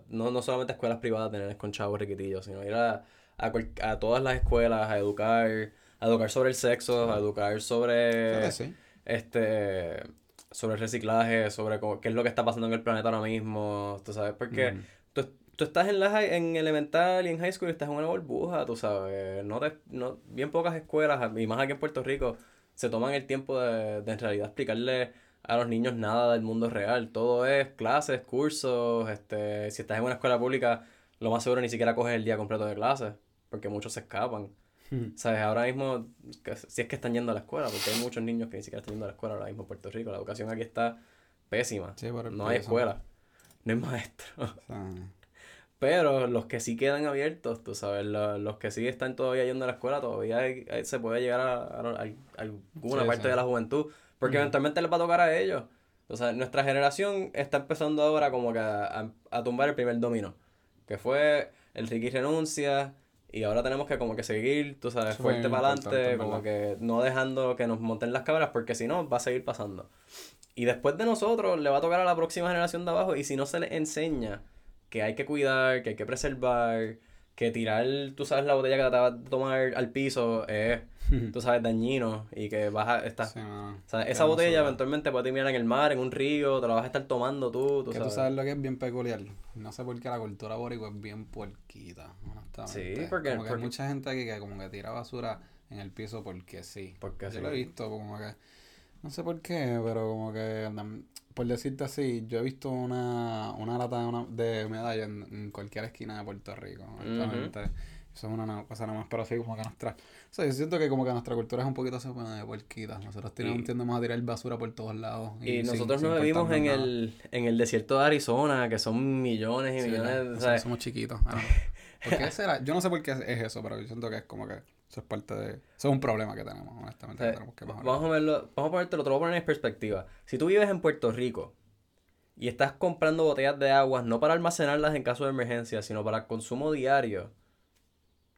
no, 0.09 0.29
no 0.29 0.41
solamente 0.41 0.73
escuelas 0.73 0.99
privadas 0.99 1.31
tener 1.31 1.57
con 1.57 1.71
chavos 1.71 1.99
riquitillos, 1.99 2.45
sino 2.45 2.63
ir 2.63 2.73
a, 2.75 3.03
a, 3.37 3.99
todas 3.99 4.23
las 4.23 4.35
escuelas 4.35 4.89
a 4.89 4.97
educar, 4.99 5.71
a 5.99 6.07
educar 6.07 6.29
sobre 6.29 6.49
el 6.49 6.55
sexo, 6.55 7.11
a 7.11 7.17
educar 7.17 7.59
sobre 7.59 8.47
este 9.05 10.03
sobre 10.51 10.75
el 10.75 10.79
reciclaje, 10.79 11.49
sobre 11.49 11.79
qué 12.01 12.09
es 12.09 12.13
lo 12.13 12.23
que 12.23 12.29
está 12.29 12.45
pasando 12.45 12.67
en 12.67 12.73
el 12.73 12.81
planeta 12.83 13.09
ahora 13.09 13.21
mismo, 13.21 13.99
tú 14.05 14.13
sabes, 14.13 14.33
porque 14.33 14.75
tú, 15.13 15.29
tú, 15.55 15.63
estás 15.63 15.87
en 15.87 15.99
la 15.99 16.23
en 16.23 16.55
elemental 16.57 17.25
y 17.25 17.29
en 17.29 17.39
high 17.39 17.53
school 17.53 17.69
y 17.69 17.71
estás 17.71 17.89
en 17.89 17.95
una 17.95 18.07
burbuja, 18.07 18.65
tú 18.65 18.75
sabes, 18.75 19.43
no 19.45 19.59
te, 19.59 19.77
no, 19.89 20.19
bien 20.27 20.51
pocas 20.51 20.75
escuelas, 20.75 21.31
y 21.35 21.47
más 21.47 21.59
aquí 21.59 21.71
en 21.71 21.79
Puerto 21.79 22.03
Rico, 22.03 22.37
se 22.75 22.89
toman 22.89 23.13
el 23.13 23.25
tiempo 23.25 23.59
de, 23.59 24.01
de 24.01 24.11
en 24.11 24.19
realidad 24.19 24.47
explicarle 24.47 25.13
a 25.43 25.57
los 25.57 25.67
niños 25.67 25.95
nada 25.95 26.33
del 26.33 26.41
mundo 26.41 26.69
real. 26.69 27.09
Todo 27.09 27.45
es 27.45 27.69
clases, 27.69 28.21
cursos, 28.21 29.09
este, 29.09 29.71
si 29.71 29.81
estás 29.81 29.97
en 29.97 30.03
una 30.03 30.13
escuela 30.13 30.39
pública, 30.39 30.85
lo 31.19 31.31
más 31.31 31.43
seguro 31.43 31.61
ni 31.61 31.69
siquiera 31.69 31.95
coges 31.95 32.15
el 32.15 32.23
día 32.23 32.37
completo 32.37 32.65
de 32.65 32.75
clases, 32.75 33.13
porque 33.49 33.69
muchos 33.69 33.93
se 33.93 34.01
escapan. 34.01 34.49
Hmm. 34.89 35.15
¿Sabes? 35.15 35.39
Ahora 35.39 35.63
mismo, 35.63 36.07
si 36.67 36.81
es 36.81 36.87
que 36.87 36.95
están 36.95 37.13
yendo 37.13 37.31
a 37.31 37.35
la 37.35 37.41
escuela, 37.41 37.67
porque 37.67 37.91
hay 37.91 37.99
muchos 38.01 38.21
niños 38.23 38.49
que 38.49 38.57
ni 38.57 38.63
siquiera 38.63 38.81
están 38.81 38.93
yendo 38.93 39.05
a 39.05 39.09
la 39.09 39.13
escuela 39.13 39.35
ahora 39.35 39.47
mismo 39.47 39.63
en 39.63 39.67
Puerto 39.67 39.89
Rico. 39.89 40.11
La 40.11 40.17
educación 40.17 40.49
aquí 40.49 40.61
está 40.61 40.99
pésima. 41.49 41.95
no 42.31 42.47
hay 42.47 42.57
escuela, 42.57 43.01
no 43.63 43.73
hay 43.73 43.79
maestro. 43.79 44.55
Pero 45.79 46.27
los 46.27 46.45
que 46.45 46.59
sí 46.59 46.77
quedan 46.77 47.07
abiertos, 47.07 47.63
tú 47.63 47.73
sabes, 47.73 48.05
los, 48.05 48.57
que 48.57 48.69
sí 48.69 48.87
están 48.87 49.15
todavía 49.15 49.45
yendo 49.45 49.65
a 49.65 49.67
la 49.67 49.73
escuela, 49.73 49.99
todavía 49.99 50.41
se 50.83 50.99
puede 50.99 51.21
llegar 51.21 51.39
a, 51.39 52.05
alguna 52.37 53.05
parte 53.07 53.27
de 53.27 53.35
la 53.35 53.43
juventud 53.43 53.87
porque 54.21 54.37
eventualmente 54.37 54.79
les 54.83 54.91
va 54.91 54.97
a 54.97 54.99
tocar 54.99 55.19
a 55.19 55.35
ellos. 55.35 55.63
O 56.07 56.15
sea, 56.15 56.31
nuestra 56.31 56.63
generación 56.63 57.31
está 57.33 57.57
empezando 57.57 58.03
ahora 58.03 58.29
como 58.29 58.53
que 58.53 58.59
a, 58.59 59.09
tumbar 59.43 59.69
el 59.69 59.73
primer 59.73 59.99
dominó. 59.99 60.35
Que 60.85 60.99
fue 60.99 61.49
el 61.73 61.87
Ricky 61.87 62.11
renuncia. 62.11 62.93
Y 63.31 63.41
ahora 63.41 63.63
tenemos 63.63 63.87
que 63.87 63.97
como 63.97 64.15
que 64.15 64.21
seguir, 64.21 64.79
tú 64.79 64.91
sabes, 64.91 65.17
fuerte 65.17 65.49
para 65.49 65.69
adelante, 65.69 66.17
como 66.17 66.43
que 66.43 66.77
no 66.79 67.01
dejando 67.01 67.55
que 67.55 67.65
nos 67.65 67.79
monten 67.79 68.13
las 68.13 68.21
cámaras, 68.21 68.49
porque 68.49 68.75
si 68.75 68.85
no, 68.85 69.09
va 69.09 69.17
a 69.17 69.21
seguir 69.21 69.43
pasando. 69.43 69.89
Y 70.53 70.65
después 70.65 70.97
de 70.97 71.05
nosotros, 71.05 71.59
le 71.59 71.71
va 71.71 71.77
a 71.77 71.81
tocar 71.81 71.99
a 71.99 72.05
la 72.05 72.15
próxima 72.15 72.49
generación 72.49 72.85
de 72.85 72.91
abajo, 72.91 73.15
y 73.15 73.23
si 73.23 73.35
no 73.35 73.47
se 73.47 73.59
les 73.59 73.71
enseña 73.71 74.43
que 74.89 75.01
hay 75.01 75.15
que 75.15 75.25
cuidar, 75.25 75.81
que 75.81 75.89
hay 75.91 75.95
que 75.95 76.05
preservar, 76.05 76.97
que 77.33 77.49
tirar, 77.49 77.87
tú 78.15 78.25
sabes, 78.25 78.45
la 78.45 78.53
botella 78.53 78.77
que 78.77 78.83
te 78.83 78.97
va 78.97 79.07
a 79.07 79.23
tomar 79.23 79.73
al 79.75 79.89
piso 79.89 80.47
es 80.47 80.81
tú 81.33 81.41
sabes, 81.41 81.61
dañino 81.61 82.25
y 82.35 82.49
que 82.49 82.69
vas 82.69 82.87
a 82.87 83.05
estar... 83.05 83.27
o 83.27 83.75
sea, 83.85 84.03
esa 84.03 84.25
botella 84.25 84.59
eventualmente 84.59 85.11
puede 85.11 85.25
terminar 85.25 85.49
en 85.49 85.55
el 85.55 85.65
mar, 85.65 85.91
en 85.91 85.99
un 85.99 86.11
río, 86.11 86.61
te 86.61 86.67
la 86.67 86.75
vas 86.75 86.83
a 86.83 86.87
estar 86.87 87.03
tomando 87.03 87.51
tú, 87.51 87.83
tú 87.83 87.91
que 87.91 87.97
sabes. 87.97 88.13
tú 88.13 88.15
sabes 88.15 88.33
lo 88.33 88.43
que 88.43 88.51
es 88.51 88.61
bien 88.61 88.77
peculiar. 88.77 89.21
No 89.55 89.71
sé 89.71 89.83
por 89.83 89.99
qué 89.99 90.09
la 90.09 90.19
cultura 90.19 90.55
boricua 90.55 90.89
es 90.89 91.01
bien 91.01 91.25
puerquita, 91.25 92.13
honestamente. 92.29 92.95
Sí, 92.95 93.07
porque... 93.09 93.31
Como 93.31 93.43
que 93.43 93.49
hay 93.49 93.59
mucha 93.59 93.87
gente 93.87 94.09
aquí 94.09 94.25
que 94.25 94.39
como 94.39 94.57
que 94.57 94.69
tira 94.69 94.91
basura 94.91 95.39
en 95.69 95.79
el 95.79 95.91
piso 95.91 96.23
porque 96.23 96.63
sí. 96.63 96.95
Porque 96.99 97.29
Yo 97.31 97.41
lo 97.41 97.49
he 97.49 97.53
visto 97.53 97.89
como 97.89 98.17
que... 98.17 98.35
No 99.03 99.09
sé 99.09 99.23
por 99.23 99.41
qué, 99.41 99.79
pero 99.83 100.09
como 100.09 100.31
que... 100.31 100.69
Por 101.33 101.47
decirte 101.47 101.85
así, 101.85 102.25
yo 102.27 102.39
he 102.39 102.43
visto 102.43 102.69
una, 102.69 103.53
una 103.53 103.77
lata 103.77 104.01
de, 104.01 104.05
una, 104.05 104.25
de 104.25 104.67
medalla 104.67 105.05
en, 105.05 105.49
cualquier 105.51 105.85
esquina 105.85 106.17
de 106.17 106.25
Puerto 106.25 106.53
Rico. 106.55 106.83
Honestamente. 106.99 107.71
Eso 108.13 108.27
es 108.27 108.33
una 108.33 108.63
cosa 108.65 108.85
nada 108.85 108.99
más, 108.99 109.07
pero 109.09 109.23
así 109.23 109.37
como 109.37 109.55
que 109.55 109.63
nuestra... 109.63 109.91
O 109.91 110.33
sea, 110.33 110.45
yo 110.45 110.51
siento 110.51 110.77
que 110.77 110.89
como 110.89 111.05
que 111.05 111.11
nuestra 111.11 111.35
cultura 111.35 111.61
es 111.61 111.67
un 111.67 111.73
poquito 111.73 111.97
así 111.97 112.07
de 112.07 112.45
puerquita. 112.45 112.99
Nosotros 112.99 113.33
tenemos, 113.33 113.63
tendemos 113.63 113.97
a 113.97 114.01
tirar 114.01 114.21
basura 114.21 114.57
por 114.57 114.71
todos 114.73 114.95
lados. 114.95 115.33
Y, 115.41 115.63
nosotros 115.63 116.01
no 116.01 116.15
vivimos 116.15 116.51
en 116.51 116.65
el, 116.65 117.13
en 117.31 117.45
el 117.45 117.57
desierto 117.57 117.99
de 117.99 118.05
Arizona, 118.05 118.67
que 118.69 118.79
son 118.79 119.21
millones 119.21 119.81
y 119.81 119.89
millones... 119.89 120.43
O 120.43 120.57
somos 120.59 120.79
chiquitos. 120.79 121.19
¿Por 122.03 122.17
qué 122.17 122.31
será? 122.31 122.63
Yo 122.63 122.73
no 122.73 122.81
sé 122.81 122.89
por 122.89 123.01
qué 123.01 123.11
es 123.11 123.41
eso, 123.41 123.61
pero 123.61 123.79
yo 123.79 123.87
siento 123.87 124.09
que 124.09 124.17
es 124.17 124.23
como 124.23 124.47
que 124.47 124.55
eso 124.89 124.99
es 124.99 125.05
parte 125.05 125.33
de... 125.35 125.49
Eso 125.51 125.61
es 125.77 125.85
un 125.85 125.99
problema 126.01 126.35
que 126.35 126.43
tenemos, 126.43 126.75
honestamente, 126.81 127.23
que 127.23 127.31
tenemos 127.31 127.55
que 127.55 127.63
Vamos 127.65 128.03
a 128.03 128.09
verlo, 128.09 128.51
vamos 128.55 128.69
a 128.69 128.71
ponerte 128.71 128.97
lo 128.97 129.03
voy 129.03 129.15
a 129.15 129.19
poner 129.19 129.35
en 129.35 129.45
perspectiva. 129.45 130.05
Si 130.25 130.37
tú 130.37 130.47
vives 130.47 130.69
en 130.69 130.81
Puerto 130.81 131.11
Rico 131.11 131.53
y 132.35 132.49
estás 132.49 132.73
comprando 132.73 133.23
botellas 133.23 133.57
de 133.57 133.71
agua, 133.71 134.01
no 134.01 134.19
para 134.19 134.33
almacenarlas 134.33 134.95
en 134.95 135.03
caso 135.03 135.23
de 135.23 135.29
emergencia, 135.29 135.81
sino 135.81 136.03
para 136.03 136.27
consumo 136.27 136.71
diario 136.71 137.31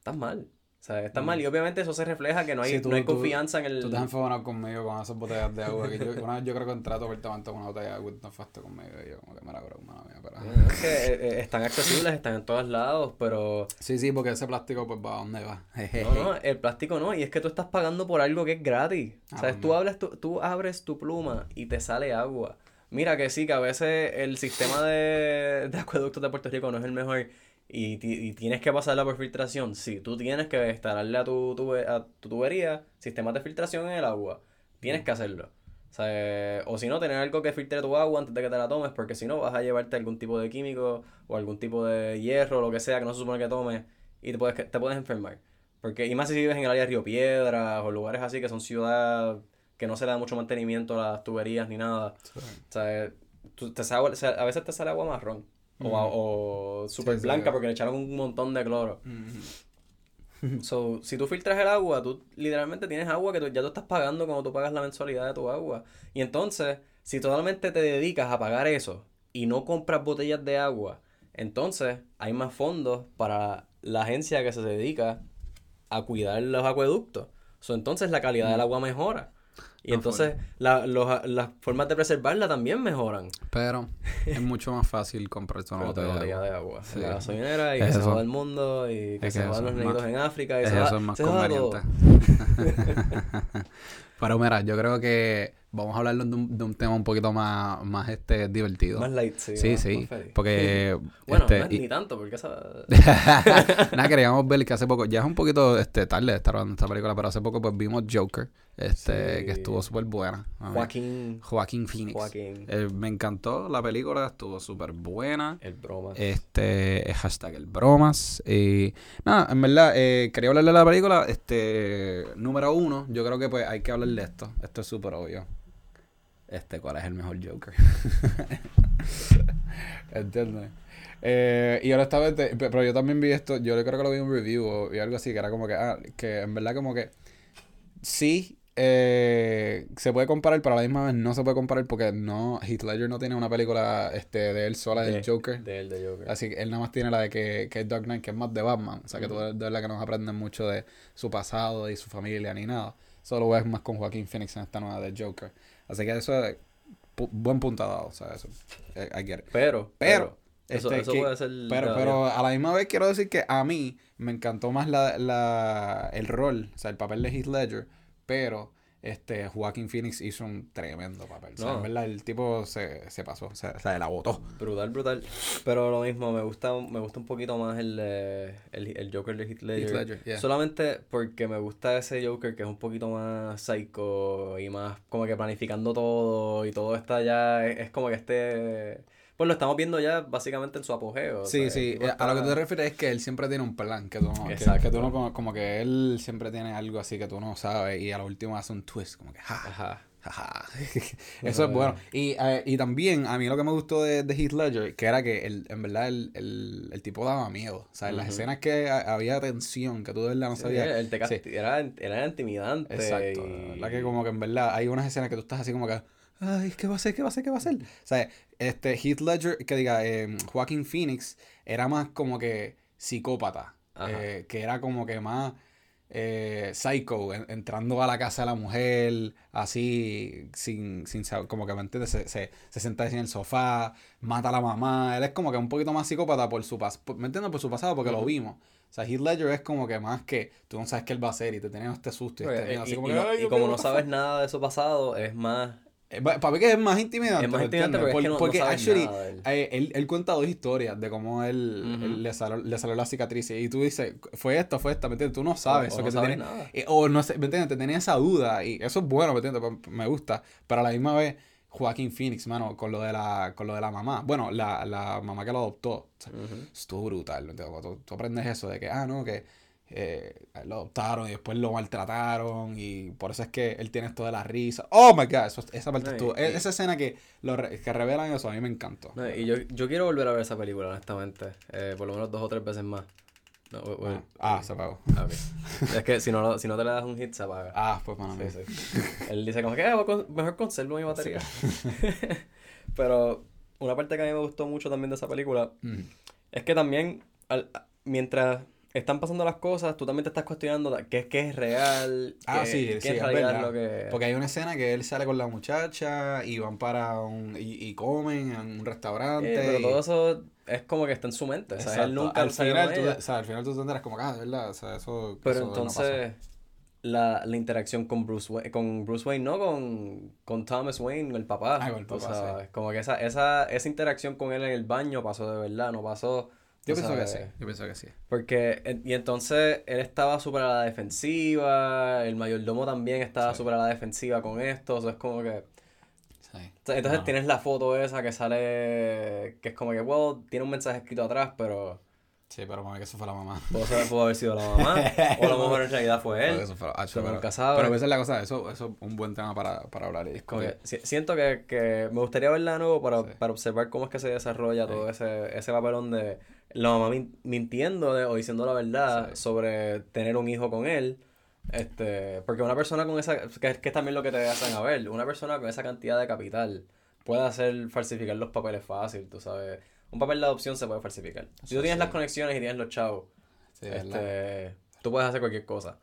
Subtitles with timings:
[0.03, 0.47] estás mal.
[0.83, 3.59] O sea, está mal y obviamente eso se refleja que no hay, no hay confianza
[3.59, 3.79] en el...
[3.79, 5.87] Tú te has enfadado conmigo con esas botellas de agua.
[5.87, 8.15] Que yo, una vez yo creo que tu apartamento con una botella de agua y
[8.21, 10.19] no conmigo y yo como que me la broma mía.
[10.21, 10.35] Pero...
[10.69, 13.69] Es que eh, eh, están accesibles, están en todos lados, pero...
[13.79, 15.63] Sí, sí, porque ese plástico pues va a dónde va.
[16.03, 17.13] no, no, el plástico no.
[17.13, 19.13] Y es que tú estás pagando por algo que es gratis.
[19.31, 22.57] o sea, ah, tú, hablas, tú, tú abres tu pluma y te sale agua.
[22.89, 26.77] Mira que sí, que a veces el sistema de, de acueductos de Puerto Rico no
[26.77, 27.25] es el mejor
[27.73, 31.73] y, y, tienes que pasarla por filtración, sí, tú tienes que instalarle a tu, tu,
[31.73, 34.41] a tu tubería sistemas de filtración en el agua.
[34.79, 35.49] Tienes que hacerlo.
[35.89, 38.57] O, sea, o si no, tener algo que filtre tu agua antes de que te
[38.57, 41.85] la tomes, porque si no vas a llevarte algún tipo de químico o algún tipo
[41.85, 43.83] de hierro o lo que sea que no se supone que tomes
[44.21, 45.39] y te puedes, te puedes enfermar.
[45.81, 48.49] Porque, y más si vives en el área de Río Piedras o lugares así que
[48.49, 49.41] son ciudades
[49.77, 52.13] que no se le da mucho mantenimiento a las tuberías ni nada.
[52.35, 53.11] O sea,
[53.55, 55.45] te a veces te sale agua marrón.
[55.79, 59.01] O, o súper blanca porque le echaron un montón de cloro.
[60.61, 63.85] so, si tú filtras el agua, tú literalmente tienes agua que tú, ya tú estás
[63.85, 65.83] pagando cuando tú pagas la mensualidad de tu agua.
[66.13, 71.01] Y entonces, si totalmente te dedicas a pagar eso y no compras botellas de agua,
[71.33, 75.21] entonces hay más fondos para la agencia que se dedica
[75.89, 77.27] a cuidar los acueductos.
[77.59, 79.32] So, entonces la calidad del agua mejora.
[79.83, 83.27] Y entonces la, las formas de preservarla también mejoran.
[83.49, 83.89] Pero
[84.25, 86.81] es mucho más fácil comprar una botella, de agua.
[86.95, 90.05] De La gasolinera y que se joda el mundo y que se jodan los negritos
[90.05, 90.61] en África.
[90.61, 91.79] Y es eso es más conveniente.
[94.23, 97.33] Pero mira, yo creo que vamos a hablar de un, de un tema un poquito
[97.33, 98.99] más, más este, divertido.
[98.99, 99.57] Más light, sí.
[99.57, 100.07] Sí, sí.
[100.33, 100.97] porque.
[101.27, 102.63] bueno, este, no es ni tanto, porque esa.
[103.95, 106.73] Nada, queríamos ver que hace poco, ya es un poquito este, tarde de estar hablando
[106.75, 110.47] esta película, pero hace poco pues vimos Joker, este, que estuvo súper buena.
[110.59, 111.39] Joaquín.
[111.41, 112.13] Joaquín Phoenix.
[112.13, 112.65] Joaquín.
[112.69, 115.57] Eh, me encantó la película, estuvo súper buena.
[115.59, 116.17] El bromas.
[116.19, 118.41] Este, hashtag el bromas.
[118.45, 118.93] Y
[119.25, 121.25] nada, en verdad, eh, quería hablarle de la película.
[121.27, 124.53] Este, número uno, yo creo que pues hay que hablar de esto.
[124.61, 125.45] Esto es súper obvio
[126.53, 127.73] este, cuál es el mejor Joker.
[130.11, 130.69] ¿Entiendes?
[131.23, 134.31] Eh, y honestamente, pero yo también vi esto, yo creo que lo vi en un
[134.31, 137.09] review o algo así, que era como que, ah, que en verdad como que
[138.03, 142.11] sí eh, se puede comparar, pero a la misma vez no se puede comparar porque
[142.11, 145.63] no, Heath Ledger no tiene una película este, de él sola del Joker.
[145.63, 146.29] De él, de Joker.
[146.29, 148.37] Así que él nada más tiene la de que, que es Dark Knight, que es
[148.37, 149.01] más de Batman.
[149.03, 150.85] O sea, que tú de verdad que no aprendes mucho de
[151.15, 152.95] su pasado y su familia ni nada.
[153.23, 155.51] Solo ves más con Joaquín Phoenix en esta nueva de Joker.
[155.87, 156.57] Así que eso es
[157.15, 158.47] buen punto dado, o sea, eso.
[158.95, 159.45] Eh, I get it.
[159.51, 161.49] Pero, pero, eso, este, eso puede ser.
[161.69, 165.17] Pero, pero a la misma vez quiero decir que a mí me encantó más la,
[165.17, 167.87] la, el rol, o sea, el papel de Heath Ledger,
[168.25, 168.71] pero
[169.03, 171.53] este Joaquin Phoenix hizo un tremendo papel.
[171.53, 174.41] O sea, en verdad el tipo se, se pasó, o sea, se la botó.
[174.57, 175.23] Brutal, brutal.
[175.65, 179.43] Pero lo mismo, me gusta, me gusta un poquito más el, el, el Joker de
[179.43, 180.39] Heath Ledger.
[180.39, 185.25] Solamente porque me gusta ese Joker que es un poquito más psycho y más como
[185.25, 189.03] que planificando todo y todo está ya, es como que este
[189.35, 191.45] pues lo estamos viendo ya básicamente en su apogeo.
[191.45, 191.97] Sí, sí.
[191.99, 194.19] Eh, a lo que tú te refieres es que él siempre tiene un plan que
[194.19, 194.47] tú no.
[194.47, 198.11] Que, tú no como, que él siempre tiene algo así que tú no sabes y
[198.11, 199.55] a lo último hace un twist, como que ja.
[199.55, 200.01] Ajá.
[200.25, 200.65] Ajá.
[201.41, 201.95] Eso es bueno.
[202.13, 205.05] Y, eh, y también a mí lo que me gustó de, de Heath Ledger, que
[205.05, 207.89] era que el, en verdad el, el, el tipo daba miedo.
[207.91, 210.87] O sea, en las escenas que había tensión, que tú de verdad no sabías.
[211.45, 212.93] era, era intimidante.
[212.93, 213.45] Exacto.
[213.75, 216.01] La que como que en verdad hay unas escenas que tú estás así como que
[216.39, 217.15] ay, ¿qué va a hacer?
[217.15, 217.43] ¿Qué va a hacer?
[217.43, 217.75] ¿Qué va a hacer?
[217.75, 218.29] O sea,
[218.59, 223.75] este Heath Ledger, que diga, eh, Joaquin Phoenix, era más como que psicópata.
[224.07, 225.53] Eh, que era como que más
[226.09, 231.73] eh, psycho, entrando a la casa de la mujer, así, sin, sin saber, como que,
[231.73, 232.11] ¿me entiendes?
[232.11, 235.17] Se, se, se sienta en el sofá, mata a la mamá.
[235.17, 237.51] Él es como que un poquito más psicópata por su pasado, ¿me entiendes?
[237.51, 238.55] Por su pasado, porque lo vimos.
[238.55, 241.29] O sea, Heath Ledger es como que más que tú no sabes qué él va
[241.29, 242.43] a hacer y te tienes este susto.
[242.43, 245.71] Y, este, así como, y como no sabes nada de su pasado, es más
[246.21, 247.45] para mí que es más intimidante.
[247.45, 247.97] Es más intimidante
[248.37, 249.09] porque, actually,
[249.45, 253.51] eh, él, él, cuenta dos historias de cómo él, le, salió, le salió la cicatriz.
[253.51, 255.35] Y tú dices, fue esto, fue esta, ¿me entiendes?
[255.35, 255.93] Tú no sabes.
[255.93, 256.69] O, no que sabes nada.
[256.73, 257.69] Eh, o no sé, ¿me entiendes?
[257.69, 258.63] Te tenía esa duda.
[258.63, 259.63] Y eso es bueno, ¿me entiendes?
[259.89, 260.43] Me gusta.
[260.67, 261.35] Pero a la misma vez,
[261.69, 264.21] Joaquín Phoenix, mano, con lo de la, con lo de la mamá.
[264.25, 266.09] Bueno, la, la mamá que lo adoptó.
[266.71, 267.81] Estuvo brutal, ¿me entiendes?
[267.81, 271.71] Tú, tú aprendes eso de que, ah, no, que eh, lo adoptaron y después lo
[271.71, 274.87] maltrataron y por eso es que él tiene esto de la risa.
[274.89, 276.35] Oh my god, esa parte estuvo.
[276.35, 279.13] E, esa escena que, lo que revelan eso a mí me encantó.
[279.35, 281.53] y yo, yo quiero volver a ver esa película, honestamente.
[281.71, 283.03] Eh, por lo menos dos o tres veces más.
[284.39, 284.99] ah, se apagó.
[285.15, 287.71] Ah, es que si no, si no te le das un hit, se apaga.
[287.75, 288.45] Ah, pues para mí.
[289.29, 291.39] Él dice como que ah, mejor conservo mi batería.
[292.95, 293.43] Pero
[293.79, 295.71] una parte que a mí me gustó mucho también de esa película
[296.51, 297.23] es que también,
[298.05, 298.61] mientras
[298.93, 302.35] están pasando las cosas, tú también te estás cuestionando qué es, qué es real.
[302.45, 304.07] Ah, sí, sí, es, lo que...
[304.11, 307.55] Porque hay una escena que él sale con la muchacha y van para un...
[307.57, 309.53] y, y comen en un restaurante.
[309.53, 311.75] Eh, pero todo eso es como que está en su mente.
[311.75, 314.19] O sea, él nunca al final, tú, o sea, al final tú te enteras como,
[314.19, 314.69] ah, ¿verdad?
[314.69, 315.39] O sea, eso.
[315.43, 316.33] Pero entonces,
[317.01, 321.45] la, la, interacción con Bruce Wayne, con Bruce Wayne, no con, con Thomas Wayne, el
[321.45, 321.79] papá.
[321.81, 322.27] Ah, con el papá.
[322.27, 325.69] O sea, como que esa, esa, esa interacción con él en el baño pasó de
[325.69, 326.51] verdad, no pasó.
[326.85, 328.07] Yo pienso que sí, yo pienso que sí.
[328.27, 333.77] Porque, y entonces él estaba súper a la defensiva, el mayordomo también estaba súper a
[333.77, 335.63] la defensiva con esto, o sea, es como que
[336.87, 340.99] entonces tienes la foto esa que sale, que es como que, wow, tiene un mensaje
[340.99, 342.01] escrito atrás, pero...
[342.53, 343.59] Sí, pero mami, que eso fue la mamá.
[343.71, 344.93] Pudo, haber sido la mamá,
[345.41, 346.59] o a lo mejor en realidad fue él.
[346.59, 349.55] Eso fue, ah, pero, pero esa es la cosa, eso, eso es un buen tema
[349.55, 350.27] para, para hablar.
[350.27, 354.11] Y como siento que, que me gustaría verla de nuevo para, para observar cómo es
[354.11, 356.37] que se desarrolla todo ese, ese papelón de
[356.73, 357.09] la mamá
[357.41, 361.17] mintiendo o diciendo la verdad sobre tener un hijo con él
[361.71, 364.81] este, porque una persona con esa, que, que es también lo que te hacen a
[364.81, 366.85] ver, una persona con esa cantidad de capital
[367.23, 369.79] puede hacer falsificar los papeles fácil, tú sabes.
[370.11, 371.47] Un papel de adopción se puede falsificar.
[371.63, 373.25] Si tú tienes las conexiones y tienes los chavos,
[373.81, 375.97] este, tú puedes hacer cualquier cosa.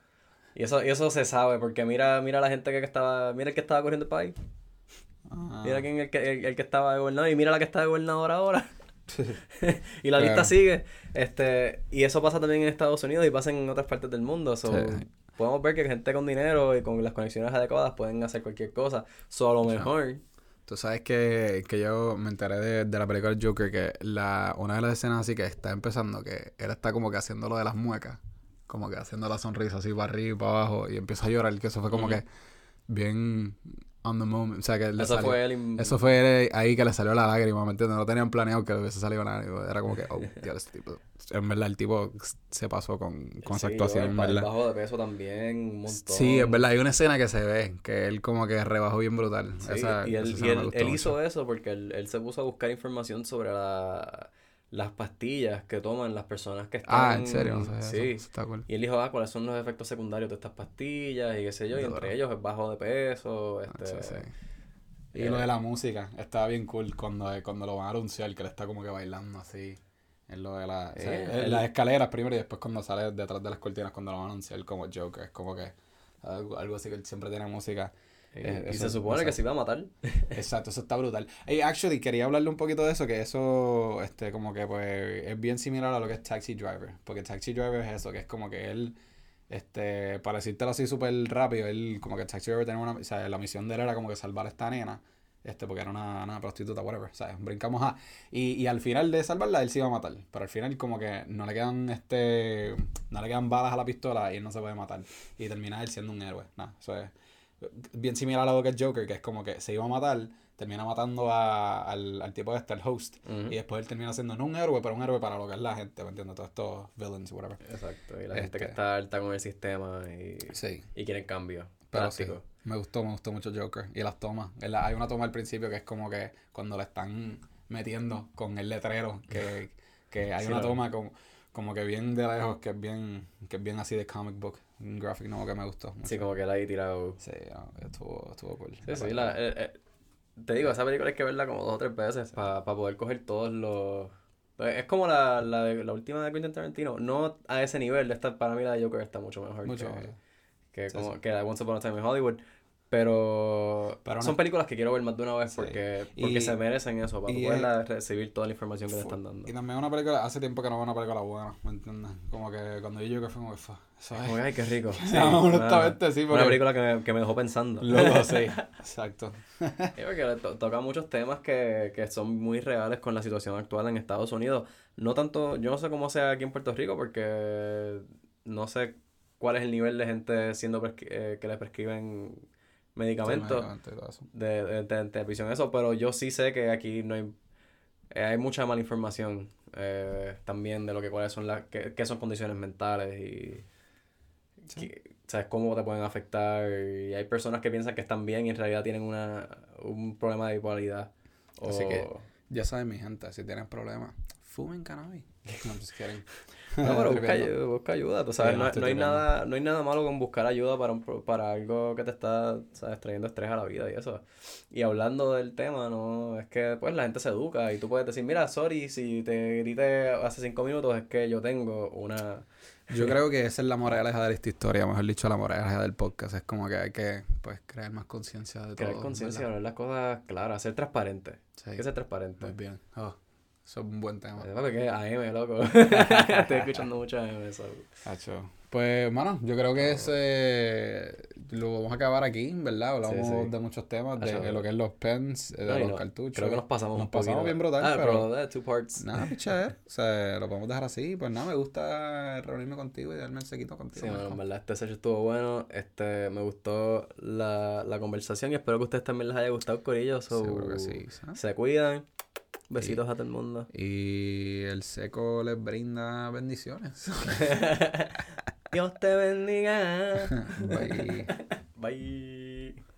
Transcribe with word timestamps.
Y 0.54 0.64
eso, 0.64 0.84
y 0.84 0.90
eso 0.90 1.10
se 1.10 1.24
sabe, 1.24 1.58
porque 1.58 1.84
mira, 1.84 2.20
mira 2.20 2.40
la 2.40 2.48
gente 2.48 2.70
que 2.72 2.84
estaba, 2.84 3.32
mira 3.32 3.50
el 3.50 3.54
que 3.54 3.60
estaba 3.60 3.82
corriendo 3.82 4.04
el 4.04 4.08
país. 4.08 4.34
Ah. 5.30 5.62
Mira 5.64 5.80
quién 5.80 6.00
el 6.00 6.10
que, 6.10 6.32
el, 6.32 6.56
que 6.56 6.62
estaba 6.62 6.98
gobernador 6.98 7.30
y 7.30 7.36
mira 7.36 7.50
la 7.50 7.58
que 7.58 7.64
está 7.64 7.80
de 7.80 7.86
gobernador 7.86 8.32
ahora. 8.32 8.68
y 10.02 10.10
la 10.10 10.20
lista 10.20 10.44
sigue. 10.44 10.84
Este, 11.14 11.82
y 11.90 12.04
eso 12.04 12.20
pasa 12.22 12.40
también 12.40 12.62
en 12.62 12.68
Estados 12.68 13.02
Unidos 13.04 13.26
y 13.26 13.30
pasa 13.30 13.50
en 13.50 13.68
otras 13.68 13.86
partes 13.86 14.10
del 14.10 14.22
mundo. 14.22 14.56
So, 14.56 14.72
podemos 15.36 15.62
ver 15.62 15.74
que 15.74 15.84
gente 15.84 16.12
con 16.12 16.26
dinero 16.26 16.76
y 16.76 16.82
con 16.82 17.02
las 17.02 17.12
conexiones 17.12 17.52
adecuadas 17.52 17.92
pueden 17.92 18.22
hacer 18.22 18.42
cualquier 18.42 18.72
cosa. 18.72 19.04
Solo 19.28 19.64
mejor. 19.64 20.16
Tú 20.70 20.76
sabes 20.76 21.00
que, 21.00 21.64
que 21.66 21.80
yo 21.80 22.16
me 22.16 22.30
enteré 22.30 22.60
de, 22.60 22.84
de, 22.84 22.98
la 23.00 23.04
película 23.04 23.36
Joker, 23.42 23.72
que 23.72 23.92
la, 24.02 24.54
una 24.56 24.76
de 24.76 24.80
las 24.80 24.92
escenas 24.92 25.18
así 25.18 25.34
que 25.34 25.44
está 25.44 25.72
empezando, 25.72 26.22
que 26.22 26.54
él 26.58 26.70
está 26.70 26.92
como 26.92 27.10
que 27.10 27.16
haciendo 27.16 27.48
lo 27.48 27.56
de 27.56 27.64
las 27.64 27.74
muecas, 27.74 28.20
como 28.68 28.88
que 28.88 28.96
haciendo 28.96 29.28
la 29.28 29.38
sonrisa 29.38 29.78
así 29.78 29.92
para 29.92 30.12
arriba 30.12 30.36
y 30.36 30.38
para 30.38 30.50
abajo, 30.52 30.88
y 30.88 30.96
empieza 30.96 31.26
a 31.26 31.30
llorar, 31.30 31.58
que 31.58 31.66
eso 31.66 31.80
fue 31.80 31.90
como 31.90 32.06
que 32.06 32.24
bien 32.86 33.56
on 34.02 34.18
the 34.18 34.24
moment. 34.24 34.60
O 34.60 34.62
sea, 34.62 34.78
que 34.78 34.90
eso 34.90 35.18
fue. 35.18 35.58
Eso 35.78 35.98
fue 35.98 36.48
ahí 36.52 36.76
que 36.76 36.84
le 36.84 36.92
salió 36.92 37.14
la 37.14 37.26
lágrima, 37.26 37.64
¿me 37.64 37.72
entiendes? 37.72 37.96
No 37.96 38.06
tenían 38.06 38.30
planeado 38.30 38.64
que 38.64 38.72
le 38.72 38.80
hubiese 38.80 39.00
salido 39.00 39.24
nada. 39.24 39.44
Era 39.68 39.80
como 39.80 39.96
que, 39.96 40.06
oh, 40.10 40.20
tío, 40.42 40.54
este 40.54 40.78
tipo. 40.78 40.98
En 41.30 41.48
verdad, 41.48 41.68
el 41.68 41.76
tipo 41.76 42.12
se 42.50 42.68
pasó 42.68 42.98
con, 42.98 43.30
con 43.44 43.56
esa 43.56 43.68
actuación. 43.68 44.18
El, 44.18 44.36
el 44.36 44.42
bajo 44.42 44.68
de 44.68 44.74
peso 44.74 44.96
también, 44.96 45.56
un 45.56 45.80
montón. 45.82 46.16
Sí, 46.16 46.40
es 46.40 46.50
verdad. 46.50 46.70
Hay 46.70 46.78
una 46.78 46.90
escena 46.90 47.18
que 47.18 47.28
se 47.28 47.44
ve 47.44 47.76
que 47.82 48.06
él 48.06 48.20
como 48.20 48.46
que 48.46 48.62
rebajó 48.64 48.98
bien 48.98 49.16
brutal. 49.16 49.54
y 50.06 50.14
él, 50.14 50.36
y 50.42 50.48
él, 50.48 50.88
hizo 50.88 51.20
eso 51.20 51.46
porque 51.46 51.70
él, 51.70 51.92
él 51.94 52.08
se 52.08 52.20
puso 52.20 52.40
a 52.40 52.44
buscar 52.44 52.70
información 52.70 53.24
sobre 53.24 53.52
la 53.52 54.30
las 54.70 54.92
pastillas 54.92 55.64
que 55.64 55.80
toman 55.80 56.14
las 56.14 56.24
personas 56.24 56.68
que 56.68 56.78
están... 56.78 56.94
Ah, 56.96 57.14
¿en 57.16 57.26
serio? 57.26 57.66
sí. 57.80 58.16
Y 58.68 58.74
él 58.74 58.80
dijo, 58.80 59.00
ah, 59.00 59.10
¿cuáles 59.10 59.30
son 59.30 59.44
los 59.46 59.60
efectos 59.60 59.88
secundarios 59.88 60.30
de 60.30 60.36
estas 60.36 60.52
pastillas? 60.52 61.36
Y 61.38 61.42
qué 61.42 61.52
sé 61.52 61.68
yo, 61.68 61.80
y 61.80 61.84
entre 61.84 62.14
ellos 62.14 62.30
es 62.30 62.40
bajo 62.40 62.70
de 62.70 62.76
peso, 62.76 63.60
ah, 63.60 63.68
este... 63.82 64.22
Y, 65.12 65.24
lo 65.24 65.38
de 65.38 65.46
la 65.48 65.58
música, 65.58 66.08
estaba 66.18 66.46
bien 66.46 66.66
cool 66.66 66.94
cuando, 66.94 67.30
cuando 67.42 67.66
lo 67.66 67.76
van 67.76 67.88
a 67.88 67.90
anunciar, 67.90 68.32
que 68.32 68.42
él 68.42 68.48
está 68.48 68.66
como 68.66 68.82
que 68.82 68.90
bailando 68.90 69.40
así. 69.40 69.76
En 70.28 70.44
lo 70.44 70.56
de 70.56 70.68
la, 70.68 70.94
las 71.48 71.64
escaleras 71.64 72.06
primero 72.06 72.36
y 72.36 72.38
después 72.38 72.60
cuando 72.60 72.84
sale 72.84 73.10
detrás 73.10 73.42
de 73.42 73.50
las 73.50 73.58
cortinas 73.58 73.90
cuando 73.90 74.12
lo 74.12 74.18
van 74.18 74.28
a 74.28 74.30
anunciar 74.30 74.64
como 74.64 74.86
Joker. 74.86 75.24
Es 75.24 75.30
como 75.30 75.56
que 75.56 75.72
algo, 76.22 76.56
algo 76.56 76.76
así 76.76 76.88
que 76.88 76.94
él 76.94 77.04
siempre 77.04 77.28
tiene 77.30 77.46
música 77.46 77.92
y 78.34 78.74
se 78.74 78.88
supone 78.88 79.24
que 79.24 79.32
se 79.32 79.42
iba 79.42 79.50
a 79.50 79.54
matar. 79.54 79.84
Exacto, 80.30 80.70
eso 80.70 80.82
está 80.82 80.96
brutal. 80.96 81.26
Hey, 81.46 81.60
actually, 81.62 82.00
quería 82.00 82.26
hablarle 82.26 82.48
un 82.48 82.56
poquito 82.56 82.84
de 82.84 82.92
eso, 82.92 83.06
que 83.06 83.20
eso, 83.20 84.02
este, 84.02 84.30
como 84.30 84.52
que, 84.52 84.66
pues, 84.66 85.24
es 85.26 85.40
bien 85.40 85.58
similar 85.58 85.92
a 85.92 85.98
lo 85.98 86.06
que 86.06 86.14
es 86.14 86.22
Taxi 86.22 86.54
Driver. 86.54 86.92
Porque 87.04 87.22
Taxi 87.22 87.52
Driver 87.52 87.80
es 87.80 87.92
eso, 87.92 88.12
que 88.12 88.18
es 88.18 88.26
como 88.26 88.48
que 88.48 88.70
él, 88.70 88.94
este, 89.48 90.20
para 90.20 90.38
decírtelo 90.38 90.70
así 90.70 90.86
súper 90.86 91.12
rápido, 91.24 91.66
él, 91.66 91.98
como 92.00 92.16
que 92.16 92.24
Taxi 92.24 92.50
Driver 92.52 92.66
tenía 92.66 92.80
una, 92.80 92.92
o 92.92 93.04
sea, 93.04 93.28
la 93.28 93.38
misión 93.38 93.66
de 93.66 93.74
él 93.74 93.80
era 93.80 93.94
como 93.94 94.08
que 94.08 94.14
salvar 94.16 94.46
a 94.46 94.50
esta 94.50 94.70
nena, 94.70 95.00
este, 95.42 95.66
porque 95.66 95.80
era 95.80 95.90
una, 95.90 96.22
una 96.22 96.40
prostituta, 96.40 96.82
whatever, 96.82 97.10
o 97.10 97.14
sea, 97.14 97.36
brincamos 97.40 97.82
a... 97.82 97.96
Y, 98.30 98.52
y 98.52 98.68
al 98.68 98.80
final 98.80 99.10
de 99.10 99.24
salvarla, 99.24 99.62
él 99.62 99.70
se 99.70 99.80
iba 99.80 99.88
a 99.88 99.90
matar. 99.90 100.12
Pero 100.30 100.42
al 100.44 100.48
final, 100.48 100.76
como 100.76 101.00
que 101.00 101.24
no 101.26 101.46
le 101.46 101.54
quedan, 101.54 101.88
este, 101.88 102.76
no 103.10 103.22
le 103.22 103.26
quedan 103.26 103.48
balas 103.48 103.72
a 103.72 103.76
la 103.76 103.84
pistola 103.84 104.32
y 104.32 104.36
él 104.36 104.44
no 104.44 104.52
se 104.52 104.60
puede 104.60 104.74
matar. 104.76 105.02
Y 105.36 105.48
termina 105.48 105.82
él 105.82 105.88
siendo 105.88 106.12
un 106.12 106.22
héroe. 106.22 106.44
Nada, 106.56 106.74
eso 106.78 106.96
es 106.96 107.10
bien 107.92 108.16
similar 108.16 108.48
a 108.48 108.52
lo 108.52 108.62
que 108.62 108.70
es 108.70 108.76
Joker, 108.78 109.06
que 109.06 109.14
es 109.14 109.20
como 109.20 109.44
que 109.44 109.60
se 109.60 109.72
iba 109.72 109.84
a 109.84 109.88
matar, 109.88 110.28
termina 110.56 110.84
matando 110.84 111.30
a, 111.30 111.82
al, 111.82 112.20
al 112.20 112.32
tipo 112.32 112.54
este, 112.54 112.74
el 112.74 112.80
host, 112.84 113.16
y 113.50 113.54
después 113.54 113.82
él 113.82 113.88
termina 113.88 114.12
siendo 114.12 114.36
no 114.36 114.44
un 114.44 114.56
héroe, 114.56 114.80
pero 114.82 114.94
un 114.94 115.02
héroe 115.02 115.20
para 115.20 115.38
lo 115.38 115.46
que 115.48 115.54
es 115.54 115.60
la 115.60 115.74
gente, 115.74 116.02
¿me 116.02 116.10
entiendes? 116.10 116.36
Todos 116.36 116.48
estos 116.48 116.88
villains, 116.96 117.32
whatever. 117.32 117.58
Exacto, 117.70 118.20
y 118.20 118.26
la 118.26 118.34
gente 118.34 118.58
que 118.58 118.64
este 118.64 118.70
está 118.70 118.96
alta 118.96 119.20
con 119.20 119.32
el 119.32 119.40
sistema 119.40 120.02
y, 120.10 120.38
sí. 120.52 120.82
y 120.94 121.04
quieren 121.04 121.24
cambio. 121.24 121.66
Pero 121.90 122.10
sí, 122.10 122.24
me 122.64 122.76
gustó, 122.76 123.02
me 123.02 123.10
gustó 123.12 123.32
mucho 123.32 123.52
Joker. 123.54 123.86
Y 123.94 124.02
las 124.02 124.18
tomas. 124.20 124.50
Hay 124.60 124.94
una 124.94 125.08
toma 125.08 125.24
al 125.24 125.30
principio 125.30 125.70
que 125.70 125.76
es 125.76 125.82
como 125.82 126.08
que 126.10 126.30
cuando 126.52 126.76
le 126.76 126.84
están 126.84 127.40
metiendo 127.68 128.28
con 128.34 128.58
el 128.58 128.68
letrero, 128.68 129.22
que, 129.28 129.70
que 130.10 130.34
hay 130.34 130.46
una 130.46 130.60
toma 130.60 130.90
como, 130.90 131.12
como 131.52 131.74
que 131.74 131.84
bien 131.84 132.14
de 132.14 132.26
lejos, 132.28 132.58
que 132.58 132.70
es 132.70 132.80
bien, 132.80 133.26
que 133.48 133.56
es 133.56 133.62
bien 133.62 133.78
así 133.78 133.96
de 133.96 134.06
comic 134.06 134.38
book 134.38 134.58
un 134.80 134.98
graphic 134.98 135.28
novel 135.28 135.46
que 135.46 135.54
me 135.54 135.66
gustó. 135.66 135.94
Sí, 136.04 136.18
como 136.18 136.34
que 136.34 136.46
la 136.46 136.54
ahí 136.54 136.66
tirado. 136.66 137.14
Sí, 137.18 137.32
estuvo, 137.84 138.28
estuvo 138.30 138.56
cool. 138.58 138.76
Sí, 138.86 138.96
sí, 138.96 139.10
la, 139.10 139.32
eh, 139.38 139.54
eh, 139.56 139.72
te 140.44 140.54
digo, 140.54 140.70
esa 140.70 140.84
película 140.84 141.08
hay 141.08 141.14
que 141.14 141.24
verla 141.24 141.46
como 141.46 141.64
dos 141.64 141.74
o 141.74 141.78
tres 141.78 141.94
veces 141.94 142.32
para 142.32 142.64
poder 142.64 142.96
coger 142.96 143.24
todos 143.24 143.52
los... 143.52 144.10
Es 144.58 144.84
como 144.84 145.06
la, 145.06 145.40
la, 145.40 145.64
de, 145.64 145.84
la 145.84 145.92
última 145.94 146.22
de 146.22 146.32
Quentin 146.32 146.52
Tarantino, 146.52 146.98
no 146.98 147.38
a 147.48 147.62
ese 147.62 147.78
nivel, 147.78 148.10
esta, 148.10 148.36
para 148.36 148.54
mí 148.54 148.62
la 148.62 148.72
de 148.72 148.82
Joker 148.82 149.00
está 149.00 149.18
mucho 149.18 149.42
mejor 149.42 149.66
mucho 149.66 149.86
que, 149.86 149.92
mejor. 149.92 150.14
que, 150.72 150.90
como, 150.90 151.20
que 151.20 151.30
la 151.30 151.44
Once 151.44 151.62
Upon 151.62 151.76
a 151.76 151.80
Time 151.80 151.98
in 151.98 152.04
Hollywood. 152.04 152.40
Pero, 152.90 154.00
son 154.20 154.34
películas 154.34 154.66
que 154.66 154.74
quiero 154.74 154.92
ver 154.92 155.00
más 155.02 155.16
de 155.16 155.22
una 155.22 155.36
vez 155.36 155.54
porque, 155.54 156.06
porque 156.20 156.40
se 156.40 156.56
merecen 156.56 156.98
eso, 156.98 157.22
para 157.22 157.32
poder 157.32 157.88
recibir 157.88 158.34
toda 158.34 158.48
la 158.48 158.52
información 158.54 158.90
que 158.90 158.96
le 158.96 159.02
están 159.02 159.22
dando. 159.22 159.48
Y 159.48 159.52
también 159.52 159.78
una 159.78 159.88
película, 159.88 160.24
hace 160.24 160.40
tiempo 160.40 160.60
que 160.60 160.70
no 160.70 160.74
veo 160.74 160.82
una 160.82 160.94
película 160.94 161.20
buena, 161.20 161.54
¿me 161.62 161.70
entiendes? 161.70 162.10
Como 162.32 162.50
que 162.50 162.58
cuando 162.80 163.00
yo 163.00 163.20
que 163.20 163.28
fue 163.28 163.42
como 163.42 163.52
que 163.52 163.58
fue. 163.58 163.76
Como 164.08 164.36
ay, 164.36 164.52
qué 164.52 164.64
rico. 164.64 164.92
sí, 165.06 165.16
honestamente, 165.16 166.10
sí. 166.10 166.24
Una 166.24 166.44
película 166.44 166.74
que 166.74 166.80
me, 166.80 167.04
que 167.04 167.12
me 167.12 167.20
dejó 167.20 167.32
pensando. 167.36 167.80
Luego, 167.80 168.24
sí, 168.24 168.38
exacto. 168.78 169.32
sí, 169.60 169.66
porque 170.04 170.36
toca 170.58 170.80
muchos 170.80 171.08
temas 171.08 171.38
que, 171.38 171.92
que 171.94 172.08
son 172.08 172.40
muy 172.40 172.58
reales 172.58 172.98
con 172.98 173.14
la 173.14 173.22
situación 173.22 173.56
actual 173.56 173.86
en 173.86 173.98
Estados 173.98 174.32
Unidos. 174.32 174.68
No 174.96 175.14
tanto, 175.14 175.54
yo 175.58 175.70
no 175.70 175.78
sé 175.78 175.90
cómo 175.90 176.10
sea 176.10 176.32
aquí 176.32 176.42
en 176.42 176.50
Puerto 176.50 176.74
Rico 176.74 176.96
porque 176.96 178.00
no 178.44 178.66
sé 178.66 178.96
cuál 179.38 179.54
es 179.54 179.62
el 179.62 179.70
nivel 179.70 179.96
de 179.96 180.06
gente 180.06 180.54
siendo 180.56 180.82
eh, 180.84 181.38
que 181.40 181.46
les 181.46 181.56
prescriben 181.56 182.34
medicamentos 182.94 183.64
de, 184.32 184.64
de, 184.64 184.82
de, 184.82 185.04
televisión, 185.06 185.50
eso, 185.50 185.70
pero 185.70 185.92
yo 185.92 186.12
sí 186.12 186.30
sé 186.30 186.52
que 186.52 186.70
aquí 186.70 187.02
no 187.02 187.14
hay, 187.14 187.32
eh, 188.10 188.24
hay 188.24 188.38
mucha 188.38 188.66
mala 188.66 188.80
información 188.80 189.48
eh, 189.76 190.36
también 190.44 190.86
de 190.86 190.92
lo 190.92 191.00
que 191.00 191.10
cuáles 191.10 191.32
son 191.32 191.46
las, 191.46 191.64
qué, 191.66 192.04
son 192.04 192.18
condiciones 192.18 192.56
mentales 192.56 193.20
y 193.20 193.64
sabes 195.26 195.46
cómo 195.48 195.74
te 195.74 195.82
pueden 195.82 196.02
afectar 196.02 196.68
y 196.70 197.14
hay 197.14 197.24
personas 197.24 197.60
que 197.60 197.70
piensan 197.70 197.94
que 197.94 198.00
están 198.00 198.26
bien 198.26 198.46
y 198.46 198.50
en 198.50 198.56
realidad 198.56 198.82
tienen 198.82 199.02
una, 199.02 199.48
un 199.82 200.16
problema 200.16 200.48
de 200.48 200.56
bipolaridad. 200.56 201.12
Así 201.62 201.86
que 201.88 202.08
ya 202.48 202.64
saben 202.64 202.88
mi 202.88 202.98
gente, 202.98 203.32
si 203.32 203.44
tienen 203.44 203.66
problemas, 203.66 204.12
fumen 204.42 204.82
cannabis. 204.82 205.22
No. 205.64 205.74
No, 206.76 206.96
pero 206.96 207.12
busca, 207.12 207.64
busca 207.66 207.92
ayuda, 207.92 208.24
tú 208.24 208.32
sabes, 208.32 208.56
no, 208.56 208.86
hay 208.86 208.94
nada, 208.94 209.44
no 209.44 209.56
hay 209.56 209.60
nada 209.60 209.82
malo 209.82 210.04
con 210.04 210.18
buscar 210.18 210.46
ayuda 210.46 210.78
para, 210.78 210.94
para 211.24 211.52
algo 211.52 211.94
que 211.96 212.04
te 212.04 212.10
está, 212.10 212.60
sabes, 212.72 213.00
trayendo 213.00 213.26
estrés 213.26 213.50
a 213.50 213.56
la 213.56 213.64
vida 213.64 213.90
y 213.90 213.94
eso. 213.94 214.20
Y 214.70 214.82
hablando 214.82 215.34
del 215.34 215.54
tema, 215.54 215.88
no, 215.88 216.38
es 216.38 216.46
que 216.46 216.76
pues 216.78 216.94
la 216.94 217.02
gente 217.02 217.20
se 217.20 217.30
educa 217.30 217.72
y 217.72 217.78
tú 217.78 217.88
puedes 217.88 218.06
decir, 218.06 218.24
mira, 218.24 218.46
sorry, 218.48 218.88
si 218.88 219.22
te 219.22 219.58
grité 219.58 220.10
hace 220.10 220.40
cinco 220.42 220.64
minutos 220.64 220.96
es 220.96 221.04
que 221.04 221.28
yo 221.28 221.40
tengo 221.40 221.90
una... 221.90 222.42
Yo 222.92 223.06
creo 223.06 223.30
que 223.30 223.46
esa 223.46 223.62
es 223.62 223.68
la 223.68 223.76
moraleja 223.76 224.26
de 224.26 224.34
esta 224.34 224.48
historia, 224.48 224.84
mejor 224.84 225.06
dicho, 225.06 225.28
la 225.28 225.36
moraleja 225.36 225.80
del 225.80 225.94
podcast. 225.94 226.34
Es 226.34 226.42
como 226.42 226.68
que 226.68 226.74
hay 226.74 226.90
que, 226.90 227.22
pues, 227.40 227.60
crear 227.64 227.92
más 227.92 228.06
conciencia 228.06 228.62
de 228.62 228.74
todo. 228.74 228.88
Crear 228.88 228.94
conciencia, 229.00 229.46
ver 229.46 229.62
las 229.62 229.74
cosas 229.74 230.22
claras, 230.26 230.60
ser 230.60 230.74
transparente. 230.74 231.38
Sí. 231.54 231.70
Hay 231.70 231.76
que 231.76 231.84
ser 231.84 231.94
transparente. 231.94 232.44
Muy 232.44 232.54
bien. 232.54 232.80
Oh. 232.96 233.14
Eso 233.70 233.82
es 233.82 233.86
un 233.86 234.00
buen 234.00 234.18
tema. 234.18 234.42
Es 234.42 234.72
que 234.72 234.88
AM, 234.88 235.32
loco. 235.32 235.62
Estoy 235.62 236.56
escuchando 236.56 236.96
mucho 236.96 237.20
AM, 237.20 237.40
eso. 237.44 237.62
Pues, 238.68 239.12
mano, 239.12 239.38
yo 239.44 239.54
creo 239.54 239.74
que 239.74 239.92
ese 239.92 241.28
lo 241.50 241.74
vamos 241.74 241.92
a 241.92 241.94
acabar 241.94 242.24
aquí, 242.24 242.50
¿verdad? 242.52 242.96
Hablamos 242.96 243.48
de 243.48 243.60
muchos 243.60 243.88
temas, 243.88 244.18
de 244.18 244.50
lo 244.50 244.60
que 244.60 244.70
es 244.70 244.74
los 244.74 244.90
pens, 244.94 245.52
de 245.56 245.86
los 245.86 245.92
cartuchos. 245.92 246.34
Creo 246.34 246.50
que 246.50 246.56
nos 246.56 246.64
pasamos 246.64 246.98
nos 246.98 247.04
un 247.04 247.10
pasamos 247.12 247.44
bien 247.44 247.60
brutal, 247.60 247.84
ah, 247.84 247.94
pero... 247.96 248.32
de 248.32 248.48
two 248.48 248.60
parts. 248.60 249.04
Nada, 249.04 249.26
picha, 249.30 249.78
O 249.86 249.90
sea, 249.90 250.40
lo 250.40 250.48
podemos 250.48 250.68
dejar 250.68 250.82
así. 250.82 251.14
Pues 251.14 251.30
nada, 251.30 251.46
me 251.46 251.54
gusta 251.54 252.40
reunirme 252.40 252.74
contigo 252.74 253.14
y 253.14 253.18
darme 253.18 253.38
el 253.38 253.46
sequito 253.46 253.78
contigo. 253.78 254.04
Sí, 254.04 254.12
bueno, 254.12 254.32
en 254.32 254.36
verdad, 254.36 254.58
este 254.58 254.74
session 254.74 254.96
estuvo 254.96 255.22
bueno. 255.22 255.68
Este, 255.70 256.28
me 256.30 256.42
gustó 256.42 257.08
la, 257.18 257.84
la 257.84 258.00
conversación 258.00 258.50
y 258.50 258.56
espero 258.56 258.78
que 258.78 258.82
a 258.82 258.86
ustedes 258.86 259.04
también 259.04 259.28
les 259.28 259.36
haya 259.36 259.50
gustado, 259.50 259.80
Corillo. 259.84 260.20
Seguro 260.20 260.66
que 260.66 260.80
sí. 260.80 261.06
Se 261.34 261.54
cuidan. 261.54 262.04
Besitos 262.70 263.08
a 263.08 263.14
todo 263.14 263.24
el 263.24 263.30
mundo. 263.30 263.66
Y 263.72 264.62
el 264.62 264.84
seco 264.84 265.42
les 265.42 265.62
brinda 265.62 266.30
bendiciones. 266.30 267.10
Dios 268.72 268.94
te 269.00 269.16
bendiga. 269.16 270.28
Bye. 270.60 271.26
Bye. 271.76 272.89